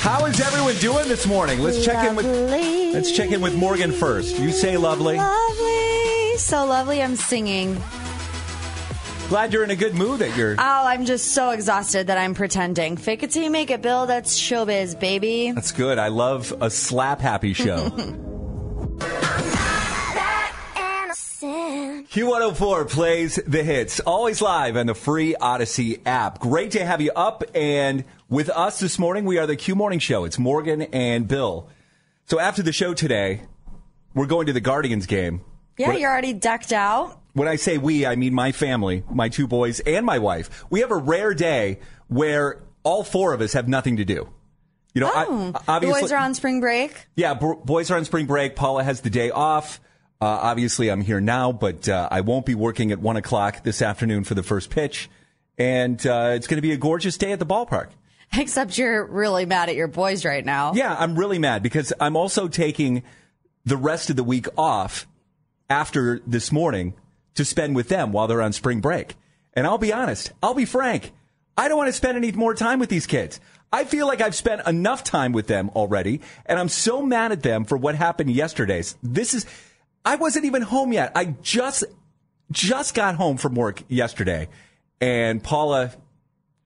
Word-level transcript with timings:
How 0.00 0.24
is 0.24 0.40
everyone 0.40 0.76
doing 0.76 1.08
this 1.08 1.26
morning? 1.26 1.60
Let's 1.60 1.84
check 1.84 2.08
in 2.08 2.16
with 2.16 2.24
Let's 2.94 3.12
check 3.12 3.32
in 3.32 3.42
with 3.42 3.54
Morgan 3.54 3.92
first. 3.92 4.38
You 4.38 4.50
say 4.50 4.78
lovely. 4.78 5.18
Lovely. 5.18 6.38
So 6.38 6.64
lovely. 6.64 7.02
I'm 7.02 7.16
singing. 7.16 7.76
Glad 9.28 9.52
you're 9.52 9.62
in 9.62 9.70
a 9.70 9.76
good 9.76 9.94
mood 9.94 10.20
that 10.20 10.34
you're 10.38 10.54
Oh, 10.58 10.84
I'm 10.86 11.04
just 11.04 11.32
so 11.32 11.50
exhausted 11.50 12.06
that 12.06 12.16
I'm 12.16 12.34
pretending. 12.34 12.96
Fake 12.96 13.22
it 13.22 13.30
till 13.30 13.42
you 13.42 13.50
make 13.50 13.70
it, 13.70 13.82
Bill. 13.82 14.06
That's 14.06 14.40
showbiz, 14.40 14.98
baby. 14.98 15.52
That's 15.52 15.72
good. 15.72 15.98
I 15.98 16.08
love 16.08 16.54
a 16.62 16.70
slap 16.70 17.20
happy 17.20 17.52
show. 17.52 17.90
Q104 21.40 22.90
plays 22.90 23.38
the 23.46 23.62
hits, 23.62 24.00
always 24.00 24.42
live 24.42 24.76
on 24.76 24.86
the 24.86 24.94
free 24.96 25.36
Audacy 25.40 26.00
app. 26.04 26.40
Great 26.40 26.72
to 26.72 26.84
have 26.84 27.00
you 27.00 27.12
up 27.14 27.44
and 27.54 28.04
with 28.30 28.48
us 28.48 28.80
this 28.80 28.98
morning. 28.98 29.24
We 29.26 29.36
are 29.38 29.46
the 29.46 29.56
Q 29.56 29.74
Morning 29.74 29.98
Show. 29.98 30.24
It's 30.24 30.38
Morgan 30.38 30.82
and 30.82 31.28
Bill. 31.28 31.68
So 32.26 32.38
after 32.40 32.62
the 32.62 32.72
show 32.72 32.94
today, 32.94 33.42
we're 34.14 34.26
going 34.26 34.46
to 34.46 34.52
the 34.54 34.60
Guardians 34.60 35.04
game. 35.06 35.42
Yeah, 35.76 35.88
What- 35.88 36.00
you're 36.00 36.10
already 36.10 36.32
decked 36.32 36.72
out. 36.72 37.18
When 37.32 37.46
I 37.46 37.56
say 37.56 37.78
we, 37.78 38.06
I 38.06 38.16
mean 38.16 38.34
my 38.34 38.50
family, 38.50 39.04
my 39.10 39.28
two 39.28 39.46
boys, 39.46 39.78
and 39.80 40.04
my 40.04 40.18
wife. 40.18 40.64
We 40.68 40.80
have 40.80 40.90
a 40.90 40.96
rare 40.96 41.32
day 41.32 41.78
where 42.08 42.60
all 42.82 43.04
four 43.04 43.32
of 43.34 43.40
us 43.40 43.52
have 43.52 43.68
nothing 43.68 43.98
to 43.98 44.04
do. 44.04 44.28
You 44.94 45.02
know, 45.02 45.12
Oh, 45.14 45.52
the 45.52 45.60
obviously, 45.68 46.00
boys 46.02 46.12
are 46.12 46.18
on 46.18 46.34
spring 46.34 46.58
break. 46.58 47.06
yeah, 47.14 47.34
b- 47.34 47.52
boys 47.64 47.88
are 47.92 47.96
on 47.96 48.04
spring 48.04 48.26
break. 48.26 48.56
Paula 48.56 48.82
has 48.82 49.02
the 49.02 49.10
day 49.10 49.30
off. 49.30 49.80
Uh, 50.20 50.24
obviously, 50.26 50.88
I'm 50.90 51.00
here 51.02 51.20
now, 51.20 51.52
but 51.52 51.88
uh, 51.88 52.08
I 52.10 52.22
won't 52.22 52.44
be 52.46 52.56
working 52.56 52.90
at 52.90 52.98
one 52.98 53.16
o'clock 53.16 53.62
this 53.62 53.80
afternoon 53.80 54.24
for 54.24 54.34
the 54.34 54.42
first 54.42 54.68
pitch, 54.70 55.08
and 55.56 56.04
uh, 56.04 56.32
it's 56.34 56.48
going 56.48 56.56
to 56.58 56.62
be 56.62 56.72
a 56.72 56.76
gorgeous 56.76 57.16
day 57.16 57.30
at 57.30 57.38
the 57.38 57.46
ballpark. 57.46 57.90
Except 58.38 58.78
you're 58.78 59.04
really 59.04 59.46
mad 59.46 59.68
at 59.68 59.76
your 59.76 59.88
boys 59.88 60.24
right 60.24 60.44
now. 60.44 60.72
Yeah, 60.74 60.94
I'm 60.98 61.16
really 61.16 61.38
mad 61.38 61.62
because 61.62 61.92
I'm 62.00 62.16
also 62.16 62.48
taking 62.48 63.02
the 63.64 63.76
rest 63.76 64.10
of 64.10 64.16
the 64.16 64.24
week 64.24 64.46
off 64.56 65.06
after 65.68 66.20
this 66.26 66.52
morning 66.52 66.94
to 67.34 67.44
spend 67.44 67.76
with 67.76 67.88
them 67.88 68.12
while 68.12 68.26
they're 68.26 68.42
on 68.42 68.52
spring 68.52 68.80
break. 68.80 69.14
And 69.54 69.66
I'll 69.66 69.78
be 69.78 69.92
honest, 69.92 70.32
I'll 70.42 70.54
be 70.54 70.64
frank. 70.64 71.12
I 71.56 71.68
don't 71.68 71.76
want 71.76 71.88
to 71.88 71.92
spend 71.92 72.16
any 72.16 72.32
more 72.32 72.54
time 72.54 72.78
with 72.78 72.88
these 72.88 73.06
kids. 73.06 73.40
I 73.72 73.84
feel 73.84 74.06
like 74.06 74.20
I've 74.20 74.34
spent 74.34 74.66
enough 74.66 75.04
time 75.04 75.32
with 75.32 75.46
them 75.46 75.70
already, 75.70 76.20
and 76.46 76.58
I'm 76.58 76.68
so 76.68 77.02
mad 77.02 77.32
at 77.32 77.42
them 77.42 77.64
for 77.64 77.76
what 77.76 77.94
happened 77.94 78.30
yesterday. 78.30 78.82
This 79.02 79.34
is, 79.34 79.46
I 80.04 80.16
wasn't 80.16 80.44
even 80.44 80.62
home 80.62 80.92
yet. 80.92 81.12
I 81.14 81.36
just, 81.42 81.84
just 82.50 82.94
got 82.94 83.14
home 83.14 83.36
from 83.36 83.54
work 83.54 83.82
yesterday, 83.88 84.48
and 85.00 85.42
Paula 85.42 85.92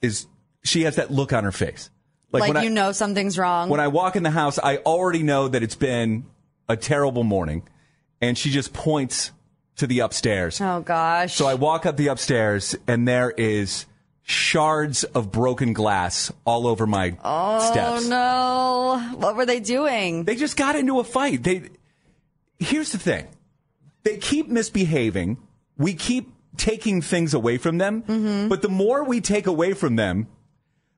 is, 0.00 0.26
she 0.64 0.82
has 0.82 0.96
that 0.96 1.10
look 1.10 1.32
on 1.32 1.44
her 1.44 1.52
face. 1.52 1.90
Like, 2.32 2.48
when 2.48 2.56
I- 2.56 2.62
you 2.64 2.70
know 2.70 2.92
something's 2.92 3.38
wrong. 3.38 3.68
when 3.68 3.80
I 3.80 3.88
walk 3.88 4.16
in 4.16 4.22
the 4.24 4.30
house, 4.30 4.58
I 4.58 4.78
already 4.78 5.22
know 5.22 5.46
that 5.48 5.62
it's 5.62 5.76
been 5.76 6.24
a 6.68 6.76
terrible 6.76 7.22
morning. 7.22 7.62
And 8.20 8.36
she 8.38 8.50
just 8.50 8.72
points 8.72 9.30
to 9.76 9.86
the 9.86 10.00
upstairs. 10.00 10.60
oh 10.60 10.80
gosh. 10.80 11.34
So 11.34 11.46
I 11.46 11.54
walk 11.54 11.84
up 11.86 11.96
the 11.96 12.08
upstairs 12.08 12.74
and 12.86 13.06
there 13.06 13.30
is 13.30 13.86
shards 14.22 15.04
of 15.04 15.30
broken 15.30 15.74
glass 15.74 16.32
all 16.46 16.66
over 16.66 16.86
my 16.86 17.16
oh 17.22 17.70
steps. 17.70 18.06
Oh, 18.06 18.08
no. 19.12 19.16
What 19.18 19.36
were 19.36 19.44
they 19.46 19.60
doing? 19.60 20.24
They 20.24 20.36
just 20.36 20.56
got 20.56 20.76
into 20.76 20.98
a 21.00 21.04
fight. 21.04 21.42
They 21.42 21.68
Here's 22.58 22.92
the 22.92 22.98
thing. 22.98 23.26
They 24.04 24.16
keep 24.16 24.48
misbehaving. 24.48 25.38
We 25.76 25.94
keep 25.94 26.32
taking 26.56 27.02
things 27.02 27.34
away 27.34 27.58
from 27.58 27.78
them. 27.78 28.02
Mm-hmm. 28.02 28.48
But 28.48 28.62
the 28.62 28.68
more 28.68 29.04
we 29.04 29.20
take 29.20 29.46
away 29.46 29.74
from 29.74 29.96
them, 29.96 30.28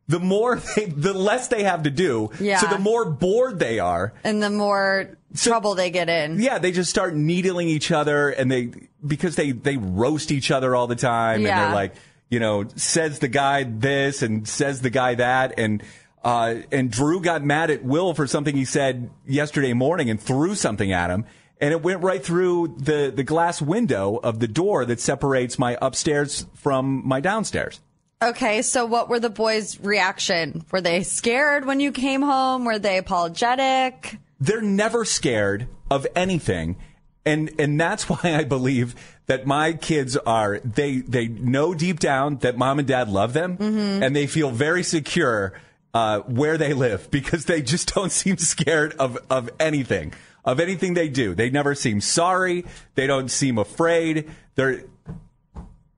the 0.08 0.20
more 0.20 0.56
they, 0.76 0.86
the 0.86 1.12
less 1.12 1.48
they 1.48 1.64
have 1.64 1.82
to 1.84 1.90
do. 1.90 2.30
Yeah. 2.40 2.58
So 2.58 2.66
the 2.68 2.78
more 2.78 3.04
bored 3.04 3.58
they 3.58 3.78
are. 3.78 4.12
and 4.24 4.42
the 4.42 4.50
more 4.50 5.16
trouble 5.36 5.74
they 5.74 5.90
get 5.90 6.08
in. 6.08 6.40
Yeah, 6.40 6.58
they 6.58 6.72
just 6.72 6.90
start 6.90 7.14
needling 7.14 7.68
each 7.68 7.90
other 7.90 8.30
and 8.30 8.50
they 8.50 8.70
because 9.06 9.36
they 9.36 9.52
they 9.52 9.76
roast 9.76 10.30
each 10.30 10.50
other 10.50 10.74
all 10.74 10.86
the 10.86 10.96
time 10.96 11.36
and 11.36 11.46
they're 11.46 11.74
like, 11.74 11.94
you 12.30 12.40
know, 12.40 12.64
says 12.76 13.18
the 13.18 13.28
guy 13.28 13.64
this 13.64 14.22
and 14.22 14.48
says 14.48 14.80
the 14.80 14.90
guy 14.90 15.16
that 15.16 15.58
and 15.58 15.82
uh 16.24 16.56
and 16.72 16.90
Drew 16.90 17.20
got 17.20 17.44
mad 17.44 17.70
at 17.70 17.84
Will 17.84 18.14
for 18.14 18.26
something 18.26 18.56
he 18.56 18.64
said 18.64 19.10
yesterday 19.26 19.72
morning 19.74 20.08
and 20.10 20.20
threw 20.20 20.54
something 20.54 20.90
at 20.92 21.10
him 21.10 21.24
and 21.60 21.72
it 21.72 21.82
went 21.82 22.02
right 22.02 22.24
through 22.24 22.76
the 22.78 23.12
the 23.14 23.22
glass 23.24 23.60
window 23.62 24.16
of 24.22 24.40
the 24.40 24.48
door 24.48 24.84
that 24.86 25.00
separates 25.00 25.58
my 25.58 25.76
upstairs 25.82 26.46
from 26.54 27.06
my 27.06 27.20
downstairs. 27.20 27.80
Okay, 28.22 28.62
so 28.62 28.86
what 28.86 29.08
were 29.08 29.20
the 29.20 29.28
boys' 29.30 29.78
reaction? 29.80 30.64
Were 30.70 30.80
they 30.80 31.02
scared 31.02 31.66
when 31.66 31.80
you 31.80 31.92
came 31.92 32.22
home? 32.22 32.64
Were 32.64 32.78
they 32.78 32.98
apologetic? 32.98 34.18
they're 34.38 34.60
never 34.60 35.04
scared 35.06 35.66
of 35.90 36.06
anything 36.14 36.76
and 37.24 37.50
and 37.58 37.80
that's 37.80 38.04
why 38.10 38.18
I 38.22 38.44
believe 38.44 38.94
that 39.26 39.46
my 39.46 39.72
kids 39.72 40.14
are 40.16 40.58
they 40.60 40.96
they 40.98 41.26
know 41.28 41.72
deep 41.74 41.98
down 42.00 42.36
that 42.38 42.58
mom 42.58 42.78
and 42.78 42.86
dad 42.86 43.08
love 43.08 43.32
them 43.32 43.56
and 43.58 44.14
they 44.14 44.26
feel 44.26 44.50
very 44.50 44.82
secure 44.82 45.54
uh, 45.94 46.20
where 46.20 46.58
they 46.58 46.74
live 46.74 47.10
because 47.10 47.46
they 47.46 47.62
just 47.62 47.94
don't 47.94 48.12
seem 48.12 48.36
scared 48.36 48.94
of 48.98 49.16
of 49.30 49.48
anything 49.58 50.12
of 50.44 50.60
anything 50.60 50.92
they 50.92 51.08
do 51.08 51.34
they 51.34 51.48
never 51.48 51.74
seem 51.74 52.02
sorry 52.02 52.66
they 52.94 53.06
don't 53.06 53.30
seem 53.30 53.56
afraid 53.56 54.30
they're 54.54 54.84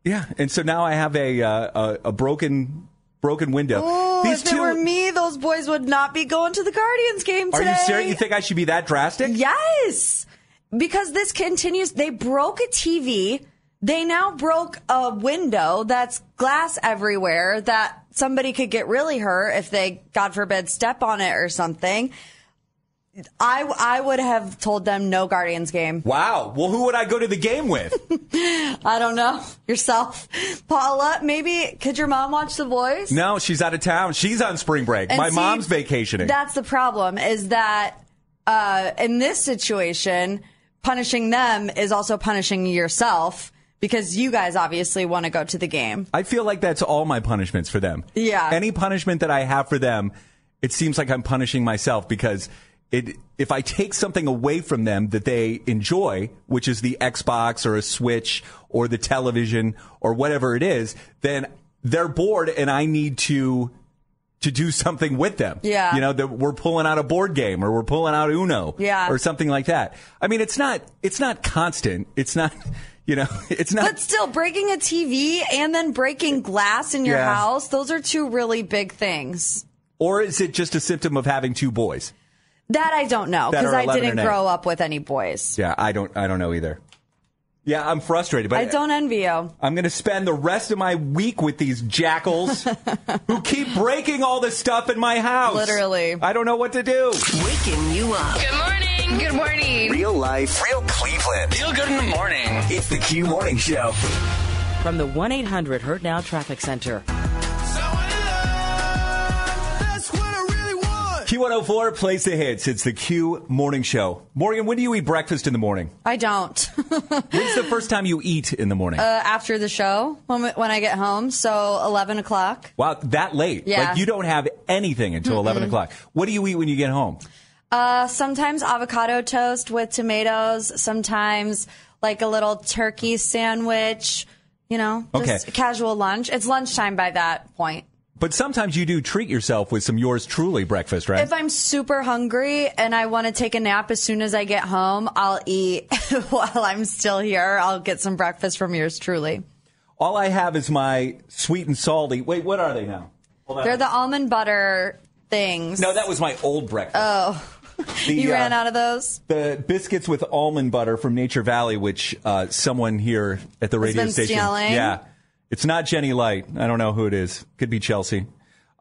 yeah 0.04 0.26
and 0.38 0.50
so 0.50 0.62
now 0.62 0.84
I 0.84 0.94
have 0.94 1.14
a 1.16 1.42
uh, 1.42 1.50
a, 1.74 1.98
a 2.06 2.12
broken 2.12 2.88
broken 3.20 3.50
window 3.52 3.80
Oh, 3.84 4.22
These 4.22 4.44
if 4.46 4.52
it 4.52 4.60
were 4.60 4.74
me, 4.74 5.10
those 5.10 5.36
boys 5.36 5.68
would 5.68 5.84
not 5.88 6.14
be 6.14 6.24
going 6.24 6.52
to 6.52 6.62
the 6.62 6.72
Guardians 6.72 7.24
game 7.24 7.48
are 7.52 7.58
today. 7.58 7.70
you 7.70 7.86
serious 7.86 8.08
you 8.10 8.14
think 8.14 8.32
I 8.32 8.40
should 8.40 8.56
be 8.56 8.64
that 8.66 8.86
drastic 8.86 9.30
Yes, 9.34 10.26
because 10.76 11.12
this 11.12 11.32
continues. 11.32 11.92
They 11.92 12.10
broke 12.10 12.60
a 12.60 12.68
TV. 12.68 13.44
They 13.80 14.04
now 14.04 14.32
broke 14.32 14.78
a 14.88 15.14
window 15.14 15.84
that's 15.84 16.20
glass 16.36 16.78
everywhere 16.82 17.60
that 17.60 18.04
somebody 18.10 18.52
could 18.52 18.70
get 18.70 18.88
really 18.88 19.18
hurt 19.18 19.50
if 19.52 19.70
they, 19.70 20.02
God 20.12 20.34
forbid, 20.34 20.68
step 20.68 21.02
on 21.04 21.20
it 21.20 21.30
or 21.30 21.48
something. 21.48 22.10
I, 23.40 23.64
I 23.78 24.00
would 24.00 24.18
have 24.18 24.58
told 24.58 24.84
them 24.84 25.10
no 25.10 25.26
Guardians 25.26 25.70
game. 25.70 26.02
Wow. 26.04 26.52
Well, 26.56 26.70
who 26.70 26.84
would 26.84 26.94
I 26.94 27.04
go 27.04 27.18
to 27.18 27.26
the 27.26 27.36
game 27.36 27.68
with? 27.68 27.92
I 28.34 28.98
don't 28.98 29.14
know. 29.16 29.42
Yourself. 29.66 30.28
Paula, 30.68 31.20
maybe 31.22 31.76
could 31.80 31.98
your 31.98 32.06
mom 32.06 32.30
watch 32.32 32.56
The 32.56 32.64
Voice? 32.64 33.10
no, 33.10 33.38
she's 33.38 33.60
out 33.62 33.74
of 33.74 33.80
town. 33.80 34.12
She's 34.12 34.40
on 34.40 34.56
spring 34.56 34.84
break. 34.84 35.10
And 35.10 35.18
My 35.18 35.30
see, 35.30 35.36
mom's 35.36 35.66
vacationing. 35.66 36.26
That's 36.26 36.54
the 36.54 36.62
problem 36.62 37.18
is 37.18 37.48
that 37.48 37.96
uh, 38.46 38.92
in 38.98 39.18
this 39.18 39.38
situation, 39.38 40.42
punishing 40.82 41.30
them 41.30 41.70
is 41.70 41.92
also 41.92 42.16
punishing 42.16 42.66
yourself 42.66 43.52
because 43.80 44.16
you 44.16 44.30
guys 44.30 44.56
obviously 44.56 45.04
want 45.06 45.24
to 45.24 45.30
go 45.30 45.44
to 45.44 45.58
the 45.58 45.68
game. 45.68 46.06
I 46.12 46.22
feel 46.22 46.44
like 46.44 46.60
that's 46.60 46.82
all 46.82 47.04
my 47.04 47.20
punishments 47.20 47.68
for 47.70 47.80
them. 47.80 48.04
Yeah. 48.14 48.50
Any 48.52 48.72
punishment 48.72 49.20
that 49.20 49.30
I 49.30 49.40
have 49.44 49.68
for 49.68 49.78
them, 49.78 50.12
it 50.62 50.72
seems 50.72 50.98
like 50.98 51.10
I'm 51.10 51.22
punishing 51.22 51.62
myself 51.62 52.08
because 52.08 52.48
it, 52.90 53.16
if 53.36 53.52
I 53.52 53.60
take 53.60 53.92
something 53.94 54.26
away 54.26 54.60
from 54.60 54.84
them 54.84 55.08
that 55.10 55.24
they 55.24 55.60
enjoy, 55.66 56.30
which 56.46 56.68
is 56.68 56.80
the 56.80 56.96
Xbox 57.00 57.66
or 57.66 57.76
a 57.76 57.82
Switch 57.82 58.42
or 58.68 58.88
the 58.88 58.98
television 58.98 59.74
or 60.00 60.14
whatever 60.14 60.56
it 60.56 60.62
is, 60.62 60.94
then 61.20 61.46
they're 61.84 62.08
bored 62.08 62.48
and 62.48 62.70
I 62.70 62.86
need 62.86 63.18
to 63.18 63.70
to 64.40 64.52
do 64.52 64.70
something 64.70 65.18
with 65.18 65.36
them. 65.36 65.58
Yeah. 65.64 65.94
You 65.96 66.00
know, 66.00 66.12
that 66.12 66.28
we're 66.30 66.52
pulling 66.52 66.86
out 66.86 66.96
a 66.96 67.02
board 67.02 67.34
game 67.34 67.64
or 67.64 67.72
we're 67.72 67.82
pulling 67.82 68.14
out 68.14 68.30
Uno. 68.30 68.76
Yeah. 68.78 69.10
Or 69.10 69.18
something 69.18 69.48
like 69.48 69.66
that. 69.66 69.94
I 70.22 70.28
mean, 70.28 70.40
it's 70.40 70.56
not, 70.56 70.80
it's 71.02 71.18
not 71.18 71.42
constant. 71.42 72.06
It's 72.14 72.36
not, 72.36 72.54
you 73.04 73.16
know, 73.16 73.26
it's 73.50 73.74
not. 73.74 73.84
But 73.84 73.98
still, 73.98 74.28
breaking 74.28 74.70
a 74.70 74.76
TV 74.76 75.40
and 75.52 75.74
then 75.74 75.90
breaking 75.90 76.42
glass 76.42 76.94
in 76.94 77.04
your 77.04 77.16
Yeah. 77.16 77.34
house, 77.34 77.66
those 77.66 77.90
are 77.90 78.00
two 78.00 78.28
really 78.30 78.62
big 78.62 78.92
things. 78.92 79.64
or 79.98 80.22
is 80.22 80.40
it 80.40 80.54
just 80.54 80.76
a 80.76 80.80
symptom 80.80 81.16
of 81.16 81.26
having 81.26 81.52
two 81.52 81.72
boys? 81.72 82.12
That 82.70 82.92
I 82.92 83.04
don't 83.04 83.30
know 83.30 83.50
because 83.50 83.72
I 83.72 83.86
didn't 83.86 84.16
grow 84.16 84.46
up 84.46 84.66
with 84.66 84.82
any 84.82 84.98
boys. 84.98 85.58
Yeah, 85.58 85.74
I 85.78 85.92
don't, 85.92 86.14
I 86.16 86.26
don't 86.26 86.38
know 86.38 86.52
either. 86.52 86.80
Yeah, 87.64 87.86
I'm 87.86 88.00
frustrated, 88.00 88.50
but 88.50 88.60
I 88.60 88.64
don't 88.66 88.90
envy 88.90 89.16
you. 89.16 89.54
I'm 89.60 89.74
going 89.74 89.84
to 89.84 89.90
spend 89.90 90.26
the 90.26 90.32
rest 90.32 90.70
of 90.70 90.78
my 90.78 90.94
week 90.94 91.42
with 91.42 91.58
these 91.58 91.82
jackals 91.82 92.66
who 93.26 93.42
keep 93.42 93.74
breaking 93.74 94.22
all 94.22 94.40
the 94.40 94.50
stuff 94.50 94.88
in 94.88 94.98
my 94.98 95.20
house. 95.20 95.54
Literally. 95.54 96.16
I 96.20 96.32
don't 96.32 96.46
know 96.46 96.56
what 96.56 96.72
to 96.74 96.82
do. 96.82 97.12
Waking 97.44 97.92
you 97.92 98.14
up. 98.14 98.38
Good 98.38 98.56
morning. 98.56 99.18
Good 99.18 99.34
morning. 99.34 99.90
Real 99.90 100.14
life, 100.14 100.62
real 100.62 100.82
Cleveland. 100.88 101.54
Feel 101.54 101.72
good 101.72 101.88
in 101.88 101.96
the 101.96 102.16
morning. 102.16 102.46
It's 102.70 102.88
the 102.88 102.98
Q 102.98 103.24
Morning 103.24 103.56
Show. 103.56 103.92
From 104.82 104.96
the 104.96 105.06
1 105.06 105.32
800 105.32 105.82
Hurt 105.82 106.02
Now 106.02 106.20
Traffic 106.20 106.60
Center. 106.60 107.02
Q104 111.38 111.94
plays 111.96 112.24
the 112.24 112.32
hits. 112.36 112.66
It's 112.66 112.82
the 112.82 112.92
Q 112.92 113.44
Morning 113.48 113.84
Show. 113.84 114.22
Morgan, 114.34 114.66
when 114.66 114.76
do 114.76 114.82
you 114.82 114.92
eat 114.96 115.04
breakfast 115.04 115.46
in 115.46 115.52
the 115.52 115.58
morning? 115.58 115.90
I 116.04 116.16
don't. 116.16 116.58
When's 116.88 117.54
the 117.54 117.64
first 117.70 117.90
time 117.90 118.06
you 118.06 118.20
eat 118.24 118.52
in 118.52 118.68
the 118.68 118.74
morning? 118.74 118.98
uh, 118.98 119.02
after 119.24 119.56
the 119.56 119.68
show, 119.68 120.18
when, 120.26 120.42
we- 120.42 120.48
when 120.50 120.72
I 120.72 120.80
get 120.80 120.98
home, 120.98 121.30
so 121.30 121.80
11 121.84 122.18
o'clock. 122.18 122.72
wow, 122.76 122.94
that 123.04 123.36
late. 123.36 123.68
Yeah. 123.68 123.90
Like 123.90 123.98
you 123.98 124.04
don't 124.06 124.24
have 124.24 124.48
anything 124.66 125.14
until 125.14 125.38
11 125.38 125.62
o'clock. 125.62 125.92
What 126.12 126.26
do 126.26 126.32
you 126.32 126.44
eat 126.48 126.56
when 126.56 126.66
you 126.66 126.74
get 126.76 126.90
home? 126.90 127.18
Uh, 127.70 128.08
sometimes 128.08 128.64
avocado 128.64 129.22
toast 129.22 129.70
with 129.70 129.90
tomatoes, 129.90 130.80
sometimes 130.80 131.68
like 132.02 132.20
a 132.20 132.26
little 132.26 132.56
turkey 132.56 133.16
sandwich, 133.16 134.26
you 134.68 134.76
know, 134.78 135.06
just 135.14 135.44
Okay. 135.46 135.52
casual 135.52 135.94
lunch. 135.94 136.30
It's 136.30 136.46
lunchtime 136.46 136.96
by 136.96 137.12
that 137.12 137.54
point. 137.56 137.84
But 138.20 138.34
sometimes 138.34 138.76
you 138.76 138.84
do 138.84 139.00
treat 139.00 139.28
yourself 139.28 139.70
with 139.70 139.84
some 139.84 139.96
yours 139.98 140.26
truly 140.26 140.64
breakfast, 140.64 141.08
right? 141.08 141.22
If 141.22 141.32
I'm 141.32 141.48
super 141.48 142.02
hungry 142.02 142.68
and 142.68 142.94
I 142.94 143.06
want 143.06 143.26
to 143.26 143.32
take 143.32 143.54
a 143.54 143.60
nap 143.60 143.90
as 143.90 144.02
soon 144.02 144.22
as 144.22 144.34
I 144.34 144.44
get 144.44 144.64
home, 144.64 145.08
I'll 145.14 145.40
eat 145.46 145.92
while 146.30 146.50
I'm 146.56 146.84
still 146.84 147.20
here. 147.20 147.58
I'll 147.62 147.80
get 147.80 148.00
some 148.00 148.16
breakfast 148.16 148.58
from 148.58 148.74
yours 148.74 148.98
truly. 148.98 149.42
All 149.98 150.16
I 150.16 150.28
have 150.28 150.56
is 150.56 150.70
my 150.70 151.18
sweet 151.28 151.66
and 151.66 151.76
salty. 151.78 152.20
Wait, 152.20 152.44
what 152.44 152.60
are 152.60 152.74
they 152.74 152.86
now? 152.86 153.10
They're 153.48 153.76
the 153.76 153.88
almond 153.88 154.30
butter 154.30 154.98
things. 155.30 155.80
no, 155.80 155.94
that 155.94 156.08
was 156.08 156.20
my 156.20 156.36
old 156.42 156.68
breakfast. 156.70 156.96
Oh, 157.02 157.54
The, 158.06 158.12
you 158.14 158.30
uh, 158.30 158.32
ran 158.32 158.52
out 158.52 158.66
of 158.66 158.74
those? 158.74 159.20
the 159.28 159.62
biscuits 159.68 160.08
with 160.08 160.24
almond 160.32 160.72
butter 160.72 160.96
from 160.96 161.14
Nature 161.14 161.42
Valley, 161.44 161.76
which 161.76 162.16
uh, 162.24 162.48
someone 162.48 162.98
here 162.98 163.38
at 163.62 163.70
the 163.70 163.78
radio 163.78 164.08
station. 164.08 164.36
stealing? 164.36 164.72
Yeah, 164.72 164.98
it's 165.50 165.64
not 165.64 165.86
Jenny 165.86 166.12
Light. 166.12 166.46
I 166.56 166.66
don't 166.66 166.78
know 166.78 166.92
who 166.92 167.06
it 167.06 167.14
is. 167.14 167.46
Could 167.56 167.70
be 167.70 167.80
Chelsea. 167.80 168.26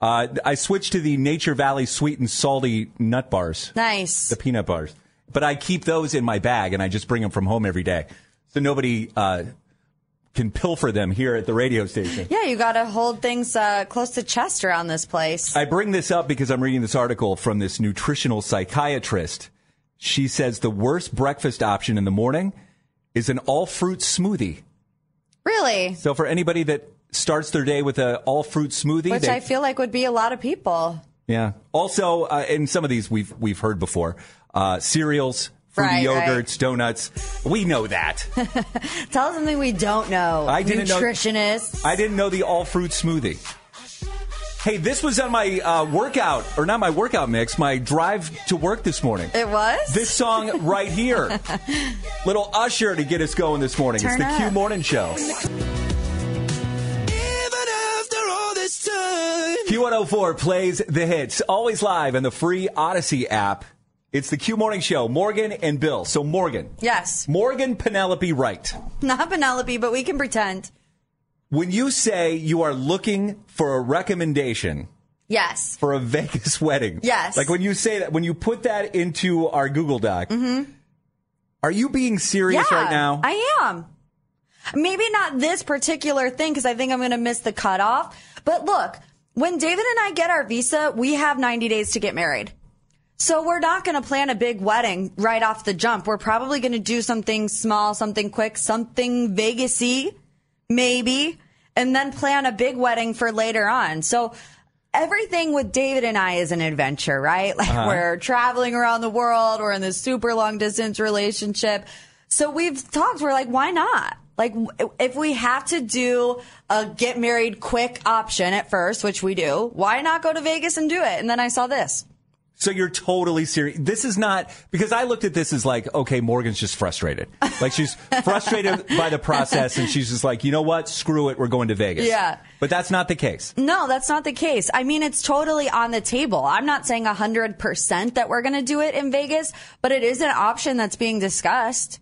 Uh, 0.01 0.27
I 0.45 0.55
switched 0.55 0.91
to 0.91 0.99
the 0.99 1.17
Nature 1.17 1.55
Valley 1.55 1.85
sweet 1.87 2.19
and 2.19 2.29
salty 2.29 2.91
nut 2.99 3.31
bars, 3.31 3.71
Nice. 3.75 4.29
the 4.29 4.35
peanut 4.35 4.65
bars. 4.67 4.93
But 5.31 5.43
I 5.43 5.55
keep 5.55 5.85
those 5.85 6.13
in 6.13 6.23
my 6.23 6.39
bag 6.39 6.73
and 6.73 6.83
I 6.83 6.87
just 6.87 7.07
bring 7.07 7.21
them 7.21 7.31
from 7.31 7.45
home 7.47 7.65
every 7.65 7.83
day, 7.83 8.05
so 8.49 8.59
nobody 8.59 9.09
uh, 9.15 9.43
can 10.35 10.51
pilfer 10.51 10.91
them 10.91 11.09
here 11.09 11.35
at 11.35 11.47
the 11.47 11.53
radio 11.53 11.87
station. 11.87 12.27
Yeah, 12.29 12.43
you 12.43 12.57
got 12.57 12.73
to 12.73 12.85
hold 12.85 13.23
things 13.23 13.55
uh, 13.55 13.85
close 13.85 14.11
to 14.11 14.23
chest 14.23 14.63
around 14.63 14.85
this 14.87 15.03
place. 15.05 15.55
I 15.55 15.65
bring 15.65 15.91
this 15.91 16.11
up 16.11 16.27
because 16.27 16.51
I'm 16.51 16.61
reading 16.61 16.81
this 16.81 16.93
article 16.95 17.35
from 17.35 17.57
this 17.57 17.79
nutritional 17.79 18.43
psychiatrist. 18.43 19.49
She 19.97 20.27
says 20.27 20.59
the 20.59 20.69
worst 20.69 21.15
breakfast 21.15 21.63
option 21.63 21.97
in 21.97 22.05
the 22.05 22.11
morning 22.11 22.53
is 23.15 23.29
an 23.29 23.39
all 23.39 23.65
fruit 23.65 23.99
smoothie. 23.99 24.59
Really? 25.47 25.95
So 25.95 26.13
for 26.13 26.25
anybody 26.27 26.63
that 26.63 26.87
starts 27.11 27.51
their 27.51 27.63
day 27.63 27.81
with 27.81 27.97
an 27.97 28.15
all 28.25 28.43
fruit 28.43 28.71
smoothie, 28.71 29.09
Which 29.11 29.23
they- 29.23 29.33
I 29.33 29.39
feel 29.39 29.61
like 29.61 29.79
would 29.79 29.91
be 29.91 30.05
a 30.05 30.11
lot 30.11 30.33
of 30.33 30.39
people. 30.41 31.01
yeah. 31.27 31.53
Also, 31.71 32.23
uh, 32.23 32.45
and 32.49 32.69
some 32.69 32.83
of 32.83 32.89
these 32.89 33.09
we've 33.09 33.31
we've 33.39 33.59
heard 33.59 33.79
before, 33.79 34.15
uh, 34.53 34.79
cereals, 34.79 35.49
fruity 35.69 36.07
Right, 36.07 36.07
right. 36.07 36.27
yogurts, 36.29 36.57
donuts. 36.57 37.11
We 37.45 37.63
know 37.65 37.87
that. 37.87 38.25
Tell 39.11 39.27
us 39.27 39.35
something 39.35 39.57
we 39.59 39.71
don't 39.71 40.09
know. 40.09 40.45
I 40.47 40.63
didn't 40.63 40.87
know- 40.89 40.99
I 41.85 41.95
didn't 41.95 42.15
know 42.17 42.29
the 42.29 42.43
all 42.43 42.65
fruit 42.65 42.91
smoothie. 42.91 43.37
Hey, 44.67 44.75
this 44.75 45.01
was 45.01 45.17
on 45.17 45.31
my 45.31 45.61
uh, 45.61 45.85
workout, 45.85 46.45
or 46.57 46.65
not 46.65 46.81
my 46.81 46.89
workout 46.89 47.29
mix, 47.29 47.57
my 47.57 47.77
drive 47.77 48.37
to 48.47 48.57
work 48.57 48.83
this 48.83 49.01
morning. 49.01 49.31
It 49.33 49.47
was? 49.47 49.79
This 49.93 50.09
song 50.09 50.65
right 50.65 50.91
here. 50.91 51.39
Little 52.25 52.49
Usher 52.53 52.93
to 52.93 53.05
get 53.05 53.21
us 53.21 53.33
going 53.33 53.61
this 53.61 53.79
morning. 53.79 54.01
Turn 54.01 54.21
it's 54.21 54.29
the 54.29 54.43
Q. 54.43 54.51
Morning 54.51 54.81
Show. 54.81 55.15
Q104 59.69 60.37
plays 60.37 60.79
the 60.79 61.05
hits, 61.05 61.39
always 61.39 61.81
live 61.81 62.15
on 62.17 62.23
the 62.23 62.31
free 62.31 62.67
Audacy 62.75 63.25
app. 63.31 63.63
It's 64.11 64.29
the 64.29 64.37
Q 64.37 64.57
Morning 64.57 64.81
Show, 64.81 65.07
Morgan 65.07 65.53
and 65.53 65.79
Bill. 65.79 66.03
So, 66.03 66.25
Morgan. 66.25 66.71
Yes. 66.81 67.25
Morgan 67.29 67.77
Penelope 67.77 68.33
Wright. 68.33 68.73
Not 69.01 69.29
Penelope, 69.29 69.77
but 69.77 69.93
we 69.93 70.03
can 70.03 70.17
pretend. 70.17 70.71
When 71.49 71.71
you 71.71 71.91
say 71.91 72.35
you 72.35 72.63
are 72.63 72.73
looking 72.73 73.43
for 73.47 73.75
a 73.75 73.81
recommendation 73.81 74.87
Yes. 75.29 75.77
for 75.77 75.93
a 75.93 75.99
Vegas 76.15 76.59
wedding, 76.61 76.99
Yes. 77.03 77.37
like 77.37 77.49
when 77.49 77.61
you 77.61 77.73
say 77.73 77.99
that, 77.99 78.11
when 78.11 78.23
you 78.23 78.33
put 78.33 78.63
that 78.63 78.95
into 78.95 79.47
our 79.49 79.69
Google 79.69 79.99
Doc, 79.99 80.31
are 81.63 81.71
you 81.71 81.89
being 81.89 82.19
serious 82.19 82.65
Mm-hmm. 82.65 82.75
yeah, 82.75 82.81
right 82.83 82.91
now? 82.91 83.21
I 83.23 83.57
am. 83.61 83.85
Maybe 84.75 85.09
not 85.11 85.39
this 85.39 85.63
particular 85.63 86.29
thing 86.29 86.51
because 86.51 86.65
I 86.65 86.73
think 86.75 86.91
I'm 86.91 86.99
going 86.99 87.11
to 87.11 87.17
miss 87.17 87.39
the 87.39 87.53
cutoff. 87.53 88.15
But 88.43 88.65
look, 88.65 88.97
when 89.33 89.57
David 89.57 89.85
and 89.85 89.99
I 90.01 90.11
get 90.13 90.29
our 90.29 90.43
visa, 90.43 90.91
we 90.95 91.13
have 91.13 91.39
90 91.39 91.67
days 91.69 91.91
to 91.91 91.99
get 92.01 92.13
married. 92.15 92.51
So 93.17 93.43
we're 93.45 93.59
not 93.59 93.83
going 93.85 93.99
to 93.99 94.05
plan 94.07 94.29
a 94.29 94.35
big 94.35 94.61
wedding 94.61 95.13
right 95.15 95.41
off 95.41 95.63
the 95.63 95.73
jump. 95.73 96.05
We're 96.05 96.17
probably 96.17 96.59
going 96.59 96.73
to 96.73 96.79
do 96.79 97.01
something 97.01 97.47
small, 97.47 97.93
something 97.93 98.29
quick, 98.29 98.57
something 98.57 99.35
Vegasy, 99.35 100.13
maybe, 100.69 101.37
and 101.75 101.95
then 101.95 102.11
plan 102.11 102.45
a 102.45 102.51
big 102.51 102.77
wedding 102.77 103.13
for 103.13 103.31
later 103.31 103.67
on. 103.67 104.01
So 104.01 104.33
everything 104.93 105.53
with 105.53 105.71
David 105.71 106.03
and 106.03 106.17
I 106.17 106.35
is 106.35 106.51
an 106.51 106.61
adventure, 106.61 107.19
right? 107.19 107.55
Like 107.57 107.69
uh-huh. 107.69 107.85
we're 107.87 108.17
traveling 108.17 108.75
around 108.75 109.01
the 109.01 109.09
world. 109.09 109.59
We're 109.59 109.71
in 109.71 109.81
this 109.81 109.99
super 109.99 110.33
long 110.33 110.57
distance 110.57 110.99
relationship. 110.99 111.85
So 112.29 112.51
we've 112.51 112.89
talked. 112.91 113.21
We're 113.21 113.33
like, 113.33 113.47
why 113.47 113.71
not? 113.71 114.17
Like, 114.37 114.53
if 114.99 115.15
we 115.15 115.33
have 115.33 115.65
to 115.65 115.81
do 115.81 116.41
a 116.69 116.85
get 116.85 117.17
married 117.17 117.59
quick 117.59 117.99
option 118.05 118.53
at 118.53 118.69
first, 118.69 119.03
which 119.03 119.23
we 119.23 119.33
do, 119.33 119.71
why 119.73 120.01
not 120.01 120.21
go 120.21 120.31
to 120.31 120.41
Vegas 120.41 120.77
and 120.77 120.87
do 120.87 121.01
it? 121.01 121.19
And 121.19 121.27
then 121.27 121.39
I 121.39 121.47
saw 121.47 121.65
this. 121.65 122.05
So 122.59 122.71
you're 122.71 122.89
totally 122.89 123.45
serious. 123.45 123.77
This 123.79 124.03
is 124.03 124.17
not 124.17 124.51
because 124.71 124.91
I 124.91 125.03
looked 125.03 125.23
at 125.23 125.35
this 125.35 125.53
as 125.53 125.63
like, 125.63 125.93
okay, 125.93 126.21
Morgan's 126.21 126.59
just 126.59 126.75
frustrated. 126.75 127.29
Like 127.61 127.71
she's 127.71 127.93
frustrated 128.23 128.87
by 128.97 129.09
the 129.09 129.19
process, 129.19 129.77
and 129.77 129.87
she's 129.87 130.09
just 130.09 130.23
like, 130.23 130.43
you 130.43 130.51
know 130.51 130.63
what? 130.63 130.89
Screw 130.89 131.29
it. 131.29 131.37
We're 131.37 131.49
going 131.49 131.67
to 131.67 131.75
Vegas. 131.75 132.07
Yeah. 132.07 132.39
But 132.59 132.71
that's 132.71 132.89
not 132.89 133.09
the 133.09 133.15
case. 133.15 133.53
No, 133.57 133.87
that's 133.87 134.09
not 134.09 134.23
the 134.23 134.33
case. 134.33 134.71
I 134.73 134.83
mean, 134.83 135.03
it's 135.03 135.21
totally 135.21 135.69
on 135.69 135.91
the 135.91 136.01
table. 136.01 136.43
I'm 136.45 136.65
not 136.65 136.87
saying 136.87 137.05
100% 137.05 138.15
that 138.15 138.27
we're 138.27 138.41
going 138.41 138.55
to 138.55 138.63
do 138.63 138.81
it 138.81 138.95
in 138.95 139.11
Vegas, 139.11 139.53
but 139.83 139.91
it 139.91 140.01
is 140.01 140.21
an 140.21 140.31
option 140.31 140.77
that's 140.77 140.95
being 140.95 141.19
discussed. 141.19 141.99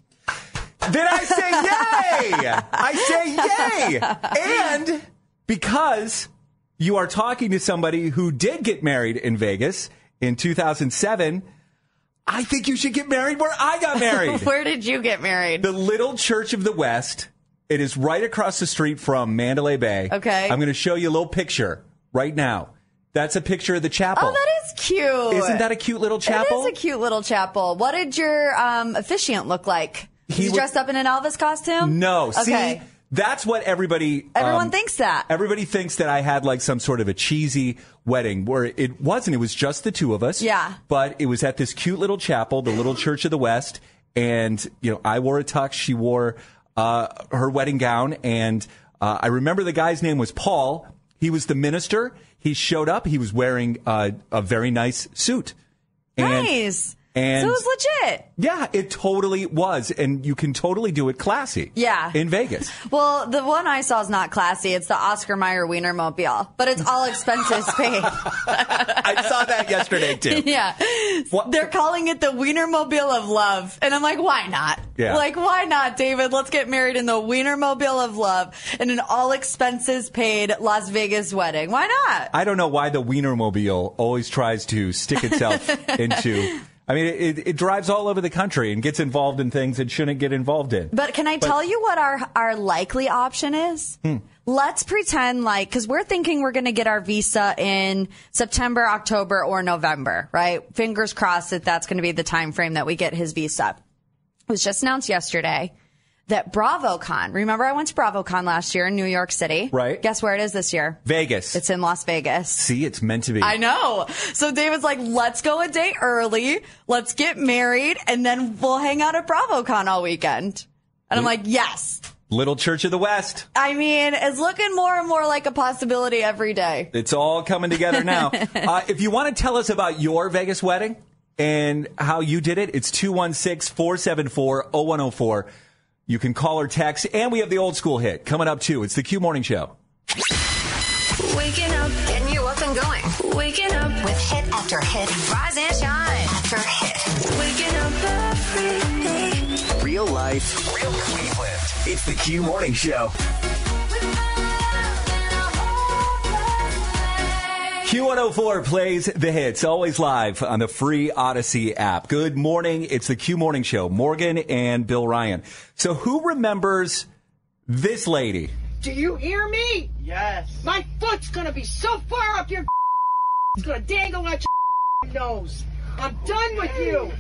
Did 0.89 1.05
I 1.05 1.24
say 1.25 1.50
yay? 1.50 2.62
I 2.71 2.93
say 2.93 3.97
yay. 3.97 4.89
And 4.89 5.01
because 5.47 6.29
you 6.77 6.95
are 6.95 7.07
talking 7.07 7.51
to 7.51 7.59
somebody 7.59 8.09
who 8.09 8.31
did 8.31 8.63
get 8.63 8.83
married 8.83 9.17
in 9.17 9.35
Vegas 9.35 9.89
in 10.22 10.36
2007, 10.36 11.43
I 12.27 12.43
think 12.43 12.67
you 12.67 12.75
should 12.75 12.93
get 12.93 13.07
married 13.07 13.39
where 13.39 13.53
I 13.57 13.79
got 13.79 14.00
married. 14.00 14.41
Where 14.45 14.63
did 14.63 14.84
you 14.86 15.01
get 15.01 15.22
married? 15.22 15.62
the 15.62 15.72
Little 15.72 16.15
Church 16.17 16.53
of 16.53 16.63
the 16.63 16.72
West. 16.72 17.29
It 17.69 17.81
is 17.81 17.98
right 17.98 18.24
across 18.24 18.60
the 18.60 18.67
street 18.67 19.00
from 19.00 19.36
Mandalay 19.36 19.77
Bay. 19.77 20.10
Okay. 20.12 20.45
I'm 20.50 20.60
going 20.60 20.67
to 20.67 20.74
show 20.74 20.95
you 20.95 21.10
a 21.10 21.12
little 21.12 21.27
picture 21.27 21.84
right 22.13 22.34
now. 22.34 22.69
That's 23.13 23.36
a 23.36 23.41
picture 23.41 23.75
of 23.75 23.81
the 23.81 23.89
chapel. 23.89 24.27
Oh, 24.27 24.31
that 24.31 24.48
is 24.65 24.86
cute. 24.86 25.34
Isn't 25.43 25.57
that 25.60 25.72
a 25.72 25.75
cute 25.75 26.01
little 26.01 26.19
chapel? 26.19 26.65
It 26.65 26.74
is 26.74 26.77
a 26.77 26.81
cute 26.81 27.00
little 27.00 27.22
chapel. 27.24 27.75
What 27.75 27.93
did 27.93 28.17
your 28.17 28.55
um, 28.60 28.95
officiant 28.95 29.48
look 29.48 29.67
like? 29.67 30.10
Was 30.27 30.38
He 30.38 30.43
he 30.43 30.50
wa- 30.50 30.55
dressed 30.55 30.75
up 30.75 30.89
in 30.89 30.95
an 30.95 31.05
Elvis 31.05 31.39
costume? 31.39 31.98
No, 32.00 32.27
Okay. 32.29 32.81
see, 32.84 32.88
that's 33.12 33.45
what 33.45 33.63
everybody. 33.63 34.29
Everyone 34.35 34.67
um, 34.67 34.71
thinks 34.71 34.97
that. 34.97 35.25
Everybody 35.29 35.65
thinks 35.65 35.97
that 35.97 36.09
I 36.09 36.21
had 36.21 36.43
like 36.45 36.62
some 36.62 36.79
sort 36.79 37.01
of 37.01 37.07
a 37.07 37.13
cheesy 37.13 37.77
wedding 38.05 38.45
where 38.45 38.65
it 38.65 39.00
wasn't. 39.00 39.35
It 39.35 39.39
was 39.39 39.53
just 39.53 39.83
the 39.83 39.91
two 39.91 40.13
of 40.13 40.24
us. 40.24 40.41
Yeah. 40.41 40.74
But 40.88 41.15
it 41.19 41.27
was 41.27 41.43
at 41.43 41.57
this 41.57 41.74
cute 41.74 42.00
little 42.00 42.17
chapel, 42.17 42.62
the 42.62 42.71
Little 42.71 42.95
Church 42.95 43.25
of 43.25 43.31
the 43.31 43.38
West, 43.38 43.79
and 44.15 44.65
you 44.81 44.91
know 44.91 45.01
I 45.05 45.19
wore 45.19 45.39
a 45.39 45.43
tux. 45.43 45.74
She 45.74 45.93
wore 45.93 46.35
uh, 46.75 47.07
her 47.31 47.50
wedding 47.50 47.77
gown, 47.77 48.17
and 48.24 48.65
uh, 49.00 49.19
I 49.21 49.27
remember 49.27 49.63
the 49.63 49.71
guy's 49.74 50.01
name 50.01 50.17
was 50.17 50.31
Paul. 50.31 50.88
He 51.19 51.29
was 51.29 51.45
the 51.45 51.55
minister. 51.55 52.13
He 52.38 52.53
showed 52.53 52.89
up. 52.89 53.07
He 53.07 53.17
was 53.17 53.33
wearing 53.33 53.77
uh, 53.85 54.12
a 54.31 54.41
very 54.41 54.71
nice 54.71 55.07
suit. 55.13 55.53
And- 56.17 56.45
nice. 56.45 56.95
And- 57.15 57.41
so 57.41 57.48
it 57.48 57.51
was 57.51 57.65
legit. 58.03 58.25
Yeah, 58.38 58.67
it 58.74 58.89
totally 58.91 59.45
was, 59.45 59.91
and 59.91 60.25
you 60.25 60.36
can 60.36 60.53
totally 60.53 60.91
do 60.91 61.07
it 61.10 61.17
classy. 61.17 61.72
Yeah. 61.75 62.12
in 62.13 62.29
Vegas. 62.29 62.69
Well, 62.91 63.27
the 63.29 63.43
one 63.43 63.65
I 63.67 63.81
saw 63.81 64.01
is 64.01 64.10
not 64.10 64.31
classy. 64.31 64.74
It's 64.74 64.88
the 64.88 64.95
Oscar 64.95 65.36
Mayer 65.36 65.65
Wienermobile, 65.65 66.50
but 66.57 66.67
it's 66.67 66.86
all 66.86 67.05
expenses 67.05 67.65
paid. 67.77 68.03
I 68.03 69.25
saw 69.27 69.45
that 69.45 69.69
yesterday 69.69 70.15
too. 70.17 70.43
yeah. 70.45 70.75
What- 71.31 71.51
They're 71.51 71.67
calling 71.67 72.07
it 72.10 72.22
the 72.22 72.27
Wienermobile 72.27 73.17
of 73.17 73.27
love. 73.29 73.77
And 73.81 73.93
I'm 73.93 74.01
like, 74.03 74.19
why 74.19 74.48
not? 74.48 74.79
Yeah. 74.98 75.15
Like, 75.15 75.36
why 75.36 75.63
not, 75.65 75.98
David? 75.98 76.31
Let's 76.34 76.50
get 76.50 76.69
married 76.69 76.95
in 76.95 77.05
the 77.05 77.13
Wienermobile 77.13 78.05
of 78.05 78.17
love 78.17 78.53
in 78.79 78.89
an 78.89 79.00
all 79.00 79.31
expenses 79.31 80.10
paid 80.10 80.53
Las 80.60 80.89
Vegas 80.89 81.34
wedding. 81.34 81.72
Why 81.72 81.88
not? 81.88 82.29
I 82.34 82.43
don't 82.43 82.57
know 82.57 82.67
why 82.67 82.89
the 82.89 83.01
Wienermobile 83.03 83.95
always 83.98 84.29
tries 84.29 84.65
to 84.67 84.91
stick 84.93 85.24
itself 85.24 85.69
into. 86.00 86.60
I 86.88 86.94
mean, 86.94 87.06
it, 87.08 87.48
it 87.48 87.56
drives 87.56 87.89
all 87.89 88.08
over 88.08 88.22
the 88.22 88.30
country 88.30 88.72
and 88.72 88.82
gets 88.82 89.00
involved 89.00 89.39
in 89.39 89.50
things 89.50 89.80
it 89.80 89.89
shouldn't 89.89 90.20
get 90.20 90.32
involved 90.32 90.72
in. 90.74 90.89
But 90.94 91.15
can 91.15 91.25
I 91.25 91.38
tell 91.38 91.63
you 91.63 91.82
what 91.82 91.98
our 91.98 92.30
our 92.36 92.56
likely 92.56 93.10
option 93.10 93.56
is? 93.56 93.98
Hmm. 94.04 94.18
Let's 94.46 94.84
pretend 94.84 95.44
like 95.44 95.70
because 95.70 95.88
we're 95.88 96.04
thinking 96.04 96.42
we're 96.42 96.51
going 96.51 96.65
to 96.65 96.72
get 96.72 96.86
our 96.86 97.01
visa 97.01 97.56
in 97.58 98.10
September, 98.32 98.88
October, 98.88 99.44
or 99.44 99.63
November, 99.63 100.30
right? 100.32 100.62
Fingers 100.75 101.13
crossed 101.13 101.50
that 101.50 101.63
that's 101.63 101.88
going 101.88 101.98
to 101.98 102.04
be 102.04 102.12
the 102.12 102.24
time 102.24 102.51
frame 102.51 102.74
that 102.74 102.86
we 102.86 102.96
get 102.96 103.15
his 103.15 103.34
visa. 103.34 103.75
It 104.48 104.51
was 104.51 104.63
just 104.63 104.84
announced 104.84 105.10
yesterday 105.10 105.74
that 106.27 106.51
BravoCon. 106.51 107.34
Remember, 107.34 107.65
I 107.65 107.74
went 107.74 107.89
to 107.89 107.94
BravoCon 107.94 108.44
last 108.44 108.74
year 108.74 108.88
in 108.88 108.96
New 108.96 109.05
York 109.05 109.32
City. 109.32 109.70
Right. 109.72 110.01
Guess 110.01 110.24
where 110.24 110.34
it 110.34 110.41
is 110.41 110.53
this 110.53 110.74
year? 110.74 111.00
Vegas. 111.05 111.55
It's 111.55 111.70
in 111.70 111.82
Las 111.82 112.03
Vegas. 112.03 112.50
See, 112.50 112.86
it's 112.86 113.01
meant 113.01 113.25
to 113.25 113.34
be. 113.34 113.41
I 113.41 113.58
know. 113.58 114.08
So 114.34 114.51
David's 114.51 114.84
like, 114.84 115.00
let's 115.00 115.41
go 115.41 115.62
a 115.62 115.67
day 115.67 115.94
early. 116.01 116.62
Let's 116.88 117.13
get 117.13 117.38
married 117.38 117.98
and 118.08 118.25
then 118.25 118.58
we'll 118.60 118.79
hang 118.79 119.01
out 119.01 119.15
at 119.15 119.27
BravoCon 119.27 119.88
all 119.88 120.01
weekend. 120.01 120.65
And 121.10 121.20
I'm 121.20 121.25
like, 121.25 121.41
yes. 121.44 122.01
Little 122.32 122.55
Church 122.55 122.86
of 122.86 122.91
the 122.91 122.98
West. 122.98 123.46
I 123.55 123.75
mean, 123.75 124.15
it's 124.15 124.39
looking 124.39 124.75
more 124.75 124.98
and 124.98 125.08
more 125.08 125.27
like 125.27 125.46
a 125.46 125.51
possibility 125.51 126.17
every 126.24 126.53
day. 126.53 126.89
It's 126.91 127.13
all 127.13 127.44
coming 127.44 127.70
together 127.70 128.03
now. 128.03 128.32
uh, 128.55 128.82
if 128.88 129.00
you 129.00 129.12
want 129.12 129.36
to 129.36 129.41
tell 129.41 129.58
us 129.58 129.70
about 129.70 130.01
your 130.01 130.29
Vegas 130.29 130.63
wedding 130.63 130.98
and 131.38 131.88
how 132.00 132.22
you 132.22 132.41
did 132.41 132.58
it, 132.58 132.74
it's 132.74 132.89
216 132.89 133.75
474 133.75 134.70
0104. 134.72 135.46
You 136.07 136.19
can 136.19 136.35
call 136.35 136.59
or 136.59 136.67
text, 136.67 137.07
and 137.13 137.31
we 137.31 137.39
have 137.39 137.50
the 137.50 137.57
old 137.57 137.75
school 137.75 137.97
hit 137.97 138.25
coming 138.25 138.47
up 138.47 138.59
too. 138.59 138.83
It's 138.83 138.93
the 138.93 139.01
Q 139.01 139.19
Morning 139.19 139.41
Show. 139.41 139.75
Waking 141.35 141.71
up, 141.71 141.91
getting 142.05 142.31
you 142.31 142.45
up 142.45 142.62
and 142.62 142.79
going. 142.79 143.35
Waking 143.35 143.71
up 143.71 143.91
with 144.03 144.19
hit 144.29 144.45
after 144.53 144.79
hit. 144.81 145.09
Rise 145.31 145.57
and 145.57 145.75
shine 145.75 146.27
after 146.29 146.57
hit. 146.59 147.39
Waking 147.39 147.75
up 147.77 147.93
every 148.03 149.03
day. 149.03 149.83
Real 149.83 150.05
life, 150.05 150.75
real 150.75 150.91
Cleveland. 150.91 151.62
It's 151.88 152.05
the 152.05 152.13
Q 152.13 152.43
Morning 152.43 152.74
Show. 152.74 153.12
Q104 157.96 158.66
plays 158.66 159.06
the 159.06 159.32
hits, 159.32 159.64
always 159.64 160.00
live 160.00 160.44
on 160.44 160.60
the 160.60 160.68
free 160.68 161.12
Audacy 161.16 161.74
app. 161.80 162.10
Good 162.10 162.36
morning. 162.36 162.84
It's 162.84 163.08
the 163.08 163.16
Q 163.16 163.38
Morning 163.38 163.64
Show. 163.64 163.88
Morgan 163.88 164.38
and 164.38 164.86
Bill 164.86 165.08
Ryan. 165.08 165.44
So 165.75 165.94
who 165.94 166.28
remembers 166.28 167.06
this 167.70 168.06
lady? 168.06 168.50
Do 168.82 168.92
you 168.92 169.16
hear 169.16 169.48
me? 169.48 169.90
Yes. 170.04 170.62
My 170.66 170.86
foot's 171.00 171.30
gonna 171.30 171.54
be 171.54 171.64
so 171.64 172.00
far 172.10 172.36
up 172.38 172.52
your 172.52 172.66
it's 173.58 173.66
gonna 173.66 173.80
dangle 173.80 174.28
out 174.28 174.44
your 175.06 175.14
nose. 175.14 175.64
I'm 175.98 176.18
done 176.25 176.58
with 176.58 176.78
you. 176.78 177.14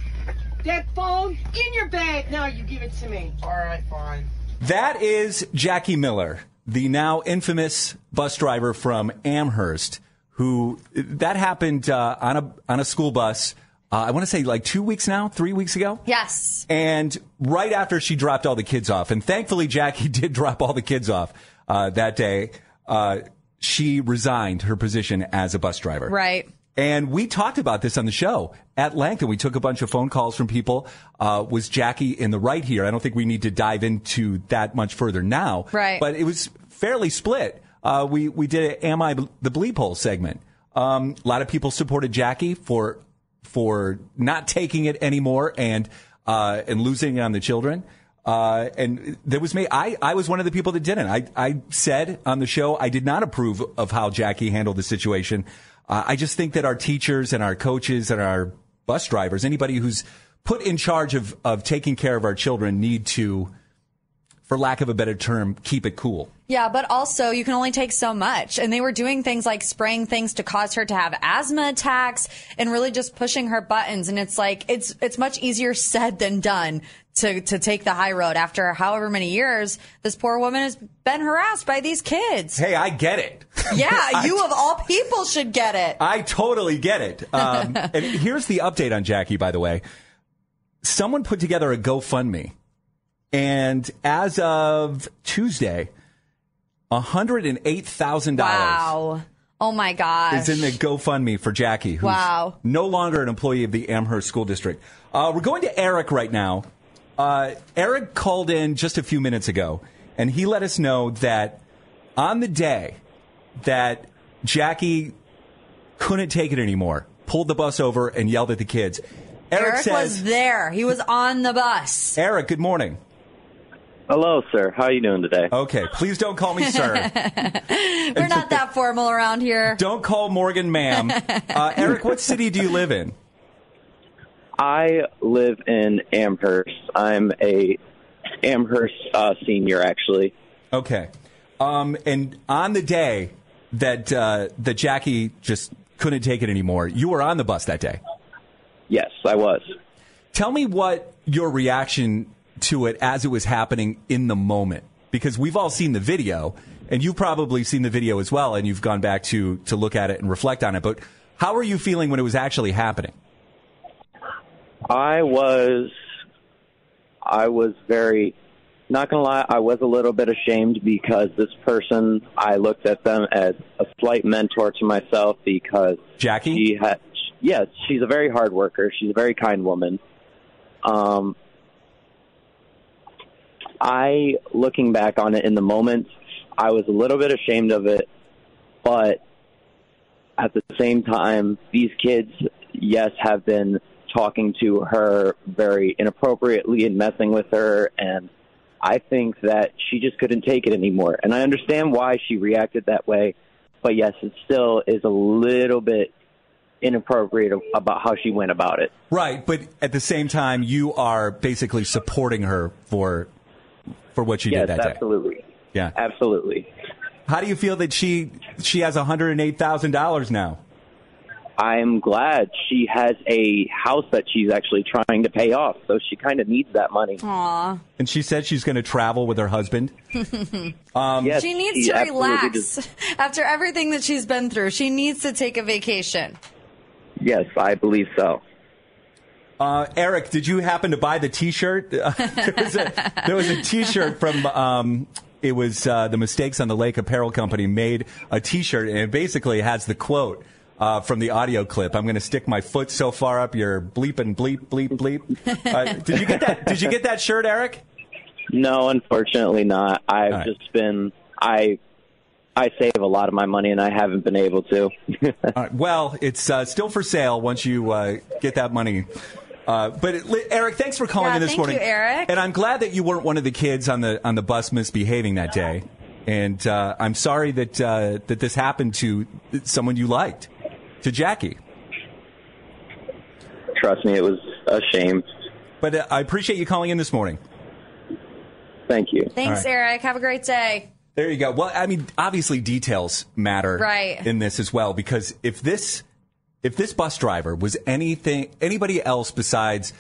That 0.65 0.93
phone 0.93 1.37
in 1.53 1.73
your 1.73 1.87
bag 1.87 2.29
now. 2.29 2.47
You 2.47 2.63
give 2.63 2.81
it 2.81 2.91
to 2.97 3.07
me. 3.07 3.31
All 3.43 3.49
right, 3.49 3.85
fine. 3.89 4.25
That 4.63 5.01
is 5.01 5.47
Jackie 5.53 5.95
Miller, 5.95 6.41
the 6.67 6.89
now 6.89 7.21
infamous 7.25 7.95
bus 8.11 8.35
driver 8.35 8.73
from 8.73 9.13
Amherst, 9.23 10.01
who 10.35 10.79
that 10.93 11.37
happened 11.37 11.89
uh, 11.89 12.17
on 12.19 12.37
a 12.37 12.53
on 12.69 12.79
a 12.79 12.85
school 12.85 13.11
bus. 13.11 13.55
Uh, 13.91 14.05
I 14.07 14.11
want 14.11 14.23
to 14.23 14.27
say 14.27 14.43
like 14.43 14.63
two 14.63 14.83
weeks 14.83 15.07
now, 15.07 15.29
three 15.29 15.53
weeks 15.53 15.75
ago. 15.75 15.99
Yes. 16.05 16.65
And 16.69 17.15
right 17.39 17.71
after 17.71 17.99
she 18.01 18.15
dropped 18.15 18.45
all 18.45 18.55
the 18.55 18.63
kids 18.63 18.89
off, 18.89 19.11
and 19.11 19.23
thankfully 19.23 19.67
Jackie 19.67 20.07
did 20.09 20.33
drop 20.33 20.61
all 20.61 20.73
the 20.73 20.81
kids 20.81 21.09
off 21.09 21.33
uh, 21.67 21.89
that 21.91 22.15
day, 22.15 22.51
uh, 22.87 23.19
she 23.59 24.01
resigned 24.01 24.63
her 24.63 24.75
position 24.75 25.25
as 25.31 25.55
a 25.55 25.59
bus 25.59 25.79
driver. 25.79 26.09
Right. 26.09 26.49
And 26.77 27.09
we 27.09 27.27
talked 27.27 27.57
about 27.57 27.81
this 27.81 27.97
on 27.97 28.05
the 28.05 28.11
show 28.11 28.53
at 28.75 28.97
length, 28.97 29.21
and 29.21 29.29
we 29.29 29.37
took 29.37 29.55
a 29.55 29.61
bunch 29.61 29.81
of 29.81 29.89
phone 29.89 30.09
calls 30.09 30.35
from 30.35 30.47
people. 30.47 30.87
Uh, 31.17 31.45
was 31.49 31.69
Jackie 31.69 32.11
in 32.11 32.31
the 32.31 32.39
right 32.39 32.65
here? 32.65 32.85
I 32.85 32.91
don't 32.91 33.01
think 33.01 33.15
we 33.15 33.23
need 33.23 33.43
to 33.43 33.51
dive 33.51 33.83
into 33.85 34.39
that 34.49 34.75
much 34.75 34.93
further 34.93 35.23
now. 35.23 35.67
Right. 35.71 36.01
But 36.01 36.15
it 36.15 36.25
was 36.25 36.49
fairly 36.67 37.09
split. 37.09 37.63
Uh, 37.85 38.05
we 38.09 38.27
we 38.27 38.47
did 38.47 38.63
a 38.63 38.85
"Am 38.87 39.01
I 39.01 39.13
the 39.13 39.51
Bleep 39.51 39.77
Hole" 39.77 39.93
segment. 39.93 40.41
Um, 40.75 41.15
a 41.23 41.27
lot 41.27 41.41
of 41.41 41.47
people 41.47 41.69
supported 41.69 42.11
Jackie 42.11 42.55
for 42.55 42.97
for 43.43 43.99
not 44.17 44.47
taking 44.47 44.85
it 44.85 44.97
anymore 45.01 45.53
and 45.55 45.87
uh, 46.25 46.63
and 46.67 46.81
losing 46.81 47.19
on 47.19 47.31
the 47.31 47.39
children. 47.39 47.83
Uh, 48.25 48.69
and 48.75 49.17
there 49.23 49.39
was 49.39 49.53
me. 49.53 49.67
I, 49.69 49.95
I 50.01 50.15
was 50.15 50.27
one 50.27 50.39
of 50.39 50.45
the 50.45 50.51
people 50.51 50.71
that 50.71 50.79
didn't. 50.81 51.07
I, 51.07 51.27
I 51.35 51.61
said 51.69 52.19
on 52.25 52.39
the 52.39 52.47
show 52.47 52.75
I 52.75 52.89
did 52.89 53.05
not 53.05 53.21
approve 53.21 53.61
of 53.77 53.91
how 53.91 54.09
Jackie 54.09 54.49
handled 54.49 54.77
the 54.77 54.83
situation. 54.83 55.45
Uh, 55.87 56.03
I 56.07 56.15
just 56.15 56.35
think 56.35 56.53
that 56.53 56.65
our 56.65 56.73
teachers 56.73 57.33
and 57.33 57.43
our 57.43 57.55
coaches 57.55 58.09
and 58.09 58.19
our 58.19 58.51
bus 58.87 59.07
drivers, 59.07 59.45
anybody 59.45 59.75
who's 59.75 60.03
put 60.43 60.63
in 60.63 60.77
charge 60.77 61.13
of, 61.13 61.37
of 61.45 61.63
taking 61.63 61.95
care 61.95 62.15
of 62.15 62.25
our 62.25 62.33
children, 62.33 62.79
need 62.79 63.05
to, 63.05 63.49
for 64.45 64.57
lack 64.57 64.81
of 64.81 64.89
a 64.89 64.93
better 64.93 65.15
term, 65.15 65.55
keep 65.63 65.85
it 65.85 65.95
cool. 65.95 66.29
Yeah, 66.47 66.69
but 66.69 66.89
also 66.91 67.31
you 67.31 67.43
can 67.43 67.53
only 67.53 67.71
take 67.71 67.91
so 67.91 68.13
much. 68.13 68.59
And 68.59 68.71
they 68.71 68.79
were 68.79 68.91
doing 68.91 69.23
things 69.23 69.45
like 69.45 69.63
spraying 69.63 70.05
things 70.05 70.35
to 70.35 70.43
cause 70.43 70.75
her 70.75 70.85
to 70.85 70.95
have 70.95 71.17
asthma 71.21 71.69
attacks 71.69 72.29
and 72.57 72.71
really 72.71 72.91
just 72.91 73.15
pushing 73.15 73.47
her 73.47 73.61
buttons. 73.61 74.07
And 74.07 74.19
it's 74.19 74.37
like, 74.37 74.65
it's, 74.67 74.95
it's 75.01 75.17
much 75.17 75.39
easier 75.39 75.73
said 75.73 76.19
than 76.19 76.41
done 76.41 76.83
to, 77.15 77.41
to 77.41 77.57
take 77.57 77.83
the 77.83 77.93
high 77.93 78.11
road 78.11 78.35
after 78.35 78.73
however 78.73 79.09
many 79.09 79.31
years 79.31 79.79
this 80.03 80.15
poor 80.15 80.37
woman 80.37 80.61
has 80.61 80.75
been 80.75 81.21
harassed 81.21 81.65
by 81.65 81.79
these 81.79 82.01
kids. 82.03 82.57
Hey, 82.57 82.75
I 82.75 82.89
get 82.89 83.19
it. 83.19 83.45
Yeah, 83.75 84.21
you 84.25 84.43
of 84.45 84.51
all 84.53 84.75
people 84.87 85.25
should 85.25 85.51
get 85.51 85.73
it. 85.73 85.97
I 85.99 86.21
totally 86.21 86.77
get 86.77 87.01
it. 87.01 87.23
Um, 87.33 87.75
and 87.75 88.05
here's 88.05 88.45
the 88.45 88.59
update 88.59 88.95
on 88.95 89.03
Jackie, 89.03 89.37
by 89.37 89.49
the 89.51 89.59
way. 89.59 89.81
Someone 90.83 91.23
put 91.23 91.39
together 91.39 91.71
a 91.71 91.77
GoFundMe, 91.77 92.51
and 93.35 93.91
as 94.03 94.39
of 94.39 95.07
Tuesday, 95.23 95.89
$108,000 96.91 98.37
Wow. 98.39 99.21
Oh 99.59 99.71
my 99.71 99.93
gosh. 99.93 100.47
is 100.47 100.49
in 100.49 100.61
the 100.61 100.71
GoFundMe 100.71 101.39
for 101.39 101.51
Jackie, 101.51 101.95
who's 101.95 102.03
Wow. 102.03 102.55
no 102.63 102.85
longer 102.87 103.21
an 103.23 103.29
employee 103.29 103.63
of 103.63 103.71
the 103.71 103.89
Amherst 103.89 104.27
School 104.27 104.45
District. 104.45 104.81
Uh, 105.13 105.31
we're 105.33 105.41
going 105.41 105.61
to 105.61 105.79
Eric 105.79 106.11
right 106.11 106.31
now. 106.31 106.63
Uh, 107.17 107.51
Eric 107.77 108.13
called 108.13 108.49
in 108.49 108.75
just 108.75 108.97
a 108.97 109.03
few 109.03 109.21
minutes 109.21 109.47
ago, 109.47 109.79
and 110.17 110.29
he 110.31 110.45
let 110.45 110.61
us 110.63 110.77
know 110.77 111.11
that 111.11 111.61
on 112.17 112.41
the 112.41 112.47
day 112.49 112.95
that 113.63 114.05
Jackie 114.43 115.13
couldn't 115.97 116.29
take 116.29 116.51
it 116.51 116.59
anymore, 116.59 117.07
pulled 117.25 117.47
the 117.47 117.55
bus 117.55 117.79
over 117.79 118.09
and 118.09 118.29
yelled 118.29 118.51
at 118.51 118.57
the 118.57 118.65
kids. 118.65 118.99
Eric, 119.51 119.65
Eric 119.73 119.83
says, 119.83 119.93
was 119.93 120.23
there. 120.23 120.69
He 120.71 120.83
was 120.83 120.99
on 121.07 121.43
the 121.43 121.53
bus. 121.53 122.17
Eric, 122.17 122.49
good 122.49 122.59
morning. 122.59 122.97
Hello, 124.07 124.43
sir. 124.51 124.71
How 124.71 124.83
are 124.83 124.91
you 124.91 125.01
doing 125.01 125.23
today? 125.23 125.49
Okay, 125.51 125.85
please 125.93 126.17
don't 126.17 126.35
call 126.35 126.53
me 126.53 126.65
sir. 126.65 126.93
We're 127.15 128.27
not 128.27 128.51
that 128.51 128.71
formal 128.73 129.09
around 129.09 129.41
here. 129.41 129.75
don't 129.77 130.03
call 130.03 130.29
Morgan 130.29 130.71
ma'am. 130.71 131.11
Uh, 131.55 131.71
Eric, 131.77 132.03
what 132.03 132.19
city 132.19 132.49
do 132.49 132.61
you 132.61 132.69
live 132.69 132.91
in? 132.91 133.13
I 134.59 135.03
live 135.21 135.61
in 135.67 136.01
Amherst. 136.11 136.69
I'm 136.93 137.31
a 137.41 137.77
Amherst 138.43 138.93
uh, 139.13 139.35
senior, 139.45 139.81
actually. 139.81 140.33
Okay. 140.73 141.09
Um, 141.59 141.95
and 142.05 142.37
on 142.49 142.73
the 142.73 142.81
day 142.81 143.31
that 143.73 144.11
uh, 144.11 144.49
that 144.59 144.75
Jackie 144.75 145.31
just 145.41 145.71
couldn't 145.97 146.21
take 146.21 146.41
it 146.41 146.49
anymore. 146.49 146.87
You 146.87 147.09
were 147.09 147.21
on 147.21 147.37
the 147.37 147.43
bus 147.43 147.65
that 147.65 147.79
day. 147.79 148.01
Yes, 148.87 149.11
I 149.23 149.35
was. 149.35 149.61
Tell 150.33 150.51
me 150.51 150.65
what 150.65 151.13
your 151.25 151.49
reaction 151.49 152.27
to 152.61 152.85
it 152.85 152.97
as 153.01 153.25
it 153.25 153.29
was 153.29 153.45
happening 153.45 154.01
in 154.09 154.27
the 154.27 154.35
moment, 154.35 154.83
because 155.11 155.37
we've 155.37 155.57
all 155.57 155.69
seen 155.69 155.91
the 155.91 155.99
video, 155.99 156.55
and 156.89 157.03
you've 157.03 157.15
probably 157.15 157.63
seen 157.63 157.81
the 157.81 157.89
video 157.89 158.19
as 158.19 158.31
well, 158.31 158.55
and 158.55 158.65
you've 158.67 158.81
gone 158.81 159.01
back 159.01 159.23
to 159.23 159.57
to 159.65 159.75
look 159.75 159.95
at 159.95 160.11
it 160.11 160.19
and 160.19 160.29
reflect 160.29 160.63
on 160.63 160.75
it. 160.75 160.83
But 160.83 160.99
how 161.37 161.53
were 161.53 161.63
you 161.63 161.77
feeling 161.77 162.09
when 162.09 162.19
it 162.19 162.23
was 162.23 162.35
actually 162.35 162.71
happening? 162.71 163.11
I 164.89 165.23
was, 165.23 165.89
I 167.21 167.47
was 167.47 167.73
very, 167.87 168.35
not 168.87 169.09
gonna 169.09 169.23
lie, 169.23 169.45
I 169.49 169.59
was 169.59 169.79
a 169.81 169.85
little 169.85 170.13
bit 170.13 170.29
ashamed 170.29 170.81
because 170.83 171.29
this 171.35 171.49
person, 171.65 172.21
I 172.37 172.57
looked 172.57 172.85
at 172.85 173.03
them 173.03 173.25
as 173.31 173.55
a 173.79 173.85
slight 173.99 174.25
mentor 174.25 174.71
to 174.71 174.85
myself 174.85 175.37
because 175.43 175.97
Jackie, 176.17 176.55
she 176.55 176.77
had, 176.79 176.99
yes, 177.41 177.67
she's 177.87 178.01
a 178.01 178.07
very 178.07 178.29
hard 178.29 178.53
worker. 178.53 178.91
She's 178.97 179.09
a 179.09 179.13
very 179.13 179.33
kind 179.33 179.65
woman. 179.65 179.99
Um, 180.83 181.35
I, 183.79 184.35
looking 184.53 184.93
back 184.93 185.19
on 185.19 185.35
it 185.35 185.45
in 185.45 185.55
the 185.55 185.61
moment, 185.61 186.07
I 186.57 186.71
was 186.71 186.85
a 186.87 186.91
little 186.91 187.17
bit 187.17 187.31
ashamed 187.31 187.71
of 187.71 187.85
it, 187.85 188.07
but 188.83 189.25
at 190.37 190.53
the 190.53 190.63
same 190.79 191.03
time, 191.03 191.57
these 191.71 191.91
kids, 192.01 192.31
yes, 192.73 193.11
have 193.19 193.45
been 193.45 193.79
talking 194.15 194.53
to 194.61 194.81
her 194.81 195.35
very 195.45 195.95
inappropriately 195.97 196.85
and 196.85 196.97
messing 196.97 197.31
with 197.31 197.47
her, 197.51 197.91
and 197.97 198.29
I 198.81 198.99
think 198.99 199.39
that 199.41 199.73
she 199.89 199.99
just 199.99 200.17
couldn't 200.19 200.43
take 200.43 200.67
it 200.67 200.73
anymore. 200.73 201.17
And 201.21 201.33
I 201.33 201.41
understand 201.41 201.91
why 201.91 202.17
she 202.27 202.37
reacted 202.37 202.85
that 202.85 203.07
way, 203.07 203.35
but 203.81 203.95
yes, 203.95 204.13
it 204.21 204.33
still 204.45 204.83
is 204.87 205.03
a 205.03 205.09
little 205.09 205.81
bit 205.81 206.13
inappropriate 206.81 207.53
about 207.73 208.01
how 208.03 208.13
she 208.21 208.31
went 208.31 208.51
about 208.51 208.79
it. 208.79 208.91
Right, 209.09 209.45
but 209.45 209.61
at 209.81 209.91
the 209.91 209.99
same 209.99 210.27
time, 210.27 210.63
you 210.63 210.93
are 210.93 211.31
basically 211.31 211.83
supporting 211.83 212.43
her 212.43 212.71
for 212.85 213.27
for 214.15 214.23
what 214.23 214.41
she 214.41 214.49
yes, 214.51 214.61
did 214.67 214.69
that 214.79 214.83
day. 214.83 214.89
absolutely. 214.91 215.45
Yeah, 215.73 215.91
absolutely. 215.95 216.67
How 217.27 217.41
do 217.41 217.47
you 217.47 217.55
feel 217.55 217.75
that 217.77 217.91
she 217.93 218.31
she 218.59 218.79
has 218.79 218.95
one 218.95 219.05
hundred 219.05 219.31
and 219.31 219.41
eight 219.41 219.57
thousand 219.59 219.91
dollars 219.91 220.31
now? 220.31 220.59
I'm 221.57 222.01
glad 222.01 222.49
she 222.67 222.85
has 222.93 223.13
a 223.27 223.65
house 223.67 224.03
that 224.11 224.25
she's 224.31 224.51
actually 224.51 224.83
trying 224.83 225.23
to 225.23 225.29
pay 225.29 225.53
off, 225.53 225.77
so 225.87 225.97
she 226.09 226.17
kind 226.17 226.41
of 226.41 226.49
needs 226.49 226.67
that 226.73 226.91
money. 226.91 227.17
Aw. 227.23 227.79
And 227.97 228.09
she 228.09 228.21
said 228.23 228.45
she's 228.45 228.65
going 228.65 228.75
to 228.75 228.83
travel 228.83 229.25
with 229.25 229.37
her 229.37 229.47
husband. 229.47 229.91
Um, 230.95 231.25
Yes, 231.25 231.41
she 231.41 231.53
needs 231.53 231.77
she 231.85 231.91
to 231.91 231.99
relax 231.99 232.75
does. 232.75 232.87
after 233.17 233.43
everything 233.43 233.91
that 233.91 234.01
she's 234.01 234.25
been 234.25 234.49
through. 234.49 234.69
She 234.69 234.89
needs 234.89 235.21
to 235.23 235.33
take 235.33 235.57
a 235.57 235.63
vacation. 235.63 236.37
Yes, 237.19 237.45
I 237.57 237.75
believe 237.75 238.07
so. 238.17 238.41
Uh, 239.59 239.87
Eric, 239.95 240.29
did 240.29 240.47
you 240.47 240.59
happen 240.59 240.91
to 240.91 240.97
buy 240.97 241.17
the 241.17 241.29
T-shirt? 241.29 241.91
there, 241.91 242.53
was 242.57 242.75
a, 242.75 243.13
there 243.25 243.35
was 243.35 243.49
a 243.49 243.61
T-shirt 243.61 244.19
from. 244.19 244.45
Um, 244.45 245.07
it 245.41 245.51
was 245.51 245.85
uh, 245.85 246.07
the 246.07 246.17
Mistakes 246.17 246.59
on 246.59 246.67
the 246.67 246.75
Lake 246.75 246.97
Apparel 246.97 247.31
Company 247.31 247.67
made 247.67 248.05
a 248.31 248.41
T-shirt, 248.41 248.89
and 248.89 248.97
it 248.97 249.11
basically 249.11 249.61
has 249.61 249.85
the 249.85 249.93
quote 249.93 250.43
uh, 250.79 251.01
from 251.01 251.19
the 251.19 251.29
audio 251.29 251.65
clip. 251.65 251.95
I'm 251.95 252.03
going 252.03 252.15
to 252.15 252.21
stick 252.21 252.47
my 252.47 252.61
foot 252.61 252.89
so 252.89 253.11
far 253.11 253.39
up 253.39 253.55
your 253.55 253.79
bleep 253.79 254.19
and 254.19 254.35
bleep 254.35 254.65
bleep 254.67 254.89
bleep. 254.89 255.21
Uh, 255.65 255.93
did 255.93 256.19
you 256.19 256.25
get 256.25 256.41
that? 256.41 256.65
Did 256.65 256.81
you 256.81 256.89
get 256.89 257.03
that 257.03 257.21
shirt, 257.21 257.45
Eric? 257.45 257.81
No, 258.51 258.89
unfortunately 258.89 259.63
not. 259.63 260.03
I've 260.07 260.31
right. 260.31 260.45
just 260.45 260.71
been 260.73 261.11
I 261.39 261.79
I 262.55 262.71
save 262.79 262.97
a 262.97 263.05
lot 263.05 263.27
of 263.27 263.33
my 263.33 263.45
money 263.45 263.71
and 263.71 263.81
I 263.81 263.89
haven't 263.89 264.23
been 264.23 264.35
able 264.35 264.63
to. 264.63 264.83
All 265.23 265.31
right, 265.55 265.73
well, 265.73 266.17
it's 266.21 266.49
uh, 266.49 266.65
still 266.65 266.89
for 266.89 267.03
sale 267.03 267.39
once 267.41 267.65
you 267.65 267.91
uh, 267.91 268.17
get 268.41 268.55
that 268.55 268.71
money. 268.71 269.05
Uh, 269.67 269.89
but 269.89 270.15
it, 270.15 270.47
Eric, 270.51 270.75
thanks 270.75 270.97
for 270.97 271.07
calling 271.07 271.29
Yeah, 271.29 271.35
in 271.35 271.41
this 271.41 271.49
thank 271.51 271.57
morning. 271.57 271.75
you, 271.77 271.81
Eric. 271.81 272.29
And 272.29 272.39
I'm 272.39 272.51
glad 272.51 272.81
that 272.81 272.93
you 272.93 273.03
weren't 273.03 273.23
one 273.23 273.37
of 273.37 273.43
the 273.43 273.51
kids 273.51 273.89
on 273.89 274.01
the 274.01 274.19
on 274.25 274.35
the 274.35 274.43
bus 274.43 274.71
misbehaving 274.71 275.35
that 275.35 275.53
day. 275.53 275.83
And 276.27 276.65
uh, 276.65 276.95
I'm 276.99 277.13
sorry 277.15 277.51
that 277.51 277.81
uh, 277.81 278.19
that 278.27 278.39
this 278.39 278.55
happened 278.55 278.93
to 278.95 279.25
someone 279.63 279.95
you 279.95 280.07
liked, 280.07 280.49
to 281.03 281.11
Jackie. 281.11 281.57
Trust 283.77 284.05
me, 284.05 284.13
it 284.13 284.23
was 284.23 284.39
a 284.67 284.81
shame. 284.91 285.23
But 285.81 285.95
uh, 285.95 286.05
I 286.09 286.21
appreciate 286.21 286.57
you 286.57 286.65
calling 286.65 286.89
in 286.89 286.97
this 286.97 287.11
morning. 287.13 287.37
Thank 288.87 289.09
you. 289.11 289.23
Thanks, 289.33 289.65
All 289.65 289.71
right. 289.71 289.77
Eric. 289.89 290.01
Have 290.01 290.15
a 290.15 290.19
great 290.19 290.43
day. 290.43 290.91
There 291.15 291.29
you 291.29 291.37
go. 291.37 291.51
Well, 291.51 291.71
I 291.73 291.87
mean, 291.87 292.07
obviously 292.17 292.59
details 292.59 293.25
matter 293.35 293.77
Right. 293.77 294.25
in 294.25 294.39
this 294.39 294.59
as 294.59 294.73
well 294.73 294.93
because 294.93 295.33
if 295.43 295.61
this 295.61 296.03
if 296.65 296.75
this 296.75 296.93
bus 296.93 297.17
driver 297.17 297.55
was 297.55 297.77
anything 297.85 298.49
anybody 298.59 299.03
else 299.03 299.29
besides 299.31 299.93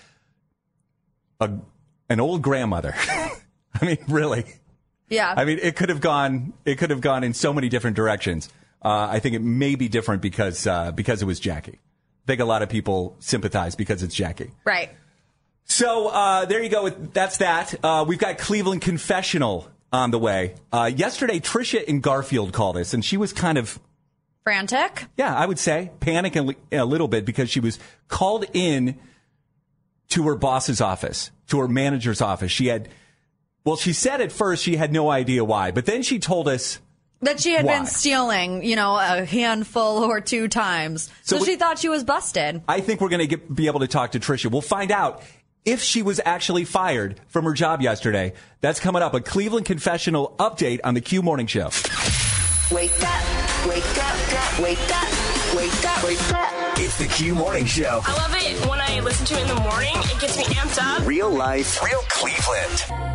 a 1.39 1.49
an 2.09 2.19
old 2.19 2.41
grandmother, 2.41 2.93
I 3.81 3.85
mean, 3.85 3.97
really, 4.07 4.45
Yeah. 5.09 5.33
I 5.35 5.45
mean, 5.45 5.59
it 5.61 5.75
could 5.75 5.89
have 5.89 6.01
gone 6.01 6.53
it 6.65 6.77
could 6.77 6.89
have 6.89 7.01
gone 7.01 7.23
in 7.23 7.33
so 7.33 7.53
many 7.53 7.69
different 7.69 7.95
directions. 7.95 8.49
Uh, 8.83 9.07
I 9.09 9.19
think 9.19 9.35
it 9.35 9.41
may 9.41 9.75
be 9.75 9.87
different 9.87 10.21
because 10.21 10.65
uh, 10.67 10.91
because 10.91 11.21
it 11.21 11.25
was 11.25 11.39
Jackie. 11.39 11.79
I 11.79 12.25
think 12.27 12.41
a 12.41 12.45
lot 12.45 12.61
of 12.63 12.69
people 12.69 13.15
sympathize 13.19 13.75
because 13.75 14.01
it's 14.03 14.15
Jackie. 14.15 14.51
right. 14.65 14.89
So 15.67 16.07
uh, 16.09 16.45
there 16.45 16.61
you 16.63 16.69
go. 16.69 16.89
That's 16.89 17.37
that. 17.37 17.73
Uh, 17.83 18.05
we've 18.07 18.19
got 18.19 18.37
Cleveland 18.37 18.81
confessional 18.81 19.67
on 19.91 20.11
the 20.11 20.19
way. 20.19 20.53
Uh, 20.71 20.91
yesterday, 20.95 21.39
Tricia 21.39 21.83
in 21.83 22.01
Garfield 22.01 22.53
called 22.53 22.77
us, 22.77 22.93
and 22.93 23.03
she 23.03 23.17
was 23.17 23.33
kind 23.33 23.57
of, 23.57 23.79
Frantic. 24.45 25.07
yeah, 25.17 25.35
I 25.35 25.45
would 25.47 25.57
say, 25.57 25.89
panicking 26.01 26.55
a 26.71 26.85
little 26.85 27.07
bit 27.07 27.25
because 27.25 27.49
she 27.49 27.59
was 27.59 27.79
called 28.07 28.45
in 28.53 28.95
to 30.09 30.27
her 30.27 30.35
boss's 30.35 30.81
office, 30.81 31.31
to 31.47 31.59
her 31.59 31.67
manager's 31.67 32.21
office. 32.21 32.51
She 32.51 32.67
had, 32.67 32.87
well, 33.63 33.75
she 33.75 33.91
said 33.91 34.21
at 34.21 34.31
first 34.31 34.63
she 34.63 34.75
had 34.75 34.93
no 34.93 35.09
idea 35.09 35.43
why, 35.43 35.71
but 35.71 35.87
then 35.87 36.03
she 36.03 36.19
told 36.19 36.47
us 36.47 36.79
That 37.21 37.39
she 37.39 37.53
had 37.53 37.65
Why? 37.65 37.77
been 37.77 37.85
stealing, 37.87 38.63
you 38.63 38.75
know, 38.75 38.95
a 38.97 39.25
handful 39.25 40.03
or 40.03 40.21
two 40.21 40.47
times. 40.47 41.09
So, 41.23 41.37
So 41.37 41.41
we- 41.41 41.47
she 41.47 41.55
thought 41.55 41.79
she 41.79 41.89
was 41.89 42.03
busted. 42.03 42.61
I 42.67 42.81
think 42.81 43.01
we're 43.01 43.09
going 43.09 43.27
to 43.27 43.37
be 43.37 43.65
able 43.65 43.79
to 43.79 43.87
talk 43.87 44.11
to 44.11 44.19
Tricia. 44.19 44.51
We'll 44.51 44.61
find 44.61 44.91
out 44.91 45.23
if 45.65 45.81
she 45.81 46.03
was 46.03 46.21
actually 46.23 46.65
fired 46.65 47.19
from 47.29 47.45
her 47.45 47.53
job 47.53 47.81
yesterday. 47.81 48.33
That's 48.61 48.79
coming 48.79 49.01
up. 49.01 49.15
A 49.15 49.21
Cleveland 49.21 49.65
confessional 49.65 50.35
update 50.37 50.81
on 50.83 50.93
the 50.93 51.01
Q 51.01 51.23
Morning 51.23 51.47
Show. 51.47 51.71
Wake 52.71 52.91
up, 53.03 53.23
wake 53.67 53.83
up, 53.97 54.59
wake 54.59 54.79
up, 54.95 55.55
wake 55.55 55.85
up, 55.85 56.03
wake 56.03 56.33
up. 56.33 56.79
It's 56.79 56.97
the 56.97 57.07
Q 57.07 57.35
Morning 57.35 57.65
Show. 57.65 58.01
I 58.03 58.13
love 58.13 58.35
it 58.35 58.69
when 58.69 58.79
I 58.79 58.99
listen 58.99 59.25
to 59.27 59.33
it 59.35 59.41
in 59.41 59.47
the 59.47 59.61
morning. 59.61 59.93
It 59.95 60.19
gets 60.19 60.37
me 60.37 60.43
amped 60.43 60.81
up. 60.81 61.05
Real 61.07 61.29
life, 61.29 61.83
real 61.83 62.01
Cleveland. 62.09 63.14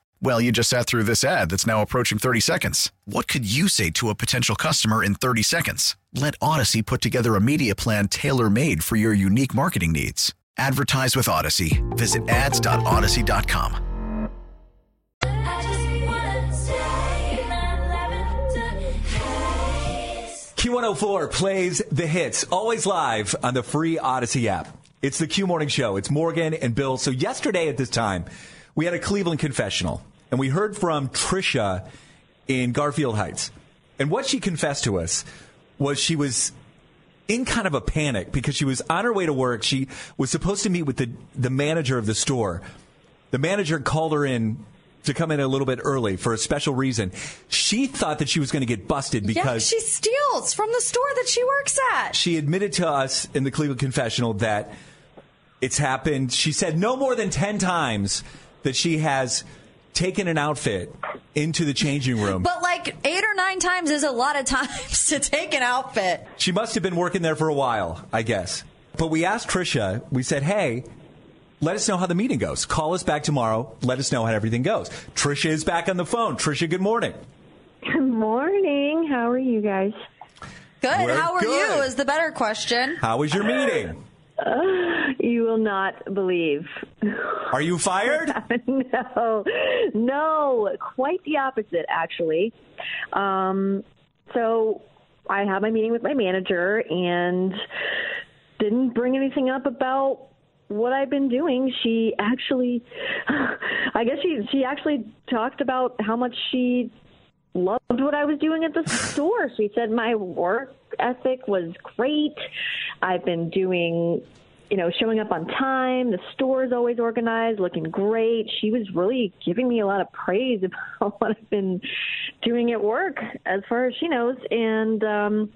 Well, 0.23 0.39
you 0.39 0.51
just 0.51 0.69
sat 0.69 0.85
through 0.85 1.03
this 1.03 1.23
ad 1.23 1.49
that's 1.49 1.65
now 1.65 1.81
approaching 1.81 2.19
30 2.19 2.41
seconds. 2.41 2.91
What 3.05 3.27
could 3.27 3.43
you 3.43 3.67
say 3.67 3.89
to 3.91 4.09
a 4.09 4.15
potential 4.15 4.55
customer 4.55 5.03
in 5.03 5.15
30 5.15 5.41
seconds? 5.41 5.95
Let 6.13 6.37
Audacy 6.39 6.85
put 6.85 7.01
together 7.01 7.35
a 7.35 7.41
media 7.41 7.73
plan 7.73 8.07
tailor 8.07 8.47
made 8.47 8.83
for 8.83 8.95
your 8.95 9.13
unique 9.13 9.55
marketing 9.55 9.93
needs. 9.93 10.35
Advertise 10.57 11.15
with 11.15 11.25
Audacy. 11.25 11.81
Visit 11.97 12.29
ads.audacy.com. 12.29 13.87
Q104 20.61 21.31
plays 21.31 21.81
the 21.91 22.05
hits, 22.05 22.43
always 22.51 22.85
live 22.85 23.35
on 23.41 23.55
the 23.55 23.63
free 23.63 23.97
Audacy 23.97 24.45
app. 24.45 24.67
It's 25.01 25.17
the 25.17 25.25
Q 25.25 25.47
Morning 25.47 25.67
Show. 25.67 25.97
It's 25.97 26.11
Morgan 26.11 26.53
and 26.53 26.75
Bill. 26.75 26.97
So 26.97 27.09
yesterday 27.09 27.67
at 27.69 27.77
this 27.77 27.89
time, 27.89 28.25
we 28.75 28.85
had 28.85 28.93
a 28.93 28.99
Cleveland 28.99 29.39
confessional. 29.39 30.03
And 30.31 30.39
we 30.39 30.49
heard 30.49 30.77
from 30.77 31.09
Tricia 31.09 31.87
in 32.47 32.71
Garfield 32.71 33.17
Heights. 33.17 33.51
And 33.99 34.09
what 34.09 34.25
she 34.25 34.39
confessed 34.39 34.85
to 34.85 34.97
us 34.99 35.25
was 35.77 35.99
she 35.99 36.15
was 36.15 36.53
in 37.27 37.45
kind 37.45 37.67
of 37.67 37.73
a 37.73 37.81
panic 37.81 38.31
because 38.31 38.55
she 38.55 38.65
was 38.65 38.81
on 38.89 39.05
her 39.05 39.13
way 39.13 39.25
to 39.25 39.33
work. 39.33 39.63
She 39.63 39.87
was 40.17 40.31
supposed 40.31 40.63
to 40.63 40.69
meet 40.69 40.83
with 40.83 40.97
the, 40.97 41.09
the 41.35 41.49
manager 41.49 41.97
of 41.97 42.05
the 42.05 42.15
store. 42.15 42.61
The 43.31 43.37
manager 43.37 43.79
called 43.79 44.13
her 44.13 44.25
in 44.25 44.65
to 45.03 45.13
come 45.13 45.31
in 45.31 45.39
a 45.39 45.47
little 45.47 45.65
bit 45.65 45.79
early 45.81 46.15
for 46.15 46.33
a 46.33 46.37
special 46.37 46.75
reason. 46.75 47.11
She 47.47 47.87
thought 47.87 48.19
that 48.19 48.29
she 48.29 48.39
was 48.39 48.51
going 48.51 48.61
to 48.61 48.67
get 48.67 48.87
busted 48.87 49.23
yeah, 49.23 49.33
because 49.33 49.67
she 49.67 49.79
steals 49.79 50.53
from 50.53 50.71
the 50.71 50.81
store 50.81 51.09
that 51.15 51.27
she 51.27 51.43
works 51.43 51.79
at. 51.93 52.15
she 52.15 52.37
admitted 52.37 52.73
to 52.73 52.87
us 52.87 53.27
in 53.33 53.43
the 53.43 53.51
Cleveland 53.51 53.79
confessional 53.79 54.33
that 54.35 54.71
it's 55.59 55.77
happened. 55.77 56.31
She 56.31 56.51
said 56.51 56.77
no 56.77 56.95
more 56.95 57.15
than 57.15 57.29
10 57.29 57.57
times 57.57 58.23
that 58.63 58.75
she 58.75 58.99
has 58.99 59.43
taken 59.93 60.27
an 60.27 60.37
outfit 60.37 60.93
into 61.35 61.65
the 61.65 61.73
changing 61.73 62.21
room. 62.21 62.43
But 62.43 62.61
like 62.61 62.95
eight 63.05 63.23
or 63.23 63.33
nine 63.35 63.59
times 63.59 63.89
is 63.89 64.03
a 64.03 64.11
lot 64.11 64.37
of 64.39 64.45
times 64.45 65.07
to 65.09 65.19
take 65.19 65.53
an 65.53 65.61
outfit. 65.63 66.25
She 66.37 66.51
must 66.51 66.73
have 66.75 66.83
been 66.83 66.95
working 66.95 67.21
there 67.21 67.35
for 67.35 67.47
a 67.47 67.53
while, 67.53 68.05
I 68.11 68.21
guess. 68.23 68.63
But 68.97 69.07
we 69.07 69.25
asked 69.25 69.47
Tricia, 69.49 70.03
we 70.11 70.23
said, 70.23 70.43
hey, 70.43 70.83
let 71.61 71.75
us 71.75 71.87
know 71.87 71.97
how 71.97 72.07
the 72.07 72.15
meeting 72.15 72.39
goes. 72.39 72.65
Call 72.65 72.93
us 72.93 73.03
back 73.03 73.23
tomorrow. 73.23 73.75
Let 73.81 73.99
us 73.99 74.11
know 74.11 74.25
how 74.25 74.33
everything 74.33 74.63
goes. 74.63 74.89
Tricia 75.15 75.49
is 75.49 75.63
back 75.63 75.87
on 75.89 75.97
the 75.97 76.05
phone. 76.05 76.35
Tricia, 76.35 76.69
good 76.69 76.81
morning. 76.81 77.13
Good 77.81 78.01
morning. 78.01 79.07
How 79.09 79.29
are 79.31 79.37
you 79.37 79.61
guys? 79.61 79.93
Good. 80.81 81.05
We're 81.05 81.15
How 81.15 81.33
are 81.35 81.41
good. 81.41 81.77
you? 81.77 81.83
Is 81.83 81.95
the 81.95 82.05
better 82.05 82.31
question. 82.31 82.95
How 82.99 83.17
was 83.17 83.33
your 83.33 83.43
meeting? 83.43 84.03
You 85.19 85.43
will 85.43 85.57
not 85.57 86.13
believe. 86.13 86.65
Are 87.51 87.61
you 87.61 87.77
fired? 87.77 88.31
no, 88.67 89.43
no, 89.93 90.69
quite 90.95 91.21
the 91.25 91.37
opposite, 91.37 91.85
actually. 91.89 92.53
Um, 93.13 93.83
so 94.33 94.81
I 95.29 95.43
had 95.43 95.61
my 95.61 95.69
meeting 95.69 95.91
with 95.91 96.01
my 96.01 96.13
manager 96.13 96.77
and 96.89 97.53
didn't 98.59 98.93
bring 98.93 99.15
anything 99.15 99.49
up 99.49 99.65
about 99.65 100.27
what 100.69 100.93
I've 100.93 101.09
been 101.09 101.29
doing. 101.29 101.73
She 101.83 102.13
actually, 102.17 102.83
I 103.27 104.03
guess 104.05 104.17
she 104.21 104.39
she 104.51 104.63
actually 104.63 105.05
talked 105.29 105.61
about 105.61 105.95
how 105.99 106.15
much 106.15 106.35
she 106.51 106.91
loved 107.53 107.81
what 107.89 108.13
I 108.15 108.25
was 108.25 108.39
doing 108.39 108.63
at 108.63 108.73
the 108.73 108.89
store. 108.89 109.49
She 109.57 109.71
said 109.75 109.91
my 109.91 110.15
work 110.15 110.73
ethic 110.99 111.47
was 111.47 111.73
great. 111.97 112.35
I've 113.01 113.25
been 113.25 113.49
doing, 113.49 114.21
you 114.69 114.77
know, 114.77 114.91
showing 114.99 115.19
up 115.19 115.31
on 115.31 115.47
time. 115.47 116.11
The 116.11 116.19
store 116.33 116.63
is 116.63 116.71
always 116.71 116.99
organized, 116.99 117.59
looking 117.59 117.83
great. 117.83 118.49
She 118.59 118.71
was 118.71 118.89
really 118.93 119.33
giving 119.45 119.67
me 119.67 119.79
a 119.79 119.85
lot 119.85 120.01
of 120.01 120.11
praise 120.11 120.63
about 121.01 121.19
what 121.19 121.31
I've 121.31 121.49
been 121.49 121.81
doing 122.41 122.71
at 122.71 122.81
work, 122.81 123.17
as 123.45 123.61
far 123.67 123.85
as 123.85 123.93
she 123.99 124.07
knows. 124.07 124.37
And 124.49 125.03
um, 125.03 125.49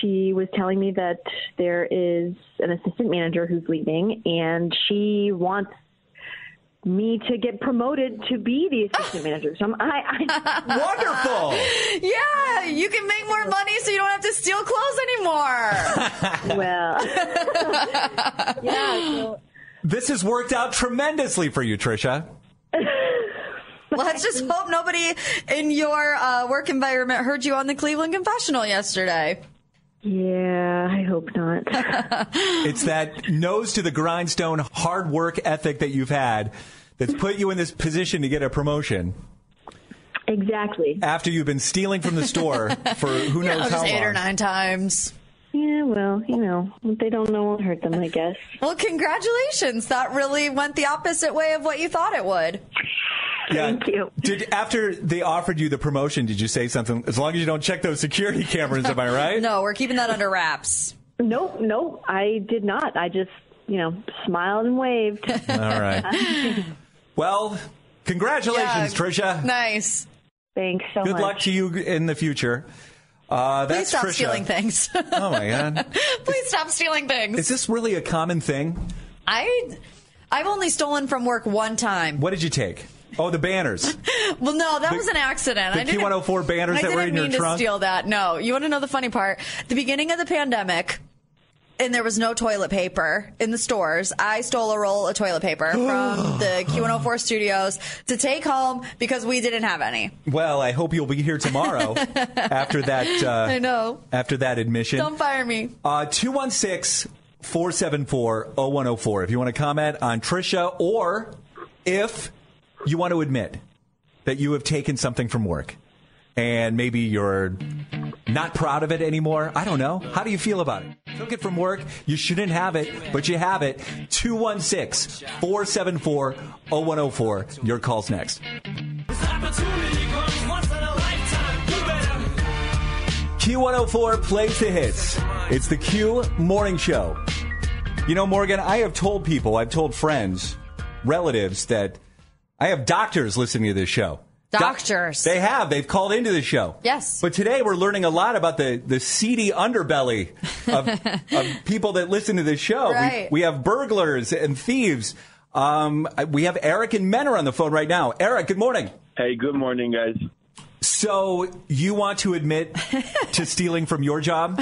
she 0.00 0.32
was 0.32 0.48
telling 0.54 0.78
me 0.78 0.92
that 0.92 1.20
there 1.58 1.86
is 1.90 2.34
an 2.58 2.70
assistant 2.70 3.10
manager 3.10 3.46
who's 3.46 3.64
leaving, 3.68 4.22
and 4.24 4.76
she 4.88 5.32
wants 5.32 5.70
me 6.86 7.18
to 7.28 7.38
get 7.38 7.60
promoted 7.60 8.22
to 8.28 8.38
be 8.38 8.68
the 8.70 8.98
assistant 8.98 9.24
manager. 9.30 9.56
So 9.58 9.64
I'm, 9.66 9.74
I, 9.80 10.02
I 10.06 10.66
Wonderful. 10.78 12.08
Yeah, 12.08 12.64
you 12.66 12.88
can 12.88 13.06
make 13.06 13.26
more 13.26 13.44
money 13.46 13.78
so 13.80 13.90
you 13.90 13.98
don't 13.98 14.10
have 14.10 14.20
to 14.20 14.32
steal 14.32 14.62
clothes 14.62 14.98
anymore. 15.16 16.56
well, 16.58 17.06
yeah. 18.62 18.98
So, 19.00 19.40
This 19.82 20.08
has 20.08 20.24
worked 20.24 20.52
out 20.52 20.72
tremendously 20.72 21.48
for 21.48 21.62
you, 21.62 21.76
Tricia. 21.78 22.26
Let's 23.90 24.22
just 24.24 24.44
hope 24.48 24.68
nobody 24.68 25.14
in 25.48 25.70
your 25.70 26.14
uh, 26.16 26.48
work 26.48 26.68
environment 26.68 27.24
heard 27.24 27.44
you 27.44 27.54
on 27.54 27.68
the 27.68 27.76
Cleveland 27.76 28.12
Confessional 28.12 28.66
yesterday. 28.66 29.40
Yeah, 30.04 30.88
I 30.90 31.02
hope 31.02 31.34
not. 31.34 31.64
It's 32.66 32.84
that 32.84 33.28
nose 33.28 33.74
to 33.74 33.82
the 33.82 33.90
grindstone 33.90 34.58
hard 34.58 35.10
work 35.10 35.38
ethic 35.44 35.80
that 35.80 35.90
you've 35.90 36.08
had 36.08 36.52
that's 36.98 37.14
put 37.14 37.36
you 37.36 37.50
in 37.50 37.58
this 37.58 37.70
position 37.70 38.22
to 38.22 38.28
get 38.28 38.42
a 38.42 38.50
promotion 38.50 39.14
exactly. 40.26 40.98
after 41.02 41.30
you've 41.30 41.46
been 41.46 41.58
stealing 41.58 42.00
from 42.00 42.14
the 42.14 42.26
store 42.26 42.70
for 42.96 43.08
who 43.08 43.42
knows 43.44 43.58
know, 43.58 43.62
how 43.64 43.68
just 43.68 43.86
eight 43.86 44.02
or 44.02 44.12
nine 44.12 44.36
times. 44.36 45.12
Yeah, 45.52 45.84
well, 45.84 46.20
you 46.26 46.38
know, 46.38 46.72
what 46.82 46.98
they 46.98 47.10
don't 47.10 47.30
know 47.30 47.44
won't 47.44 47.62
hurt 47.62 47.80
them, 47.80 47.94
I 47.94 48.08
guess. 48.08 48.36
Well, 48.60 48.74
congratulations. 48.74 49.86
That 49.86 50.12
really 50.12 50.50
went 50.50 50.74
the 50.74 50.86
opposite 50.86 51.32
way 51.32 51.54
of 51.54 51.64
what 51.64 51.78
you 51.78 51.88
thought 51.88 52.12
it 52.12 52.24
would. 52.24 52.60
Yeah. 53.50 53.66
Thank 53.66 53.86
you. 53.88 54.10
Did 54.20 54.48
after 54.52 54.94
they 54.94 55.22
offered 55.22 55.60
you 55.60 55.68
the 55.68 55.78
promotion, 55.78 56.26
did 56.26 56.40
you 56.40 56.48
say 56.48 56.68
something? 56.68 57.04
As 57.06 57.18
long 57.18 57.34
as 57.34 57.40
you 57.40 57.46
don't 57.46 57.62
check 57.62 57.82
those 57.82 58.00
security 58.00 58.42
cameras, 58.44 58.86
am 58.86 58.98
I 58.98 59.10
right? 59.10 59.42
No, 59.42 59.62
we're 59.62 59.74
keeping 59.74 59.96
that 59.96 60.10
under 60.10 60.30
wraps. 60.30 60.94
Nope, 61.20 61.60
nope, 61.60 62.02
I 62.08 62.42
did 62.48 62.64
not. 62.64 62.96
I 62.96 63.08
just, 63.08 63.30
you 63.66 63.76
know, 63.78 63.94
smiled 64.26 64.66
and 64.66 64.76
waved. 64.78 65.30
All 65.48 65.56
right. 65.58 66.64
Well, 67.16 67.58
congratulations, 68.04 68.92
Yeah. 68.92 68.98
Tricia. 68.98 69.44
Nice. 69.44 70.06
Thanks 70.54 70.84
so 70.94 71.02
Good 71.04 71.12
much. 71.12 71.16
Good 71.20 71.22
luck 71.22 71.38
to 71.40 71.50
you 71.52 71.68
in 71.74 72.06
the 72.06 72.14
future. 72.14 72.64
Uh, 73.28 73.66
Please 73.66 73.88
stop 73.88 74.04
Tricia. 74.04 74.12
stealing 74.14 74.44
things. 74.44 74.88
Oh 75.12 75.30
my 75.30 75.48
god. 75.48 75.86
Please 76.24 76.46
stop 76.48 76.68
stealing 76.70 77.08
things. 77.08 77.38
Is 77.38 77.48
this 77.48 77.68
really 77.68 77.94
a 77.94 78.00
common 78.02 78.40
thing? 78.40 78.78
I, 79.26 79.76
I've 80.30 80.46
only 80.46 80.68
stolen 80.68 81.06
from 81.08 81.24
work 81.24 81.46
one 81.46 81.76
time. 81.76 82.20
What 82.20 82.30
did 82.30 82.42
you 82.42 82.50
take? 82.50 82.86
Oh, 83.18 83.30
the 83.30 83.38
banners. 83.38 83.96
Well, 84.40 84.54
no, 84.54 84.78
that 84.80 84.90
The- 84.90 84.96
was 84.96 85.06
an 85.06 85.16
accident. 85.16 85.74
the 85.74 85.80
I 85.80 85.84
didn't, 85.84 86.00
Q104 86.00 86.46
banners 86.46 86.78
I 86.78 86.82
that 86.82 86.94
were 86.94 87.04
didn't 87.04 87.14
mean 87.22 87.30
to 87.32 87.54
steal 87.56 87.78
that. 87.80 88.06
No, 88.08 88.36
you 88.38 88.52
want 88.52 88.64
to 88.64 88.68
know 88.68 88.80
the 88.80 88.88
funny 88.88 89.08
part? 89.10 89.38
The 89.68 89.74
beginning 89.74 90.10
of 90.10 90.18
the 90.18 90.24
pandemic, 90.26 90.98
and 91.78 91.94
there 91.94 92.02
was 92.02 92.18
no 92.18 92.34
toilet 92.34 92.70
paper 92.70 93.32
in 93.38 93.50
the 93.52 93.58
stores. 93.58 94.12
I 94.18 94.40
stole 94.40 94.72
a 94.72 94.78
roll 94.78 95.06
of 95.06 95.14
toilet 95.14 95.42
paper 95.42 95.70
from 95.72 96.38
the 96.40 96.64
Q104 96.66 97.20
studios 97.20 97.78
to 98.06 98.16
take 98.16 98.44
home 98.44 98.82
because 98.98 99.24
we 99.24 99.40
didn't 99.40 99.62
have 99.62 99.80
any. 99.82 100.10
Well, 100.26 100.60
I 100.60 100.72
hope 100.72 100.92
you'll 100.94 101.06
be 101.06 101.22
here 101.22 101.38
tomorrow 101.38 101.94
after 102.36 102.82
that. 102.82 103.22
Uh, 103.22 103.30
I 103.30 103.58
know. 103.60 104.00
After 104.12 104.38
that 104.38 104.58
admission. 104.58 104.98
Don't 104.98 105.18
fire 105.18 105.44
me. 105.44 105.70
Uh, 105.84 106.06
216 106.06 107.12
474 107.42 108.52
0104. 108.56 109.24
If 109.24 109.30
you 109.30 109.38
want 109.38 109.54
to 109.54 109.58
comment 109.58 109.98
on 110.02 110.20
Tricia 110.20 110.74
or 110.80 111.34
if 111.84 112.32
you 112.86 112.98
want 112.98 113.12
to 113.12 113.20
admit 113.20 113.58
that 114.24 114.38
you 114.38 114.52
have 114.52 114.64
taken 114.64 114.96
something 114.96 115.28
from 115.28 115.44
work 115.44 115.76
and 116.36 116.76
maybe 116.76 117.00
you're 117.00 117.56
not 118.26 118.54
proud 118.54 118.82
of 118.82 118.90
it 118.90 119.00
anymore. 119.00 119.52
I 119.54 119.64
don't 119.64 119.78
know. 119.78 120.00
How 120.00 120.24
do 120.24 120.30
you 120.30 120.38
feel 120.38 120.60
about 120.60 120.82
it? 120.82 120.96
Took 121.16 121.32
it 121.32 121.40
from 121.40 121.56
work. 121.56 121.80
You 122.06 122.16
shouldn't 122.16 122.50
have 122.50 122.74
it, 122.74 123.12
but 123.12 123.28
you 123.28 123.38
have 123.38 123.62
it. 123.62 123.78
216 124.10 125.28
474 125.40 126.32
0104. 126.70 127.46
Your 127.62 127.78
call's 127.78 128.10
next. 128.10 128.40
Q104 133.38 134.22
plays 134.22 134.58
the 134.58 134.70
hits. 134.70 135.20
It's 135.50 135.68
the 135.68 135.76
Q 135.76 136.24
Morning 136.38 136.76
Show. 136.76 137.16
You 138.08 138.14
know, 138.14 138.26
Morgan, 138.26 138.58
I 138.58 138.78
have 138.78 138.94
told 138.94 139.24
people, 139.24 139.56
I've 139.56 139.70
told 139.70 139.94
friends, 139.94 140.56
relatives 141.04 141.66
that 141.66 141.98
I 142.64 142.68
have 142.68 142.86
doctors 142.86 143.36
listening 143.36 143.68
to 143.68 143.74
this 143.74 143.90
show. 143.90 144.20
Doc- 144.50 144.60
Doctors. 144.78 145.22
they 145.22 145.38
have. 145.38 145.68
They've 145.68 145.86
called 145.86 146.12
into 146.14 146.32
the 146.32 146.40
show. 146.40 146.76
Yes. 146.82 147.20
But 147.20 147.34
today 147.34 147.60
we're 147.60 147.74
learning 147.76 148.06
a 148.06 148.08
lot 148.08 148.36
about 148.36 148.56
the, 148.56 148.80
the 148.86 149.00
seedy 149.00 149.50
underbelly 149.50 150.30
of, 150.66 150.88
of 151.38 151.64
people 151.66 151.92
that 151.94 152.08
listen 152.08 152.36
to 152.38 152.42
this 152.42 152.60
show. 152.60 152.88
We- 152.88 152.94
Right. 152.94 153.28
We, 153.30 153.40
have 153.42 153.62
burglars 153.62 154.32
and 154.32 154.58
thieves. 154.58 155.14
Um, 155.52 156.08
we 156.30 156.44
have 156.44 156.56
Eric 156.62 156.94
and 156.94 157.10
Mentor 157.10 157.36
on 157.36 157.44
the 157.44 157.52
phone 157.52 157.70
right 157.70 157.86
now. 157.86 158.14
Eric, 158.18 158.46
good 158.46 158.56
morning. 158.56 158.88
Hey, 159.14 159.34
good 159.36 159.54
morning, 159.54 159.92
guys. 159.92 160.16
So 160.80 161.46
you 161.68 161.92
want 161.92 162.20
to 162.20 162.32
admit 162.32 162.74
to 163.32 163.44
stealing 163.46 163.84
from 163.84 164.02
your 164.02 164.22
job? 164.22 164.58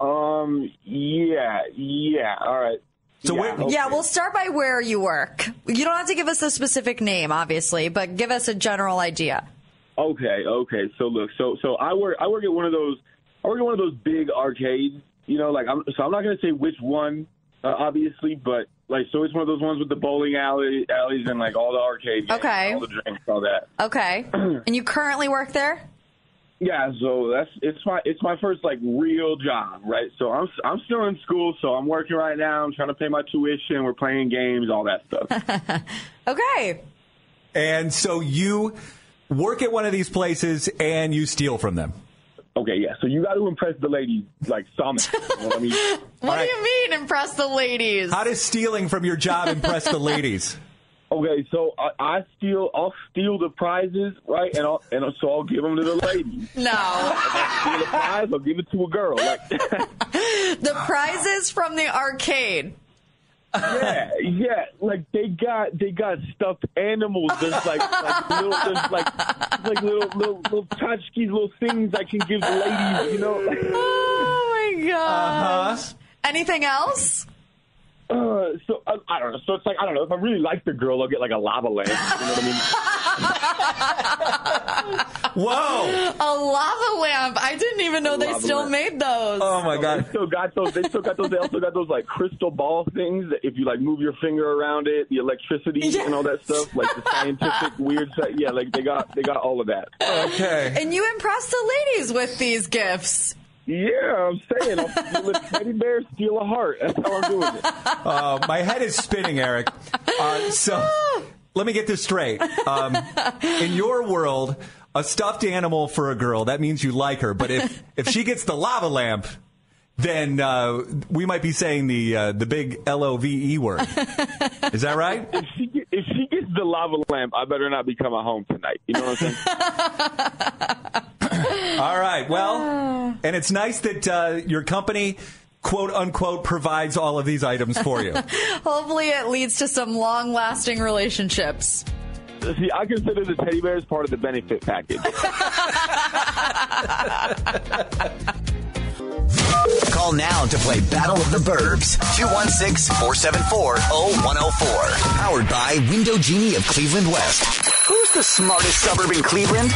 Um, 0.00 0.72
yeah, 0.84 1.64
yeah, 1.74 2.34
all 2.40 2.58
right. 2.58 2.78
So 3.24 3.34
yeah, 3.34 3.40
where- 3.40 3.52
okay. 3.54 3.72
Yeah, 3.72 3.86
we'll 3.88 4.02
start 4.02 4.34
by 4.34 4.48
where 4.48 4.80
you 4.80 5.00
work. 5.00 5.46
You 5.66 5.84
don't 5.84 5.96
have 5.96 6.08
to 6.08 6.14
give 6.14 6.28
us 6.28 6.42
a 6.42 6.50
specific 6.50 7.00
name, 7.00 7.30
obviously, 7.32 7.88
but 7.88 8.16
give 8.16 8.30
us 8.30 8.48
a 8.48 8.54
general 8.54 8.98
idea. 8.98 9.46
Okay, 9.96 10.44
okay. 10.46 10.90
So 10.98 11.04
look, 11.04 11.30
so 11.38 11.56
so 11.62 11.76
I 11.76 11.92
work 11.94 12.16
I 12.20 12.26
work 12.28 12.44
at 12.44 12.52
one 12.52 12.64
of 12.66 12.72
those 12.72 12.96
I 13.44 13.48
work 13.48 13.58
at 13.58 13.64
one 13.64 13.74
of 13.74 13.78
those 13.78 13.94
big 13.94 14.30
arcades. 14.30 14.96
You 15.26 15.38
know, 15.38 15.50
like 15.52 15.66
I'm 15.68 15.84
so 15.96 16.02
I'm 16.02 16.10
not 16.10 16.22
gonna 16.24 16.38
say 16.42 16.50
which 16.50 16.76
one, 16.80 17.26
uh, 17.62 17.74
obviously, 17.78 18.34
but 18.34 18.66
like 18.88 19.06
so 19.12 19.22
it's 19.22 19.32
one 19.34 19.42
of 19.42 19.46
those 19.48 19.60
ones 19.60 19.78
with 19.78 19.88
the 19.88 19.96
bowling 19.96 20.34
alley 20.34 20.86
alleys 20.90 21.28
and 21.28 21.38
like 21.38 21.56
all 21.56 21.72
the 21.72 21.78
arcade 21.78 22.26
games, 22.28 22.38
Okay. 22.40 22.72
all 22.74 22.80
the 22.80 22.86
drinks, 22.88 23.22
all 23.28 23.40
that. 23.42 23.68
Okay. 23.78 24.24
and 24.32 24.74
you 24.74 24.82
currently 24.82 25.28
work 25.28 25.52
there? 25.52 25.88
Yeah, 26.64 26.92
so 27.00 27.28
that's 27.28 27.50
it's 27.60 27.84
my 27.84 28.00
it's 28.04 28.22
my 28.22 28.36
first 28.40 28.62
like 28.62 28.78
real 28.84 29.34
job, 29.34 29.82
right? 29.84 30.10
So 30.16 30.30
I'm 30.30 30.48
I'm 30.64 30.80
still 30.84 31.06
in 31.06 31.18
school, 31.24 31.56
so 31.60 31.74
I'm 31.74 31.88
working 31.88 32.14
right 32.14 32.38
now. 32.38 32.64
I'm 32.64 32.72
trying 32.72 32.86
to 32.86 32.94
pay 32.94 33.08
my 33.08 33.22
tuition. 33.32 33.82
We're 33.82 33.94
playing 33.94 34.28
games, 34.28 34.70
all 34.70 34.84
that 34.84 35.02
stuff. 35.06 35.82
Okay. 36.28 36.82
And 37.52 37.92
so 37.92 38.20
you 38.20 38.76
work 39.28 39.60
at 39.60 39.72
one 39.72 39.84
of 39.84 39.90
these 39.90 40.08
places 40.08 40.68
and 40.78 41.12
you 41.12 41.26
steal 41.26 41.58
from 41.58 41.74
them. 41.74 41.92
Okay, 42.56 42.76
yeah. 42.76 42.94
So 43.00 43.08
you 43.08 43.24
got 43.24 43.34
to 43.34 43.48
impress 43.48 43.74
the 43.80 43.88
ladies 43.88 44.22
like 44.46 44.66
somehow. 44.76 45.18
You 45.30 45.36
know 45.40 45.48
what 45.48 45.56
I 45.56 45.60
mean? 45.60 45.72
What 46.20 46.38
do 46.38 46.44
you 46.44 46.62
mean 46.62 46.92
impress 46.92 47.34
the 47.34 47.48
ladies? 47.48 48.12
How 48.12 48.22
does 48.22 48.40
stealing 48.40 48.88
from 48.88 49.04
your 49.04 49.16
job 49.16 49.48
impress 49.48 49.90
the 49.90 49.98
ladies? 49.98 50.56
Okay, 51.12 51.46
so 51.50 51.72
I, 51.78 51.90
I 51.98 52.24
steal. 52.38 52.70
I'll 52.74 52.94
steal 53.10 53.38
the 53.38 53.50
prizes, 53.50 54.14
right? 54.26 54.50
And 54.54 54.64
I'll, 54.64 54.82
and 54.90 55.04
so 55.20 55.30
I'll 55.30 55.42
give 55.44 55.62
them 55.62 55.76
to 55.76 55.84
the 55.84 55.96
ladies. 55.96 56.48
No. 56.56 56.70
I 56.72 57.60
steal 57.60 57.78
the 57.80 57.84
prize. 57.84 58.28
I'll 58.32 58.38
give 58.38 58.58
it 58.58 58.70
to 58.70 58.84
a 58.84 58.88
girl. 58.88 59.16
Like, 59.18 59.46
the 59.48 60.72
prizes 60.86 61.50
from 61.50 61.76
the 61.76 61.94
arcade. 61.94 62.72
yeah, 63.54 64.10
yeah. 64.22 64.64
Like 64.80 65.04
they 65.12 65.28
got 65.28 65.76
they 65.78 65.90
got 65.90 66.16
stuffed 66.34 66.64
animals. 66.78 67.30
There's 67.38 67.52
like, 67.66 67.80
like 67.80 68.30
little 68.30 68.50
there's 68.64 68.90
like 68.90 69.18
like 69.64 69.82
little 69.82 70.08
little 70.18 70.40
little 70.40 70.66
tchotchkes, 70.66 71.16
little 71.16 71.52
things 71.60 71.92
I 71.94 72.04
can 72.04 72.20
give 72.20 72.40
the 72.40 72.48
ladies. 72.48 73.12
You 73.12 73.18
know. 73.18 73.68
Oh 74.74 74.74
my 74.74 74.88
gosh. 74.88 75.90
Uh-huh. 75.90 75.94
Anything 76.24 76.64
else? 76.64 77.26
Uh, 78.52 78.58
so 78.66 78.82
I, 78.86 78.96
I 79.08 79.18
don't 79.18 79.32
know. 79.32 79.38
So 79.46 79.54
it's 79.54 79.66
like 79.66 79.76
I 79.80 79.84
don't 79.86 79.94
know. 79.94 80.02
If 80.02 80.12
I 80.12 80.16
really 80.16 80.38
like 80.38 80.64
the 80.64 80.72
girl, 80.72 81.02
I'll 81.02 81.08
get 81.08 81.20
like 81.20 81.30
a 81.30 81.38
lava 81.38 81.68
lamp. 81.68 81.88
You 81.88 81.94
know 81.94 82.32
what 82.32 82.42
I 82.42 82.46
mean? 82.46 82.54
Whoa! 85.34 86.12
A 86.20 86.32
lava 86.36 87.00
lamp. 87.00 87.42
I 87.42 87.56
didn't 87.56 87.80
even 87.80 88.02
know 88.02 88.16
they 88.16 88.32
still 88.34 88.58
lamp. 88.58 88.70
made 88.70 89.00
those. 89.00 89.40
Oh 89.42 89.62
my 89.64 89.76
god! 89.80 90.04
They 90.04 90.08
still 90.10 90.26
got 90.26 90.54
those. 90.54 90.72
They 90.72 90.82
still 90.82 91.02
got 91.02 91.16
those. 91.16 91.30
They 91.30 91.38
also 91.38 91.60
got 91.60 91.74
those 91.74 91.88
like 91.88 92.06
crystal 92.06 92.50
ball 92.50 92.86
things 92.94 93.30
that 93.30 93.40
if 93.42 93.56
you 93.56 93.64
like 93.64 93.80
move 93.80 94.00
your 94.00 94.12
finger 94.20 94.52
around 94.52 94.88
it, 94.88 95.08
the 95.08 95.16
electricity 95.16 95.98
and 95.98 96.14
all 96.14 96.22
that 96.24 96.44
stuff, 96.44 96.74
like 96.76 96.94
the 96.94 97.02
scientific 97.10 97.72
weird 97.78 98.12
stuff. 98.12 98.28
Yeah, 98.36 98.50
like 98.50 98.72
they 98.72 98.82
got 98.82 99.14
they 99.14 99.22
got 99.22 99.36
all 99.36 99.60
of 99.60 99.68
that. 99.68 99.88
Okay. 100.02 100.74
And 100.78 100.92
you 100.92 101.08
impress 101.12 101.50
the 101.50 101.72
ladies 101.88 102.12
with 102.12 102.38
these 102.38 102.66
gifts. 102.66 103.34
Yeah, 103.64 104.28
I'm 104.30 104.40
saying 104.60 104.78
I'll 104.80 104.88
steal 104.88 105.30
a 105.30 105.32
teddy 105.34 105.72
bear, 105.72 106.02
steal 106.14 106.38
a 106.38 106.44
heart. 106.44 106.78
That's 106.80 106.96
how 106.96 107.20
I'm 107.22 107.30
doing 107.30 107.54
it. 107.56 107.64
Uh, 107.64 108.40
my 108.48 108.58
head 108.58 108.82
is 108.82 108.96
spinning, 108.96 109.38
Eric. 109.38 109.68
Uh, 110.20 110.50
so 110.50 110.84
let 111.54 111.66
me 111.66 111.72
get 111.72 111.86
this 111.86 112.02
straight. 112.02 112.40
Um, 112.66 112.96
in 113.42 113.72
your 113.74 114.08
world, 114.08 114.56
a 114.94 115.04
stuffed 115.04 115.44
animal 115.44 115.86
for 115.86 116.10
a 116.10 116.14
girl, 116.16 116.46
that 116.46 116.60
means 116.60 116.82
you 116.82 116.92
like 116.92 117.20
her. 117.20 117.34
But 117.34 117.50
if, 117.50 117.82
if 117.96 118.08
she 118.08 118.24
gets 118.24 118.44
the 118.44 118.54
lava 118.54 118.88
lamp, 118.88 119.26
then 119.96 120.40
uh, 120.40 120.82
we 121.10 121.26
might 121.26 121.42
be 121.42 121.52
saying 121.52 121.86
the 121.86 122.16
uh, 122.16 122.32
the 122.32 122.46
big 122.46 122.80
L 122.86 123.04
O 123.04 123.16
V 123.16 123.54
E 123.54 123.58
word. 123.58 123.80
Is 124.72 124.82
that 124.82 124.94
right? 124.96 125.28
If 125.32 125.44
she 125.56 125.66
get, 125.66 125.86
if 125.92 126.04
she 126.06 126.26
gets 126.30 126.52
the 126.54 126.64
lava 126.64 126.96
lamp, 127.10 127.34
I 127.36 127.44
better 127.44 127.68
not 127.70 127.86
be 127.86 127.94
coming 127.94 128.22
home 128.22 128.44
tonight. 128.50 128.80
You 128.86 128.94
know 128.94 129.04
what 129.04 129.22
I'm 129.22 129.32
saying? 129.32 131.01
All 131.82 131.98
right. 131.98 132.28
Well, 132.28 133.18
and 133.24 133.34
it's 133.34 133.50
nice 133.50 133.80
that 133.80 134.06
uh, 134.06 134.40
your 134.46 134.62
company, 134.62 135.16
quote 135.62 135.90
unquote, 135.90 136.44
provides 136.44 136.96
all 136.96 137.18
of 137.18 137.26
these 137.26 137.42
items 137.42 137.76
for 137.76 138.00
you. 138.00 138.12
Hopefully, 138.62 139.08
it 139.08 139.26
leads 139.26 139.58
to 139.58 139.66
some 139.66 139.96
long 139.96 140.32
lasting 140.32 140.78
relationships. 140.78 141.84
See, 142.40 142.70
I 142.72 142.86
consider 142.86 143.24
the 143.24 143.34
teddy 143.34 143.60
bear 143.60 143.74
as 143.74 143.84
part 143.84 144.04
of 144.04 144.12
the 144.12 144.16
benefit 144.16 144.62
package. 144.62 145.02
Call 149.90 150.12
now 150.12 150.46
to 150.46 150.56
play 150.58 150.78
Battle 150.88 151.16
of 151.16 151.32
the 151.32 151.38
Burbs. 151.38 151.98
216 152.16 152.94
474 152.94 153.78
0104. 153.78 154.68
Powered 155.18 155.48
by 155.48 155.84
Window 155.90 156.16
Genie 156.18 156.54
of 156.54 156.64
Cleveland 156.68 157.08
West. 157.08 157.42
Who's 157.88 158.12
the 158.12 158.22
smartest 158.22 158.78
suburb 158.78 159.10
in 159.10 159.24
Cleveland? 159.24 159.72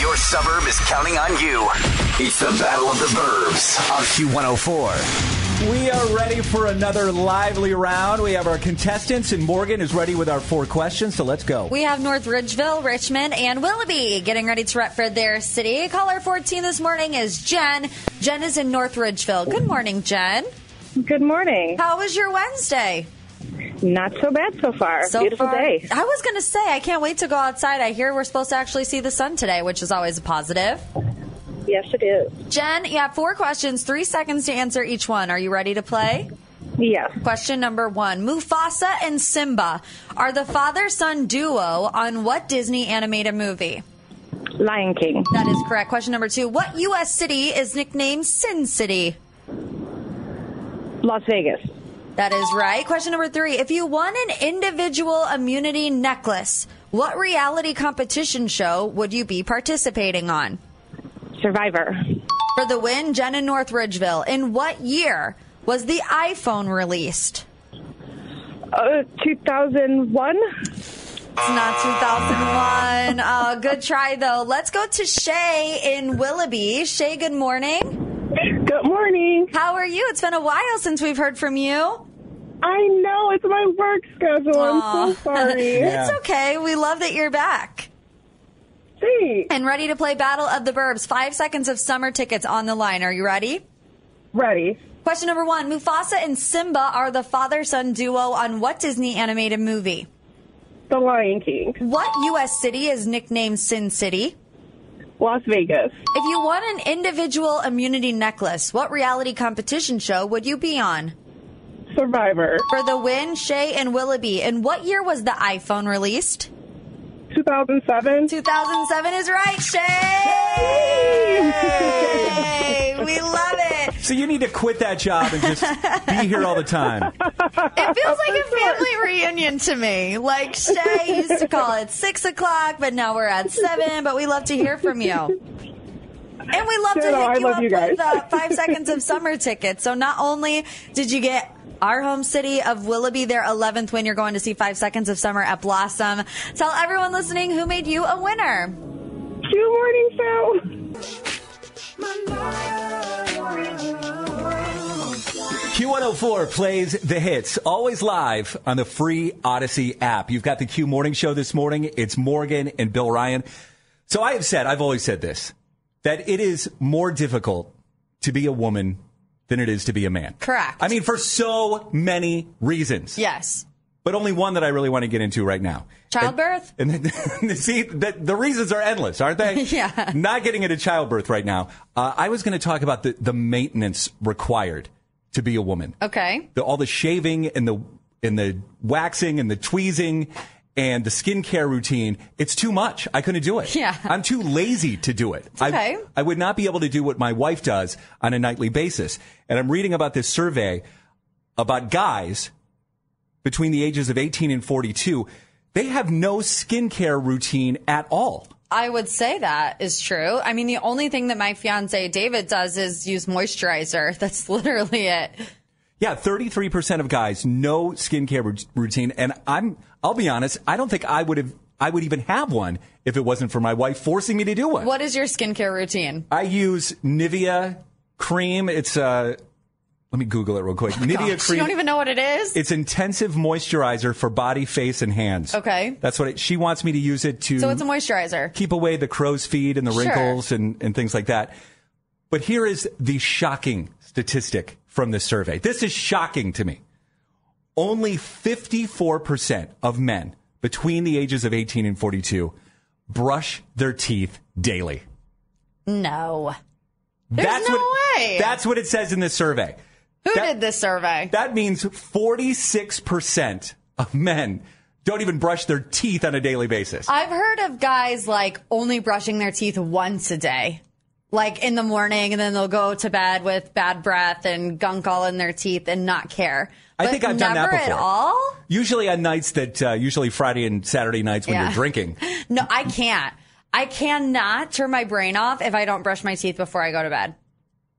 Your 0.00 0.16
suburb 0.16 0.62
is 0.68 0.78
counting 0.80 1.18
on 1.18 1.30
you. 1.42 1.68
It's 2.24 2.38
the 2.38 2.46
Battle 2.62 2.86
of 2.86 2.98
the 3.00 3.06
Burbs 3.06 3.78
on 3.90 4.04
Q104. 4.04 5.70
We 5.72 5.90
are 5.90 6.16
ready 6.16 6.40
for 6.40 6.66
another 6.66 7.10
lively 7.10 7.74
round. 7.74 8.22
We 8.22 8.34
have 8.34 8.46
our 8.46 8.58
contestants, 8.58 9.32
and 9.32 9.42
Morgan 9.42 9.80
is 9.80 9.92
ready 9.92 10.14
with 10.14 10.28
our 10.28 10.38
four 10.38 10.66
questions. 10.66 11.16
So 11.16 11.24
let's 11.24 11.42
go. 11.42 11.66
We 11.66 11.82
have 11.82 12.00
North 12.00 12.26
Ridgeville, 12.26 12.84
Richmond, 12.84 13.34
and 13.34 13.60
Willoughby 13.60 14.20
getting 14.20 14.46
ready 14.46 14.62
to 14.62 14.78
rep 14.78 14.94
for 14.94 15.10
their 15.10 15.40
city. 15.40 15.88
Caller 15.88 16.20
14 16.20 16.62
this 16.62 16.80
morning 16.80 17.14
is 17.14 17.42
Jen. 17.42 17.90
Jen 18.20 18.44
is 18.44 18.56
in 18.56 18.70
North 18.70 18.94
Ridgeville. 18.94 19.50
Good 19.50 19.66
morning, 19.66 20.04
Jen. 20.04 20.44
Good 21.04 21.22
morning. 21.22 21.76
How 21.76 21.98
was 21.98 22.14
your 22.14 22.32
Wednesday? 22.32 23.06
Not 23.82 24.12
so 24.20 24.30
bad 24.30 24.60
so 24.60 24.72
far. 24.72 25.06
So 25.06 25.20
Beautiful 25.20 25.46
far- 25.46 25.56
day. 25.58 25.86
I 25.90 26.04
was 26.04 26.22
going 26.22 26.34
to 26.36 26.42
say, 26.42 26.58
I 26.66 26.80
can't 26.80 27.00
wait 27.02 27.18
to 27.18 27.28
go 27.28 27.36
outside. 27.36 27.80
I 27.80 27.92
hear 27.92 28.12
we're 28.14 28.24
supposed 28.24 28.50
to 28.50 28.56
actually 28.56 28.84
see 28.84 29.00
the 29.00 29.10
sun 29.10 29.36
today, 29.36 29.62
which 29.62 29.82
is 29.82 29.92
always 29.92 30.18
a 30.18 30.22
positive. 30.22 30.80
Yes, 31.66 31.86
it 31.92 32.02
is. 32.02 32.32
Jen, 32.52 32.86
you 32.86 32.98
have 32.98 33.14
four 33.14 33.34
questions, 33.34 33.82
three 33.84 34.04
seconds 34.04 34.46
to 34.46 34.52
answer 34.52 34.82
each 34.82 35.08
one. 35.08 35.30
Are 35.30 35.38
you 35.38 35.50
ready 35.50 35.74
to 35.74 35.82
play? 35.82 36.30
Yes. 36.78 37.10
Question 37.22 37.60
number 37.60 37.88
one 37.88 38.22
Mufasa 38.26 38.90
and 39.02 39.20
Simba 39.20 39.82
are 40.16 40.32
the 40.32 40.44
father 40.44 40.88
son 40.88 41.26
duo 41.26 41.90
on 41.92 42.24
what 42.24 42.48
Disney 42.48 42.86
animated 42.86 43.34
movie? 43.34 43.82
Lion 44.52 44.94
King. 44.94 45.24
That 45.32 45.46
is 45.48 45.56
correct. 45.68 45.88
Question 45.88 46.12
number 46.12 46.28
two 46.28 46.48
What 46.48 46.78
U.S. 46.78 47.14
city 47.14 47.46
is 47.48 47.74
nicknamed 47.74 48.26
Sin 48.26 48.66
City? 48.66 49.16
Las 51.02 51.22
Vegas. 51.28 51.60
That 52.18 52.32
is 52.32 52.52
right. 52.52 52.84
Question 52.84 53.12
number 53.12 53.28
three. 53.28 53.58
If 53.58 53.70
you 53.70 53.86
won 53.86 54.12
an 54.12 54.48
individual 54.48 55.24
immunity 55.32 55.88
necklace, 55.88 56.66
what 56.90 57.16
reality 57.16 57.74
competition 57.74 58.48
show 58.48 58.86
would 58.86 59.12
you 59.12 59.24
be 59.24 59.44
participating 59.44 60.28
on? 60.28 60.58
Survivor. 61.40 61.96
For 62.56 62.66
the 62.66 62.76
win, 62.76 63.14
Jen 63.14 63.36
in 63.36 63.46
North 63.46 63.70
Ridgeville. 63.70 64.26
In 64.26 64.52
what 64.52 64.80
year 64.80 65.36
was 65.64 65.86
the 65.86 66.00
iPhone 66.10 66.66
released? 66.66 67.46
Uh, 68.72 69.04
2001. 69.22 70.36
It's 70.72 71.20
not 71.38 71.78
2001. 71.78 73.20
Uh, 73.28 73.54
good 73.60 73.80
try, 73.80 74.16
though. 74.16 74.44
Let's 74.44 74.70
go 74.70 74.84
to 74.88 75.06
Shay 75.06 75.96
in 75.96 76.18
Willoughby. 76.18 76.84
Shay, 76.84 77.16
good 77.16 77.32
morning. 77.32 77.80
Good 78.64 78.84
morning. 78.84 79.46
How 79.52 79.74
are 79.74 79.86
you? 79.86 80.04
It's 80.10 80.20
been 80.20 80.34
a 80.34 80.40
while 80.40 80.78
since 80.78 81.00
we've 81.00 81.16
heard 81.16 81.38
from 81.38 81.56
you. 81.56 82.07
I 82.62 82.88
know 82.88 83.30
it's 83.30 83.44
my 83.44 83.66
work 83.78 84.02
schedule. 84.16 84.60
I'm 84.60 85.14
so 85.14 85.20
sorry. 85.22 85.62
it's 85.62 86.10
okay. 86.18 86.58
We 86.58 86.74
love 86.74 87.00
that 87.00 87.12
you're 87.12 87.30
back. 87.30 87.90
Thanks. 89.00 89.54
And 89.54 89.64
ready 89.64 89.88
to 89.88 89.96
play 89.96 90.14
Battle 90.14 90.46
of 90.46 90.64
the 90.64 90.72
Burbs. 90.72 91.06
Five 91.06 91.34
seconds 91.34 91.68
of 91.68 91.78
summer 91.78 92.10
tickets 92.10 92.44
on 92.44 92.66
the 92.66 92.74
line. 92.74 93.02
Are 93.02 93.12
you 93.12 93.24
ready? 93.24 93.64
Ready. 94.32 94.78
Question 95.04 95.28
number 95.28 95.44
one 95.44 95.70
Mufasa 95.70 96.22
and 96.22 96.36
Simba 96.36 96.90
are 96.92 97.10
the 97.10 97.22
father 97.22 97.64
son 97.64 97.92
duo 97.92 98.32
on 98.32 98.60
what 98.60 98.80
Disney 98.80 99.14
animated 99.14 99.60
movie? 99.60 100.06
The 100.90 100.98
Lion 100.98 101.40
King. 101.40 101.74
What 101.78 102.10
U.S. 102.26 102.60
city 102.60 102.86
is 102.88 103.06
nicknamed 103.06 103.60
Sin 103.60 103.90
City? 103.90 104.36
Las 105.20 105.42
Vegas. 105.46 105.92
If 105.92 106.24
you 106.24 106.40
won 106.42 106.62
an 106.64 106.92
individual 106.92 107.60
immunity 107.60 108.12
necklace, 108.12 108.72
what 108.72 108.90
reality 108.90 109.32
competition 109.34 109.98
show 109.98 110.26
would 110.26 110.46
you 110.46 110.56
be 110.56 110.78
on? 110.80 111.12
Survivor. 111.98 112.58
For 112.70 112.82
the 112.84 112.96
win, 112.96 113.34
Shay 113.34 113.74
and 113.74 113.92
Willoughby. 113.92 114.40
In 114.40 114.62
what 114.62 114.84
year 114.84 115.02
was 115.02 115.24
the 115.24 115.32
iPhone 115.32 115.88
released? 115.88 116.48
2007. 117.34 118.28
2007 118.28 119.14
is 119.14 119.28
right, 119.28 119.60
Shay! 119.60 121.44
we 123.04 123.20
love 123.20 123.54
it. 123.56 123.94
So 124.02 124.14
you 124.14 124.26
need 124.28 124.42
to 124.42 124.48
quit 124.48 124.78
that 124.78 124.98
job 125.00 125.32
and 125.32 125.42
just 125.42 125.62
be 126.06 126.28
here 126.28 126.44
all 126.44 126.54
the 126.54 126.62
time. 126.62 127.12
It 127.12 127.96
feels 127.96 128.18
like 128.28 128.38
a 128.38 128.44
family 128.44 128.96
reunion 129.02 129.58
to 129.58 129.74
me. 129.74 130.18
Like 130.18 130.54
Shay 130.54 131.16
used 131.16 131.40
to 131.40 131.48
call 131.48 131.74
it 131.82 131.90
six 131.90 132.24
o'clock, 132.24 132.76
but 132.78 132.94
now 132.94 133.14
we're 133.14 133.26
at 133.26 133.50
seven. 133.50 134.04
But 134.04 134.14
we 134.14 134.26
love 134.26 134.44
to 134.44 134.56
hear 134.56 134.78
from 134.78 135.00
you. 135.00 135.42
And 136.50 136.66
we 136.66 136.78
love 136.78 136.94
to 136.94 137.00
No, 137.00 137.10
no, 137.10 137.20
hit 137.20 137.28
I 137.28 137.34
you 137.38 137.44
love 137.44 137.56
up 137.56 137.62
you 137.62 137.70
guys. 137.70 137.90
with 137.90 138.00
uh, 138.00 138.20
five 138.28 138.52
seconds 138.62 138.88
of 138.88 139.02
summer 139.02 139.36
tickets. 139.36 139.82
So 139.84 139.94
not 139.94 140.16
only 140.18 140.64
did 140.94 141.10
you 141.12 141.20
get 141.20 141.54
our 141.82 142.02
home 142.02 142.24
city 142.24 142.62
of 142.62 142.86
Willoughby 142.86 143.24
their 143.26 143.42
11th 143.44 143.92
win, 143.92 144.06
you're 144.06 144.14
going 144.14 144.34
to 144.34 144.40
see 144.40 144.54
five 144.54 144.76
seconds 144.76 145.08
of 145.08 145.18
summer 145.18 145.42
at 145.42 145.60
Blossom. 145.60 146.22
Tell 146.54 146.70
everyone 146.72 147.12
listening 147.12 147.50
who 147.52 147.66
made 147.66 147.86
you 147.86 148.04
a 148.04 148.20
winner. 148.20 148.74
Q 149.50 149.72
Morning 149.72 150.08
Show. 150.16 151.68
Q104 155.18 156.50
plays 156.50 156.92
the 157.00 157.18
hits, 157.20 157.58
always 157.58 158.02
live 158.02 158.56
on 158.66 158.76
the 158.76 158.84
free 158.84 159.32
Audacy 159.42 159.96
app. 160.00 160.30
You've 160.30 160.42
got 160.42 160.58
the 160.58 160.66
Q 160.66 160.86
Morning 160.86 161.12
Show 161.12 161.34
this 161.34 161.54
morning. 161.54 161.90
It's 161.96 162.16
Morgan 162.16 162.72
and 162.78 162.92
Bill 162.92 163.10
Ryan. 163.10 163.44
So 164.06 164.22
I 164.22 164.32
have 164.34 164.44
said, 164.44 164.66
I've 164.66 164.80
always 164.80 165.02
said 165.02 165.20
this, 165.20 165.52
that 166.02 166.28
it 166.28 166.40
is 166.40 166.70
more 166.78 167.12
difficult 167.12 167.74
to 168.22 168.32
be 168.32 168.46
a 168.46 168.52
woman 168.52 168.98
than 169.48 169.60
it 169.60 169.68
is 169.68 169.84
to 169.86 169.92
be 169.92 170.04
a 170.04 170.10
man. 170.10 170.34
Correct. 170.38 170.76
I 170.82 170.88
mean, 170.88 171.02
for 171.02 171.16
so 171.16 171.88
many 171.92 172.48
reasons. 172.60 173.16
Yes. 173.18 173.64
but 174.04 174.14
only 174.14 174.32
one 174.32 174.54
that 174.54 174.64
I 174.64 174.68
really 174.68 174.88
want 174.88 175.02
to 175.04 175.08
get 175.08 175.20
into 175.20 175.44
right 175.44 175.60
now. 175.60 175.86
Childbirth? 176.10 176.72
And 176.78 176.90
then, 176.90 177.56
see, 177.56 177.82
the, 177.82 178.14
the 178.18 178.34
reasons 178.36 178.72
are 178.72 178.80
endless, 178.80 179.20
aren't 179.20 179.38
they? 179.38 179.62
Yeah. 179.64 180.12
Not 180.14 180.42
getting 180.44 180.62
into 180.62 180.76
childbirth 180.76 181.28
right 181.28 181.44
now. 181.44 181.68
Uh, 181.96 182.14
I 182.16 182.28
was 182.30 182.42
going 182.42 182.52
to 182.52 182.58
talk 182.58 182.82
about 182.82 183.02
the, 183.02 183.14
the 183.20 183.32
maintenance 183.34 184.10
required 184.22 184.88
to 185.32 185.42
be 185.42 185.56
a 185.56 185.62
woman. 185.62 185.94
Okay. 186.00 186.48
The, 186.54 186.62
all 186.62 186.76
the 186.78 186.86
shaving 186.86 187.48
and 187.48 187.68
the 187.68 187.80
and 188.22 188.36
the 188.38 188.58
waxing 188.82 189.38
and 189.38 189.48
the 189.50 189.56
tweezing 189.56 190.28
and 190.78 191.04
the 191.04 191.10
skincare 191.10 191.68
routine. 191.68 192.16
It's 192.38 192.54
too 192.54 192.70
much. 192.70 193.08
I 193.12 193.20
couldn't 193.20 193.42
do 193.42 193.58
it. 193.58 193.74
Yeah. 193.74 193.96
I'm 194.04 194.22
too 194.22 194.40
lazy 194.40 194.96
to 194.98 195.12
do 195.12 195.34
it. 195.34 195.44
It's 195.52 195.60
okay. 195.60 195.96
I, 195.96 196.20
I 196.20 196.22
would 196.22 196.38
not 196.38 196.56
be 196.56 196.66
able 196.66 196.80
to 196.80 196.88
do 196.88 197.02
what 197.02 197.18
my 197.18 197.32
wife 197.32 197.64
does 197.64 197.96
on 198.22 198.32
a 198.32 198.38
nightly 198.38 198.68
basis. 198.68 199.18
And 199.48 199.58
I'm 199.58 199.70
reading 199.70 199.92
about 199.92 200.14
this 200.14 200.28
survey 200.28 200.84
about 201.58 201.90
guys 201.90 202.52
between 203.42 203.72
the 203.72 203.82
ages 203.82 204.08
of 204.08 204.16
18 204.16 204.52
and 204.52 204.64
42. 204.64 205.26
They 205.74 205.86
have 205.86 206.12
no 206.12 206.36
skincare 206.36 207.22
routine 207.22 207.78
at 207.88 208.06
all. 208.10 208.46
I 208.70 208.88
would 208.88 209.08
say 209.08 209.38
that 209.38 209.80
is 209.80 210.00
true. 210.00 210.38
I 210.38 210.52
mean, 210.52 210.68
the 210.68 210.76
only 210.76 211.08
thing 211.08 211.28
that 211.28 211.38
my 211.38 211.54
fiance 211.54 212.06
David 212.08 212.46
does 212.46 212.76
is 212.76 213.04
use 213.06 213.26
moisturizer. 213.26 214.16
That's 214.18 214.48
literally 214.48 215.08
it. 215.08 215.32
Yeah, 216.00 216.14
33% 216.14 217.00
of 217.00 217.08
guys 217.08 217.44
no 217.44 217.90
skincare 217.90 218.64
routine 218.74 219.10
and 219.12 219.32
I'm 219.46 219.76
I'll 220.02 220.14
be 220.14 220.28
honest, 220.28 220.58
I 220.66 220.76
don't 220.76 220.88
think 220.88 221.04
I 221.04 221.22
would 221.22 221.38
have 221.38 221.52
I 221.80 221.90
would 221.90 222.04
even 222.04 222.20
have 222.20 222.52
one 222.52 222.78
if 223.04 223.16
it 223.16 223.24
wasn't 223.24 223.52
for 223.52 223.60
my 223.60 223.74
wife 223.74 223.98
forcing 223.98 224.36
me 224.36 224.44
to 224.44 224.54
do 224.54 224.68
one. 224.68 224.84
What 224.84 225.00
is 225.00 225.14
your 225.16 225.26
skincare 225.26 225.72
routine? 225.72 226.24
I 226.30 226.42
use 226.42 226.92
Nivea 227.04 227.78
cream. 228.16 228.68
It's 228.68 228.96
uh 228.96 229.36
let 230.10 230.18
me 230.18 230.24
Google 230.24 230.56
it 230.56 230.62
real 230.62 230.74
quick. 230.74 230.94
Nivea 230.94 231.36
Gosh, 231.36 231.50
you 231.50 231.56
don't 231.56 231.70
even 231.70 231.84
know 231.84 231.96
what 231.98 232.08
it 232.08 232.18
is? 232.18 232.56
It's 232.56 232.70
intensive 232.70 233.32
moisturizer 233.32 234.14
for 234.16 234.30
body, 234.30 234.64
face, 234.64 235.02
and 235.02 235.12
hands. 235.12 235.54
Okay. 235.54 235.98
That's 236.00 236.18
what 236.18 236.28
it, 236.28 236.38
she 236.38 236.56
wants 236.56 236.82
me 236.82 236.92
to 236.92 236.98
use 236.98 237.26
it 237.26 237.42
to 237.42 237.58
So 237.60 237.68
it's 237.68 237.82
a 237.82 237.84
moisturizer. 237.84 238.54
keep 238.54 238.72
away 238.72 238.96
the 238.96 239.06
crow's 239.08 239.44
feet 239.44 239.76
and 239.76 239.86
the 239.86 239.92
Sure. 239.92 240.04
wrinkles 240.04 240.50
and, 240.50 240.82
and 240.82 240.94
things 240.94 241.12
like 241.12 241.26
that. 241.26 241.52
But 242.30 242.40
here 242.42 242.64
is 242.64 242.88
the 242.98 243.18
shocking 243.18 243.90
statistic 244.00 244.78
from 244.98 245.12
this 245.12 245.22
survey. 245.22 245.58
This 245.60 245.84
is 245.84 245.92
shocking 245.92 246.52
to 246.54 246.64
me. 246.64 246.80
Only 247.76 248.16
54% 248.16 249.68
of 249.80 250.00
men 250.00 250.34
between 250.60 251.04
the 251.04 251.18
ages 251.18 251.44
of 251.44 251.54
18 251.54 251.86
and 251.86 251.96
42 251.96 252.52
brush 253.08 253.62
their 253.76 253.92
teeth 253.92 254.40
daily. 254.60 255.04
No. 255.86 256.52
There's 257.30 257.46
that's 257.46 257.68
no 257.68 257.76
what, 257.76 258.16
way. 258.16 258.38
That's 258.40 258.66
what 258.66 258.76
it 258.76 258.88
says 258.88 259.12
in 259.12 259.20
this 259.20 259.34
survey. 259.34 259.76
Who 260.24 260.34
That- 260.34 260.54
did 260.54 260.60
this 260.60 260.80
survey? 260.80 261.28
That 261.30 261.54
means 261.54 261.84
46% 261.84 263.74
of 263.98 264.12
men 264.16 264.64
don't 265.04 265.20
even 265.20 265.38
brush 265.38 265.66
their 265.66 265.78
teeth 265.78 266.24
on 266.24 266.34
a 266.34 266.40
daily 266.40 266.66
basis. 266.66 267.08
I've 267.08 267.28
heard 267.28 267.60
of 267.60 267.78
guys 267.78 268.26
like 268.26 268.60
only 268.68 268.98
brushing 268.98 269.38
their 269.38 269.52
teeth 269.52 269.78
once 269.78 270.32
a 270.32 270.38
day. 270.38 270.82
Like 271.30 271.62
in 271.62 271.74
the 271.74 271.82
morning, 271.82 272.32
and 272.32 272.40
then 272.40 272.54
they'll 272.54 272.68
go 272.68 272.94
to 272.94 273.10
bed 273.10 273.44
with 273.44 273.74
bad 273.74 274.02
breath 274.02 274.46
and 274.46 274.78
gunk 274.78 275.06
all 275.06 275.26
in 275.26 275.36
their 275.36 275.52
teeth 275.52 275.86
and 275.86 276.06
not 276.06 276.30
care. 276.30 276.70
I 276.98 277.04
But 277.04 277.10
think 277.10 277.24
I've 277.24 277.36
done 277.36 277.52
that 277.54 277.70
before. 277.70 277.84
at 277.84 277.92
all? 277.92 278.56
Usually 278.66 279.08
on 279.10 279.20
nights 279.20 279.52
that, 279.52 279.82
uh, 279.82 279.92
usually 279.92 280.30
Friday 280.30 280.64
and 280.64 280.86
Saturday 280.86 281.22
nights 281.22 281.46
when 281.46 281.54
Yeah. 281.56 281.64
you're 281.64 281.72
drinking. 281.74 282.16
No, 282.48 282.62
I 282.70 282.84
can't. 282.84 283.34
I 283.74 283.84
cannot 283.84 284.72
turn 284.72 284.90
my 284.90 285.04
brain 285.04 285.36
off 285.36 285.60
if 285.60 285.74
I 285.74 285.84
don't 285.84 286.02
brush 286.02 286.24
my 286.24 286.34
teeth 286.34 286.56
before 286.56 286.82
I 286.82 286.92
go 286.92 287.02
to 287.02 287.10
bed. 287.10 287.34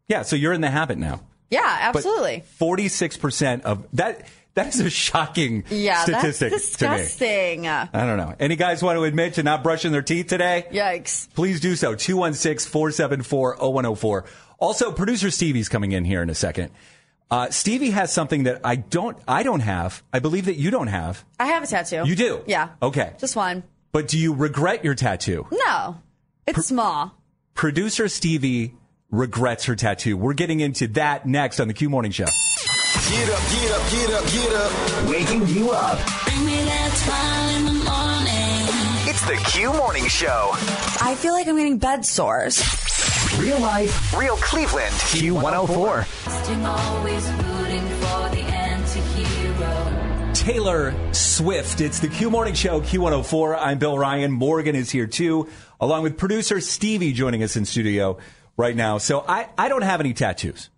Yeah, 0.07 0.23
so 0.23 0.35
you're 0.35 0.53
in 0.53 0.61
the 0.61 0.71
habit 0.71 0.97
now. 0.97 1.21
Yeah, 1.51 1.61
absolutely. 1.81 2.43
46% 2.59 3.61
of 3.61 3.85
that, 3.93 4.25
that 4.55 4.67
is 4.67 4.79
a 4.79 4.89
shocking 4.89 5.63
yeah, 5.69 6.03
statistic 6.03 6.51
that's 6.51 6.75
to 6.77 6.89
me. 6.89 6.97
disgusting. 6.97 7.67
I 7.67 7.87
don't 7.93 8.17
know. 8.17 8.35
Any 8.39 8.55
guys 8.55 8.83
want 8.83 8.97
to 8.97 9.03
admit 9.03 9.35
to 9.35 9.43
not 9.43 9.63
brushing 9.63 9.91
their 9.91 10.01
teeth 10.01 10.27
today? 10.27 10.65
Yikes. 10.71 11.33
Please 11.33 11.59
do 11.59 11.75
so. 11.75 11.95
216 11.95 12.69
474 12.69 13.57
0104. 13.57 14.25
Also, 14.57 14.91
producer 14.91 15.31
Stevie's 15.31 15.69
coming 15.69 15.91
in 15.93 16.03
here 16.03 16.21
in 16.21 16.29
a 16.29 16.35
second. 16.35 16.71
Uh, 17.31 17.49
Stevie 17.51 17.91
has 17.91 18.11
something 18.11 18.43
that 18.43 18.61
I 18.63 18.75
don't, 18.75 19.17
I 19.27 19.43
don't 19.43 19.59
have. 19.59 20.03
I 20.11 20.19
believe 20.19 20.45
that 20.45 20.55
you 20.55 20.71
don't 20.71 20.87
have. 20.87 21.23
I 21.39 21.45
have 21.47 21.63
a 21.63 21.67
tattoo. 21.67 22.03
You 22.05 22.15
do? 22.15 22.43
Yeah. 22.47 22.69
Okay. 22.81 23.13
Just 23.19 23.35
one. 23.35 23.63
But 23.91 24.07
do 24.07 24.17
you 24.17 24.33
regret 24.33 24.83
your 24.83 24.95
tattoo? 24.95 25.47
No. 25.51 25.97
It's 26.47 26.65
small. 26.67 27.15
Producer 27.53 28.07
Stevie 28.07 28.73
regrets 29.11 29.65
her 29.65 29.75
tattoo. 29.75 30.17
We're 30.17 30.33
getting 30.33 30.59
into 30.59 30.87
that 30.89 31.27
next 31.27 31.59
on 31.59 31.67
the 31.67 31.73
Q 31.73 31.89
Morning 31.89 32.11
Show. 32.11 32.25
Get 32.89 33.29
up, 33.29 33.39
get 33.51 33.71
up, 33.71 33.91
get 33.91 34.09
up, 34.11 34.25
get 34.31 34.53
up. 34.53 34.71
Waking 35.09 35.47
you 35.47 35.71
up. 35.71 35.99
Bring 36.25 36.45
me 36.45 36.63
that 36.63 36.91
smile 36.93 37.49
in 37.57 37.65
the 37.65 37.73
morning. 37.85 38.65
It's 39.07 39.21
the 39.25 39.35
Q 39.51 39.73
Morning 39.73 40.07
Show. 40.07 40.51
I 41.01 41.15
feel 41.15 41.33
like 41.33 41.47
I'm 41.47 41.55
getting 41.55 41.77
bed 41.77 42.03
sores. 42.03 42.63
Real 43.37 43.59
life, 43.59 44.17
real 44.17 44.37
Cleveland. 44.37 44.93
Q104. 44.95 46.65
Always 46.65 47.31
rooting 47.31 47.87
for 47.87 48.29
the 48.35 48.41
anti-hero. 48.41 50.33
Taylor 50.33 51.13
Swift. 51.13 51.81
It's 51.81 51.99
the 51.99 52.07
Q 52.07 52.31
Morning 52.31 52.55
Show, 52.55 52.81
Q104. 52.81 53.55
I'm 53.59 53.77
Bill 53.77 53.99
Ryan. 53.99 54.31
Morgan 54.31 54.75
is 54.75 54.89
here 54.89 55.05
too, 55.05 55.47
along 55.79 56.01
with 56.03 56.17
producer 56.17 56.59
Stevie 56.59 57.13
joining 57.13 57.43
us 57.43 57.55
in 57.55 57.65
studio 57.65 58.17
right 58.57 58.75
now. 58.75 58.97
So 58.97 59.23
I, 59.27 59.47
I 59.59 59.69
don't 59.69 59.83
have 59.83 59.99
any 59.99 60.13
tattoos. 60.13 60.69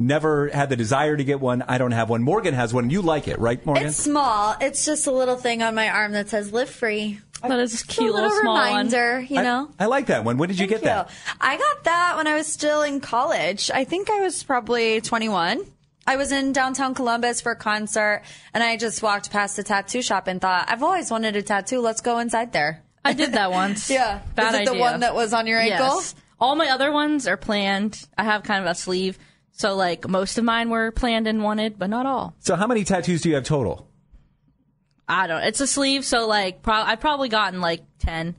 Never 0.00 0.48
had 0.48 0.70
the 0.70 0.76
desire 0.76 1.14
to 1.14 1.22
get 1.24 1.40
one. 1.40 1.62
I 1.68 1.76
don't 1.76 1.92
have 1.92 2.08
one. 2.08 2.22
Morgan 2.22 2.54
has 2.54 2.72
one. 2.72 2.88
You 2.88 3.02
like 3.02 3.28
it, 3.28 3.38
right, 3.38 3.64
Morgan? 3.66 3.88
It's 3.88 3.96
small. 3.98 4.56
It's 4.58 4.86
just 4.86 5.06
a 5.06 5.12
little 5.12 5.36
thing 5.36 5.62
on 5.62 5.74
my 5.74 5.90
arm 5.90 6.12
that 6.12 6.30
says 6.30 6.52
"Live 6.54 6.70
Free." 6.70 7.20
That 7.42 7.58
is 7.60 7.72
a 7.72 7.74
It's 7.74 7.82
cute 7.82 8.10
a 8.10 8.12
little, 8.14 8.28
little 8.30 8.42
small 8.42 8.54
one. 8.54 8.68
reminder, 8.86 9.20
you 9.20 9.42
know. 9.42 9.68
I, 9.78 9.86
like 9.86 10.06
that 10.06 10.24
one. 10.24 10.38
When 10.38 10.48
did 10.48 10.58
you 10.58 10.66
get 10.66 10.82
that? 10.84 11.10
I 11.40 11.56
got 11.58 11.84
that 11.84 12.14
when 12.16 12.26
I 12.26 12.34
was 12.34 12.46
still 12.46 12.80
in 12.82 13.00
college. 13.00 13.70
I 13.72 13.84
think 13.84 14.08
I 14.10 14.20
was 14.20 14.42
probably 14.42 15.00
21. 15.02 15.64
I 16.06 16.16
was 16.16 16.32
in 16.32 16.52
downtown 16.52 16.94
Columbus 16.94 17.42
for 17.42 17.52
a 17.52 17.56
concert, 17.56 18.22
and 18.54 18.64
I 18.64 18.78
just 18.78 19.02
walked 19.02 19.30
past 19.30 19.56
the 19.56 19.62
tattoo 19.62 20.00
shop 20.00 20.28
and 20.28 20.40
thought, 20.40 20.64
"I've 20.70 20.82
always 20.82 21.10
wanted 21.10 21.36
a 21.36 21.42
tattoo. 21.42 21.80
Let's 21.80 22.00
go 22.00 22.18
inside 22.20 22.52
there." 22.52 22.82
I 23.04 23.12
did 23.12 23.32
that 23.34 23.50
once. 23.50 23.90
Yeah. 23.90 24.20
Bad 24.34 24.54
Is 24.54 24.60
it 24.60 24.72
the 24.72 24.78
one 24.78 25.00
that 25.00 25.14
was 25.14 25.34
on 25.34 25.46
your 25.46 25.58
ankle? 25.58 25.96
Yes. 25.96 26.14
All 26.40 26.56
my 26.56 26.68
other 26.70 26.90
ones 26.90 27.26
are 27.28 27.36
planned. 27.36 28.02
I 28.16 28.24
have 28.24 28.42
kind 28.44 28.64
of 28.64 28.70
a 28.70 28.74
sleeve. 28.74 29.18
So, 29.60 29.74
like, 29.76 30.08
most 30.08 30.38
of 30.38 30.44
mine 30.44 30.70
were 30.70 30.90
planned 30.90 31.26
and 31.26 31.42
wanted, 31.42 31.78
but 31.78 31.90
not 31.90 32.06
all. 32.06 32.34
So 32.38 32.56
how 32.56 32.66
many 32.66 32.82
tattoos 32.82 33.20
do 33.20 33.28
you 33.28 33.34
have 33.34 33.44
total? 33.44 33.86
I 35.06 35.26
don't 35.26 35.42
It's 35.42 35.60
a 35.60 35.66
sleeve, 35.66 36.06
so, 36.06 36.26
like, 36.26 36.62
pro- 36.62 36.72
I've 36.76 37.00
probably 37.00 37.28
gotten, 37.28 37.60
like, 37.60 37.82
10. 37.98 38.36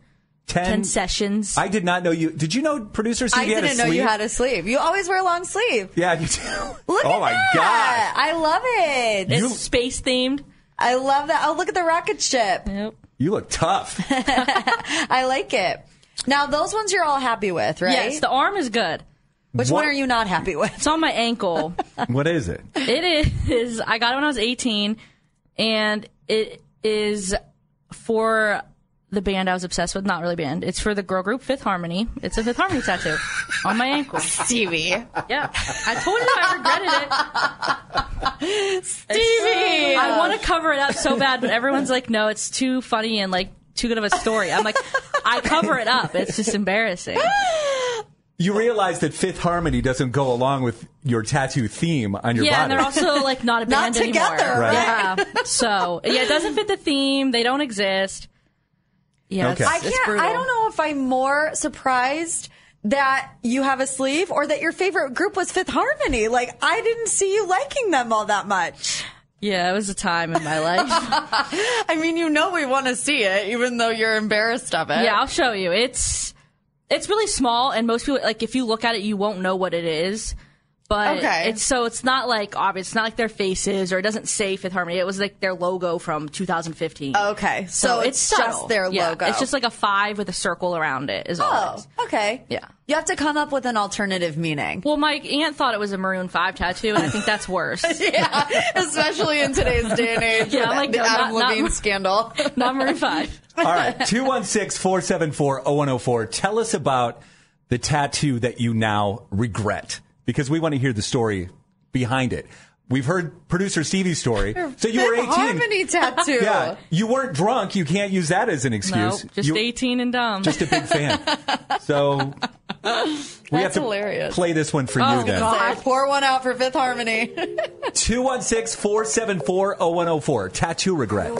Ten? 0.47 0.65
10 0.65 0.83
sessions. 0.83 1.59
I 1.59 1.67
did 1.67 1.85
not 1.85 2.01
know 2.01 2.09
you. 2.09 2.31
Did 2.31 2.55
you 2.55 2.63
know 2.63 2.85
producer 2.85 3.25
I 3.25 3.27
Stevie 3.27 3.53
had 3.53 3.63
a 3.63 3.67
didn't 3.67 3.77
know 3.77 3.83
sleeve? 3.85 3.93
you 3.97 4.01
had 4.01 4.19
a 4.21 4.29
sleeve. 4.29 4.67
You 4.67 4.79
always 4.79 5.07
wear 5.07 5.19
a 5.19 5.23
long 5.23 5.45
sleeve. 5.45 5.91
Yeah, 5.95 6.13
you 6.19 6.25
do. 6.25 6.41
Look 6.87 7.05
oh 7.05 7.13
at 7.13 7.19
my 7.21 7.31
that. 7.33 7.51
gosh. 7.53 8.13
I 8.15 8.33
love 8.33 8.61
it. 8.65 9.31
It's 9.31 9.59
space 9.59 10.01
themed. 10.01 10.43
I 10.79 10.95
love 10.95 11.27
that. 11.27 11.43
Oh, 11.45 11.53
look 11.53 11.67
at 11.69 11.75
the 11.75 11.83
rocket 11.83 12.19
ship. 12.19 12.63
Yep. 12.65 12.95
You 13.19 13.29
look 13.29 13.49
tough. 13.51 14.03
I 14.09 15.25
like 15.27 15.53
it. 15.53 15.79
Now, 16.25 16.47
those 16.47 16.73
ones 16.73 16.91
you're 16.91 17.03
all 17.03 17.19
happy 17.19 17.51
with, 17.51 17.79
right? 17.83 17.91
Yes, 17.93 18.19
the 18.19 18.29
arm 18.29 18.55
is 18.55 18.69
good. 18.69 19.03
Which 19.53 19.69
What- 19.69 19.81
one 19.81 19.85
are 19.89 19.93
you 19.93 20.07
not 20.07 20.27
happy 20.27 20.55
with? 20.55 20.73
It's 20.75 20.87
on 20.87 20.99
my 20.99 21.11
ankle. 21.11 21.73
what 22.07 22.27
is 22.27 22.47
it? 22.49 22.61
it 22.75 23.27
is. 23.49 23.81
I 23.81 23.97
got 23.97 24.13
it 24.13 24.15
when 24.15 24.23
I 24.23 24.27
was 24.27 24.37
18, 24.37 24.97
and 25.57 26.07
it 26.27 26.61
is 26.83 27.35
for 27.91 28.61
the 29.09 29.21
band 29.21 29.49
I 29.49 29.53
was 29.53 29.65
obsessed 29.65 29.93
with. 29.93 30.05
Not 30.05 30.21
really 30.21 30.37
band. 30.37 30.63
It's 30.63 30.79
for 30.79 30.95
the 30.95 31.03
girl 31.03 31.21
group 31.21 31.41
Fifth 31.41 31.61
Harmony. 31.63 32.07
It's 32.23 32.37
a 32.37 32.43
Fifth 32.45 32.55
Harmony 32.55 32.81
tattoo 32.81 33.17
on 33.65 33.75
my 33.77 33.87
ankle. 33.87 34.19
Stevie. 34.21 34.95
Yeah, 35.29 35.51
I 35.85 35.95
told 36.01 36.21
you 36.21 36.27
I 36.37 36.55
regretted 38.39 38.79
it. 38.79 38.85
Stevie! 38.85 39.95
I 39.97 40.17
want 40.17 40.39
to 40.39 40.45
cover 40.47 40.71
it 40.71 40.79
up 40.79 40.93
so 40.93 41.19
bad, 41.19 41.41
but 41.41 41.49
everyone's 41.49 41.89
like, 41.89 42.09
no, 42.09 42.27
it's 42.29 42.49
too 42.49 42.81
funny 42.81 43.19
and 43.19 43.31
like 43.33 43.49
too 43.75 43.89
good 43.89 43.97
of 43.97 44.03
a 44.05 44.09
story. 44.11 44.51
I'm 44.51 44.63
like, 44.63 44.77
I 45.25 45.41
cover 45.41 45.77
it 45.77 45.87
up. 45.89 46.15
It's 46.15 46.37
just 46.37 46.55
embarrassing. 46.55 47.19
You 48.41 48.57
realize 48.57 48.99
that 48.99 49.13
Fifth 49.13 49.39
Harmony 49.39 49.81
doesn't 49.81 50.11
go 50.11 50.31
along 50.31 50.63
with 50.63 50.87
your 51.03 51.21
tattoo 51.23 51.67
theme 51.67 52.15
on 52.15 52.35
your 52.35 52.45
body. 52.45 52.47
yeah, 52.47 52.63
and 52.63 52.71
they're 52.71 52.81
also 52.81 53.21
like 53.23 53.43
not 53.43 53.63
a 53.63 53.65
Not 53.69 53.93
band 53.93 53.95
together, 53.95 54.35
anymore. 54.35 54.59
right? 54.61 54.73
Yeah. 54.73 55.15
So 55.45 56.01
yeah, 56.03 56.23
it 56.23 56.27
doesn't 56.29 56.55
fit 56.55 56.67
the 56.67 56.77
theme. 56.77 57.31
They 57.31 57.43
don't 57.43 57.61
exist. 57.61 58.27
Yeah, 59.29 59.51
Okay. 59.51 59.63
it's, 59.63 59.71
I 59.71 59.79
can't. 59.79 60.05
brutal. 60.05 60.25
I 60.25 60.33
don't 60.33 60.47
know 60.47 60.67
if 60.69 60.79
I'm 60.79 60.97
more 60.99 61.51
surprised 61.53 62.49
that 62.85 63.31
you 63.43 63.63
have 63.63 63.79
a 63.79 63.87
sleeve 63.87 64.31
or 64.31 64.45
that 64.47 64.59
your 64.59 64.71
favorite 64.71 65.13
group 65.13 65.35
was 65.35 65.51
Fifth 65.51 65.69
Harmony. 65.69 66.27
Like 66.27 66.57
I 66.63 66.81
didn't 66.81 67.07
see 67.09 67.33
you 67.33 67.47
liking 67.47 67.91
them 67.91 68.11
all 68.11 68.25
that 68.25 68.47
much. 68.47 69.03
Yeah, 69.39 69.69
it 69.69 69.73
was 69.73 69.89
a 69.89 69.95
time 69.95 70.35
in 70.35 70.43
my 70.43 70.59
life. 70.59 70.85
I 70.89 71.97
mean, 71.99 72.15
you 72.17 72.29
know 72.29 72.51
we 72.51 72.65
want 72.65 72.87
to 72.87 72.95
see 72.95 73.23
it, 73.23 73.49
even 73.49 73.77
though 73.77 73.89
you're 73.89 74.15
embarrassed 74.15 74.75
of 74.75 74.89
it. 74.91 75.03
yeah, 75.03 75.19
I'll 75.19 75.27
show 75.27 75.51
you. 75.53 75.71
It's 75.71 76.33
it's 76.91 77.09
really 77.09 77.27
small, 77.27 77.71
and 77.71 77.87
most 77.87 78.05
people 78.05 78.21
like 78.21 78.43
if 78.43 78.53
you 78.53 78.65
look 78.65 78.83
at 78.83 78.95
it, 78.95 79.01
you 79.01 79.17
won't 79.17 79.39
know 79.39 79.55
what 79.55 79.73
it 79.73 79.85
is. 79.85 80.35
But 80.91 81.19
Okay. 81.19 81.47
it's 81.47 81.63
so 81.63 81.85
it's 81.85 82.03
not 82.03 82.27
like 82.27 82.57
obvious. 82.57 82.89
It's 82.89 82.95
not 82.95 83.05
like 83.05 83.15
their 83.15 83.29
faces 83.29 83.93
or 83.93 83.99
it 83.99 84.01
doesn't 84.01 84.27
say 84.27 84.57
Fifth 84.57 84.73
Harmony. 84.73 84.97
It 84.97 85.05
was 85.05 85.21
like 85.21 85.39
their 85.39 85.53
logo 85.53 85.99
from 85.99 86.27
2015. 86.27 87.15
Okay, 87.15 87.65
so 87.69 88.01
it's 88.01 88.19
subtle. 88.19 88.45
just 88.45 88.67
their 88.67 88.91
Yeah, 88.91 89.07
logo. 89.07 89.25
It's 89.27 89.39
just 89.39 89.53
like 89.53 89.63
a 89.63 89.69
five 89.69 90.17
with 90.17 90.27
a 90.27 90.33
circle 90.33 90.75
around 90.75 91.09
it. 91.09 91.27
Is 91.29 91.39
all. 91.39 91.49
it 91.49 91.69
oh, 91.71 91.75
is. 91.75 91.87
Oh, 91.97 92.03
okay. 92.07 92.43
Yeah. 92.49 92.67
You 92.87 92.95
have 92.95 93.05
to 93.05 93.15
come 93.15 93.37
up 93.37 93.53
with 93.53 93.65
an 93.65 93.77
alternative 93.77 94.35
meaning. 94.35 94.81
Well, 94.83 94.97
my 94.97 95.13
aunt 95.13 95.55
thought 95.55 95.73
it 95.73 95.79
was 95.79 95.93
a 95.93 95.97
maroon 95.97 96.27
five 96.27 96.55
tattoo, 96.55 96.89
and 96.89 96.97
I 96.97 97.07
think 97.07 97.23
that's 97.23 97.47
worse. 97.47 97.85
yeah, 98.01 98.49
especially 98.75 99.39
in 99.39 99.53
today's 99.53 99.93
day 99.93 100.13
and 100.15 100.23
age. 100.25 100.53
Yeah, 100.53 100.69
I'm 100.69 100.75
like, 100.75 100.91
the 100.91 100.97
no, 100.97 101.05
Adam 101.05 101.31
not- 101.31 101.39
not- 101.39 101.49
Levine 101.51 101.69
scandal. 101.69 102.33
Not 102.57 102.75
maroon 102.75 102.95
five. 102.95 103.41
All 103.57 103.63
right, 103.63 103.97
216 104.07 104.77
474 104.77 105.61
0104. 105.61 106.25
Tell 106.25 106.59
us 106.59 106.73
about 106.73 107.21
the 107.69 107.77
tattoo 107.77 108.39
that 108.41 108.59
you 108.59 108.73
now 108.73 109.23
regret 109.31 110.01
because 110.25 110.49
we 110.49 110.59
want 110.59 110.73
to 110.73 110.79
hear 110.79 110.93
the 110.93 111.01
story 111.01 111.49
behind 111.91 112.33
it. 112.33 112.45
We've 112.89 113.05
heard 113.05 113.47
producer 113.47 113.85
Stevie's 113.85 114.19
story. 114.19 114.53
So 114.75 114.89
you 114.89 115.05
were 115.05 115.13
18. 115.15 115.25
Harmony 115.29 115.85
tattoo. 115.85 116.39
Yeah, 116.41 116.75
you 116.89 117.07
weren't 117.07 117.31
drunk. 117.33 117.73
You 117.75 117.85
can't 117.85 118.11
use 118.11 118.27
that 118.29 118.49
as 118.49 118.65
an 118.65 118.73
excuse. 118.73 119.23
No, 119.23 119.29
just 119.33 119.47
You- 119.47 119.55
18 119.55 120.01
and 120.01 120.11
dumb. 120.11 120.43
Just 120.43 120.61
a 120.61 120.65
big 120.65 120.83
fan. 120.83 121.21
So 121.79 122.33
we 123.49 123.59
have 123.61 123.71
to 123.73 123.81
hilarious. 123.81 124.35
play 124.35 124.51
this 124.51 124.73
one 124.73 124.87
for 124.87 125.01
Oh, 125.01 125.19
you 125.19 125.25
then. 125.25 125.39
God. 125.39 125.77
Pour 125.77 126.05
one 126.09 126.25
out 126.25 126.43
for 126.43 126.53
Fifth 126.53 126.73
Harmony. 126.73 127.27
216 127.93 128.81
474 128.81 129.77
0104. 129.79 130.49
Tattoo 130.49 130.95
regret. 130.97 131.31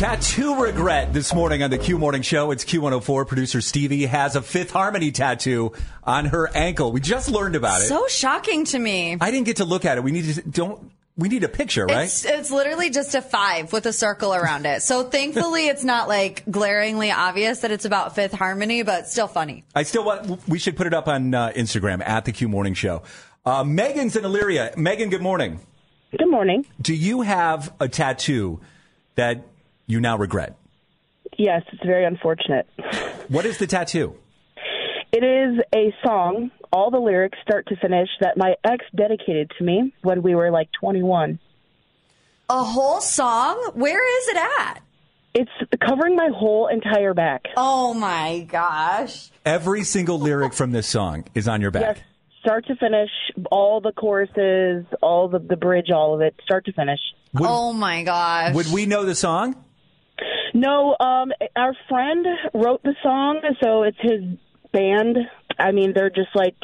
Tattoo 0.00 0.54
regret 0.54 1.12
this 1.12 1.34
morning 1.34 1.62
on 1.62 1.68
the 1.68 1.76
Q 1.76 1.98
Morning 1.98 2.22
Show. 2.22 2.52
It's 2.52 2.64
Q104. 2.64 3.28
Producer 3.28 3.60
Stevie 3.60 4.06
has 4.06 4.34
a 4.34 4.40
Fifth 4.40 4.70
Harmony 4.70 5.12
tattoo 5.12 5.72
on 6.02 6.24
her 6.24 6.48
ankle. 6.54 6.90
We 6.90 7.02
just 7.02 7.30
learned 7.30 7.54
about 7.54 7.82
it. 7.82 7.84
so 7.84 8.08
shocking 8.08 8.64
to 8.64 8.78
me. 8.78 9.18
I 9.20 9.30
didn't 9.30 9.44
get 9.44 9.58
to 9.58 9.66
look 9.66 9.84
at 9.84 9.98
it. 9.98 10.00
We 10.02 10.10
need 10.10 10.36
to 10.36 10.40
don't. 10.40 10.90
We 11.18 11.28
need 11.28 11.44
a 11.44 11.50
picture, 11.50 11.84
right? 11.84 12.04
It's, 12.04 12.24
it's 12.24 12.50
literally 12.50 12.88
just 12.88 13.14
a 13.14 13.20
five 13.20 13.74
with 13.74 13.84
a 13.84 13.92
circle 13.92 14.34
around 14.34 14.64
it. 14.64 14.80
So 14.80 15.04
thankfully, 15.04 15.66
it's 15.66 15.84
not 15.84 16.08
like 16.08 16.44
glaringly 16.50 17.10
obvious 17.10 17.60
that 17.60 17.70
it's 17.70 17.84
about 17.84 18.14
Fifth 18.14 18.32
Harmony, 18.32 18.82
but 18.82 19.06
still 19.06 19.28
funny. 19.28 19.64
I 19.74 19.82
still 19.82 20.04
want. 20.06 20.48
We 20.48 20.58
should 20.58 20.78
put 20.78 20.86
it 20.86 20.94
up 20.94 21.08
on 21.08 21.34
uh, 21.34 21.52
Instagram 21.54 22.00
at 22.00 22.24
the 22.24 22.32
Q 22.32 22.48
Morning 22.48 22.72
Show. 22.72 23.02
Uh, 23.44 23.64
Megan's 23.64 24.16
in 24.16 24.24
Elyria. 24.24 24.74
Megan, 24.78 25.10
good 25.10 25.20
morning. 25.20 25.60
Good 26.10 26.30
morning. 26.30 26.64
Do 26.80 26.94
you 26.94 27.20
have 27.20 27.74
a 27.78 27.86
tattoo 27.86 28.60
that 29.16 29.44
you 29.90 30.00
now 30.00 30.16
regret? 30.16 30.56
Yes, 31.36 31.62
it's 31.72 31.84
very 31.84 32.04
unfortunate. 32.04 32.66
What 33.28 33.44
is 33.44 33.58
the 33.58 33.66
tattoo? 33.66 34.14
It 35.12 35.24
is 35.24 35.60
a 35.74 35.94
song, 36.04 36.50
all 36.72 36.90
the 36.90 36.98
lyrics 36.98 37.38
start 37.42 37.66
to 37.68 37.76
finish, 37.76 38.08
that 38.20 38.36
my 38.36 38.54
ex 38.64 38.84
dedicated 38.94 39.50
to 39.58 39.64
me 39.64 39.92
when 40.02 40.22
we 40.22 40.34
were 40.34 40.50
like 40.50 40.68
21. 40.80 41.38
A 42.48 42.64
whole 42.64 43.00
song? 43.00 43.72
Where 43.74 44.18
is 44.18 44.28
it 44.28 44.36
at? 44.36 44.82
It's 45.34 45.50
covering 45.86 46.16
my 46.16 46.30
whole 46.34 46.66
entire 46.66 47.14
back. 47.14 47.42
Oh 47.56 47.94
my 47.94 48.46
gosh. 48.48 49.30
Every 49.44 49.84
single 49.84 50.18
lyric 50.18 50.52
from 50.52 50.72
this 50.72 50.88
song 50.88 51.24
is 51.34 51.46
on 51.46 51.60
your 51.60 51.70
back. 51.70 51.96
Yes, 51.96 51.98
start 52.40 52.66
to 52.66 52.76
finish, 52.76 53.10
all 53.50 53.80
the 53.80 53.92
choruses, 53.92 54.84
all 55.00 55.28
the, 55.28 55.38
the 55.38 55.56
bridge, 55.56 55.90
all 55.90 56.14
of 56.14 56.20
it, 56.20 56.34
start 56.44 56.64
to 56.66 56.72
finish. 56.72 57.00
oh 57.38 57.72
my 57.72 58.02
gosh. 58.02 58.54
Would 58.54 58.72
we 58.72 58.86
know 58.86 59.04
the 59.04 59.14
song? 59.14 59.64
No, 60.54 60.96
um, 60.98 61.32
our 61.56 61.74
friend 61.88 62.26
wrote 62.54 62.82
the 62.82 62.94
song, 63.02 63.40
so 63.62 63.82
it's 63.84 63.98
his 64.00 64.22
band. 64.72 65.16
I 65.58 65.72
mean, 65.72 65.92
they're 65.94 66.10
just 66.10 66.34
like 66.34 66.56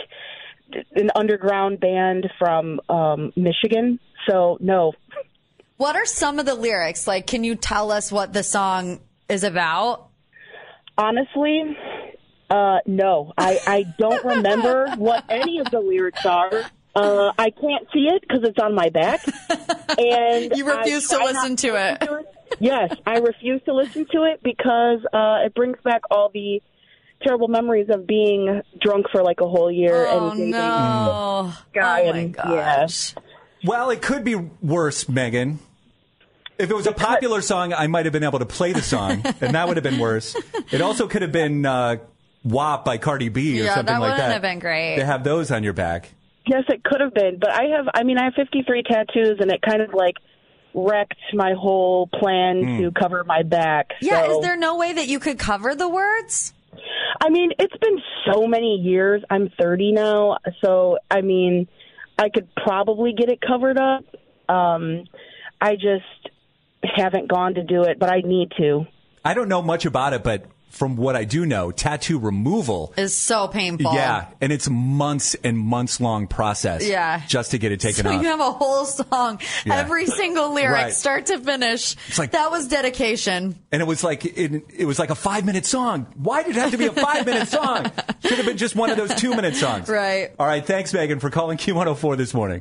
an 0.95 1.11
underground 1.15 1.81
band 1.81 2.29
from 2.39 2.81
um, 2.89 3.33
Michigan. 3.37 3.99
So 4.29 4.59
no, 4.61 4.93
What 5.77 5.95
are 5.95 6.05
some 6.07 6.39
of 6.39 6.47
the 6.47 6.55
lyrics? 6.55 7.07
Like, 7.07 7.27
can 7.27 7.45
you 7.45 7.55
tell 7.55 7.93
us 7.93 8.11
what 8.11 8.33
the 8.33 8.43
song 8.43 9.01
is 9.29 9.45
about? 9.45 10.09
honestly, 10.99 11.77
uh, 12.51 12.79
no, 12.87 13.33
I 13.37 13.59
I 13.67 13.85
don't 13.99 14.25
remember 14.25 14.89
what 14.97 15.25
any 15.29 15.59
of 15.59 15.71
the 15.71 15.81
lyrics 15.81 16.25
are. 16.25 16.51
Uh, 16.95 17.31
I 17.39 17.51
can't 17.51 17.87
see 17.93 18.09
it 18.09 18.23
because 18.23 18.43
it's 18.45 18.59
on 18.59 18.75
my 18.75 18.89
back, 18.89 19.21
and 19.99 20.53
You 20.57 20.67
refuse 20.67 21.09
to 21.09 21.19
listen 21.19 21.51
not 21.51 21.59
to 21.59 21.69
it. 21.93 22.27
Listen 22.51 22.65
Yes, 22.65 22.91
I 23.07 23.19
refuse 23.19 23.63
to 23.65 23.75
listen 23.75 24.07
to 24.13 24.25
it 24.25 24.43
because 24.43 25.01
uh, 25.13 25.45
it 25.47 25.55
brings 25.55 25.77
back 25.85 26.03
all 26.11 26.31
the 26.33 26.63
terrible 27.23 27.49
memories 27.49 27.89
of 27.91 28.07
being 28.07 28.63
drunk 28.81 29.07
for 29.11 29.23
like 29.23 29.41
a 29.41 29.49
whole 29.49 29.71
year 29.71 30.07
Oh 30.11 30.31
and 30.31 30.37
dating 30.37 30.51
no. 30.51 31.53
guy. 31.75 32.03
Oh 32.03 32.13
my 32.13 32.19
and, 32.19 32.35
gosh. 32.35 33.15
Well, 33.65 33.91
it 33.91 34.03
could 34.03 34.25
be 34.25 34.35
worse, 34.35 35.09
Megan. 35.09 35.59
If 36.59 36.71
it 36.71 36.75
was 36.77 36.87
a 36.87 36.93
popular 36.93 37.43
song, 37.43 37.73
I 37.75 37.87
might 37.87 38.07
have 38.07 38.13
been 38.13 38.25
able 38.25 38.39
to 38.39 38.47
play 38.47 38.73
the 38.73 38.83
song, 38.83 39.23
and 39.41 39.55
that 39.55 39.69
would 39.69 39.77
have 39.77 39.85
been 39.85 39.99
worse. 39.99 40.37
It 40.71 40.81
also 40.81 41.07
could 41.07 41.23
have 41.23 41.33
been 41.33 41.67
uh, 41.67 41.97
WAP 42.45 42.85
by 42.85 42.97
Cardi 42.99 43.29
B 43.29 43.61
or 43.61 43.65
Yeah, 43.65 43.75
something 43.75 43.95
that 43.95 44.01
like 44.01 44.11
wouldn't 44.13 44.19
that. 44.19 44.33
have 44.33 44.43
been 44.43 44.59
great. 44.59 44.97
To 44.97 45.05
have 45.05 45.23
those 45.25 45.51
on 45.51 45.65
your 45.65 45.75
back. 45.75 46.13
Yes, 46.47 46.63
it 46.69 46.85
could 46.85 47.01
have 47.01 47.13
been, 47.13 47.39
but 47.41 47.51
I 47.51 47.65
have. 47.77 47.87
I 47.93 48.05
mean, 48.05 48.19
I 48.19 48.25
have 48.25 48.35
53 48.35 48.85
tattoos, 48.85 49.39
and 49.41 49.51
it 49.51 49.61
kind 49.63 49.83
of 49.83 49.93
like 49.95 50.15
wrecked 50.77 51.17
my 51.33 51.55
whole 51.55 52.07
plan 52.07 52.63
Hmm. 52.63 52.83
to 52.83 52.91
cover 52.93 53.25
my 53.25 53.43
back. 53.43 53.93
Yeah, 54.03 54.27
so- 54.27 54.39
is 54.39 54.45
there 54.45 54.57
no 54.57 54.77
way 54.77 54.93
that 54.93 55.09
you 55.09 55.19
could 55.19 55.39
cover 55.39 55.75
the 55.75 55.89
words? 55.89 56.53
I 57.21 57.31
mean, 57.31 57.53
it's 57.59 57.77
been 57.79 57.99
so 58.31 58.47
many 58.47 58.77
years. 58.77 59.23
I'm 59.31 59.49
30 59.59 59.93
now, 59.93 60.37
so 60.63 60.99
I 61.11 61.23
mean, 61.23 61.67
I 62.19 62.29
could 62.29 62.55
probably 62.55 63.15
get 63.15 63.31
it 63.31 63.41
covered 63.41 63.79
up. 63.79 64.05
Um, 64.49 65.05
I 65.61 65.77
just 65.77 66.05
haven't 66.85 67.29
gone 67.29 67.55
to 67.55 67.63
do 67.65 67.85
it, 67.85 67.99
but 67.99 68.11
I 68.11 68.21
need 68.21 68.53
to. 68.59 68.87
I 69.25 69.33
don't 69.35 69.49
know 69.49 69.63
much 69.63 69.87
about 69.87 70.13
it, 70.13 70.23
but 70.23 70.45
from 70.77 70.97
what 70.97 71.17
I 71.17 71.25
do 71.25 71.47
know, 71.47 71.71
tattoo 71.71 72.19
removal. 72.19 72.93
Is 72.97 73.15
so 73.17 73.49
painful. 73.49 73.95
Yeah, 73.95 74.27
and 74.41 74.53
it's 74.53 74.69
months 74.71 75.35
and 75.43 75.59
months 75.59 76.01
long 76.01 76.27
process. 76.27 76.87
Yeah. 76.87 77.23
just 77.27 77.51
to 77.53 77.59
get 77.59 77.73
it 77.73 77.81
taken 77.81 78.05
So 78.05 78.11
off. 78.13 78.23
you 78.23 78.29
have 78.29 78.41
a 78.41 78.53
whole 78.53 78.85
song, 78.85 79.41
Yeah. 79.65 79.77
every 79.77 80.07
single 80.07 80.53
lyric, 80.53 80.71
Right. 80.85 80.93
start 80.93 81.27
to 81.27 81.39
finish. 81.39 81.97
It's 82.09 82.19
like- 82.19 82.33
that 82.33 82.51
was 82.51 82.69
dedication. 82.69 83.59
and 83.73 83.83
it 83.83 83.87
was 83.87 84.05
like 84.05 84.25
it, 84.25 84.65
it 84.77 84.85
was 84.87 84.99
like 84.99 85.11
a 85.11 85.15
five 85.15 85.45
minute 85.45 85.67
song. 85.67 86.07
Why 86.17 86.43
did 86.43 86.57
it 86.57 86.61
have 86.61 86.71
to 86.73 86.79
be 86.79 86.87
a 86.87 86.93
five 86.93 87.25
minute 87.27 87.49
song? 87.49 87.91
Should 88.25 88.37
have 88.39 88.47
been 88.47 88.57
just 88.57 88.77
one 88.77 88.91
of 88.91 88.97
those 88.97 89.15
two 89.15 89.31
minute 89.35 89.57
songs. 89.57 89.89
Right. 89.97 90.31
All 90.39 90.47
right. 90.47 90.65
Thanks, 90.65 90.93
Megan, 90.93 91.21
for 91.21 91.31
calling 91.31 91.57
Q104 91.59 92.17
this 92.17 92.35
morning. 92.35 92.61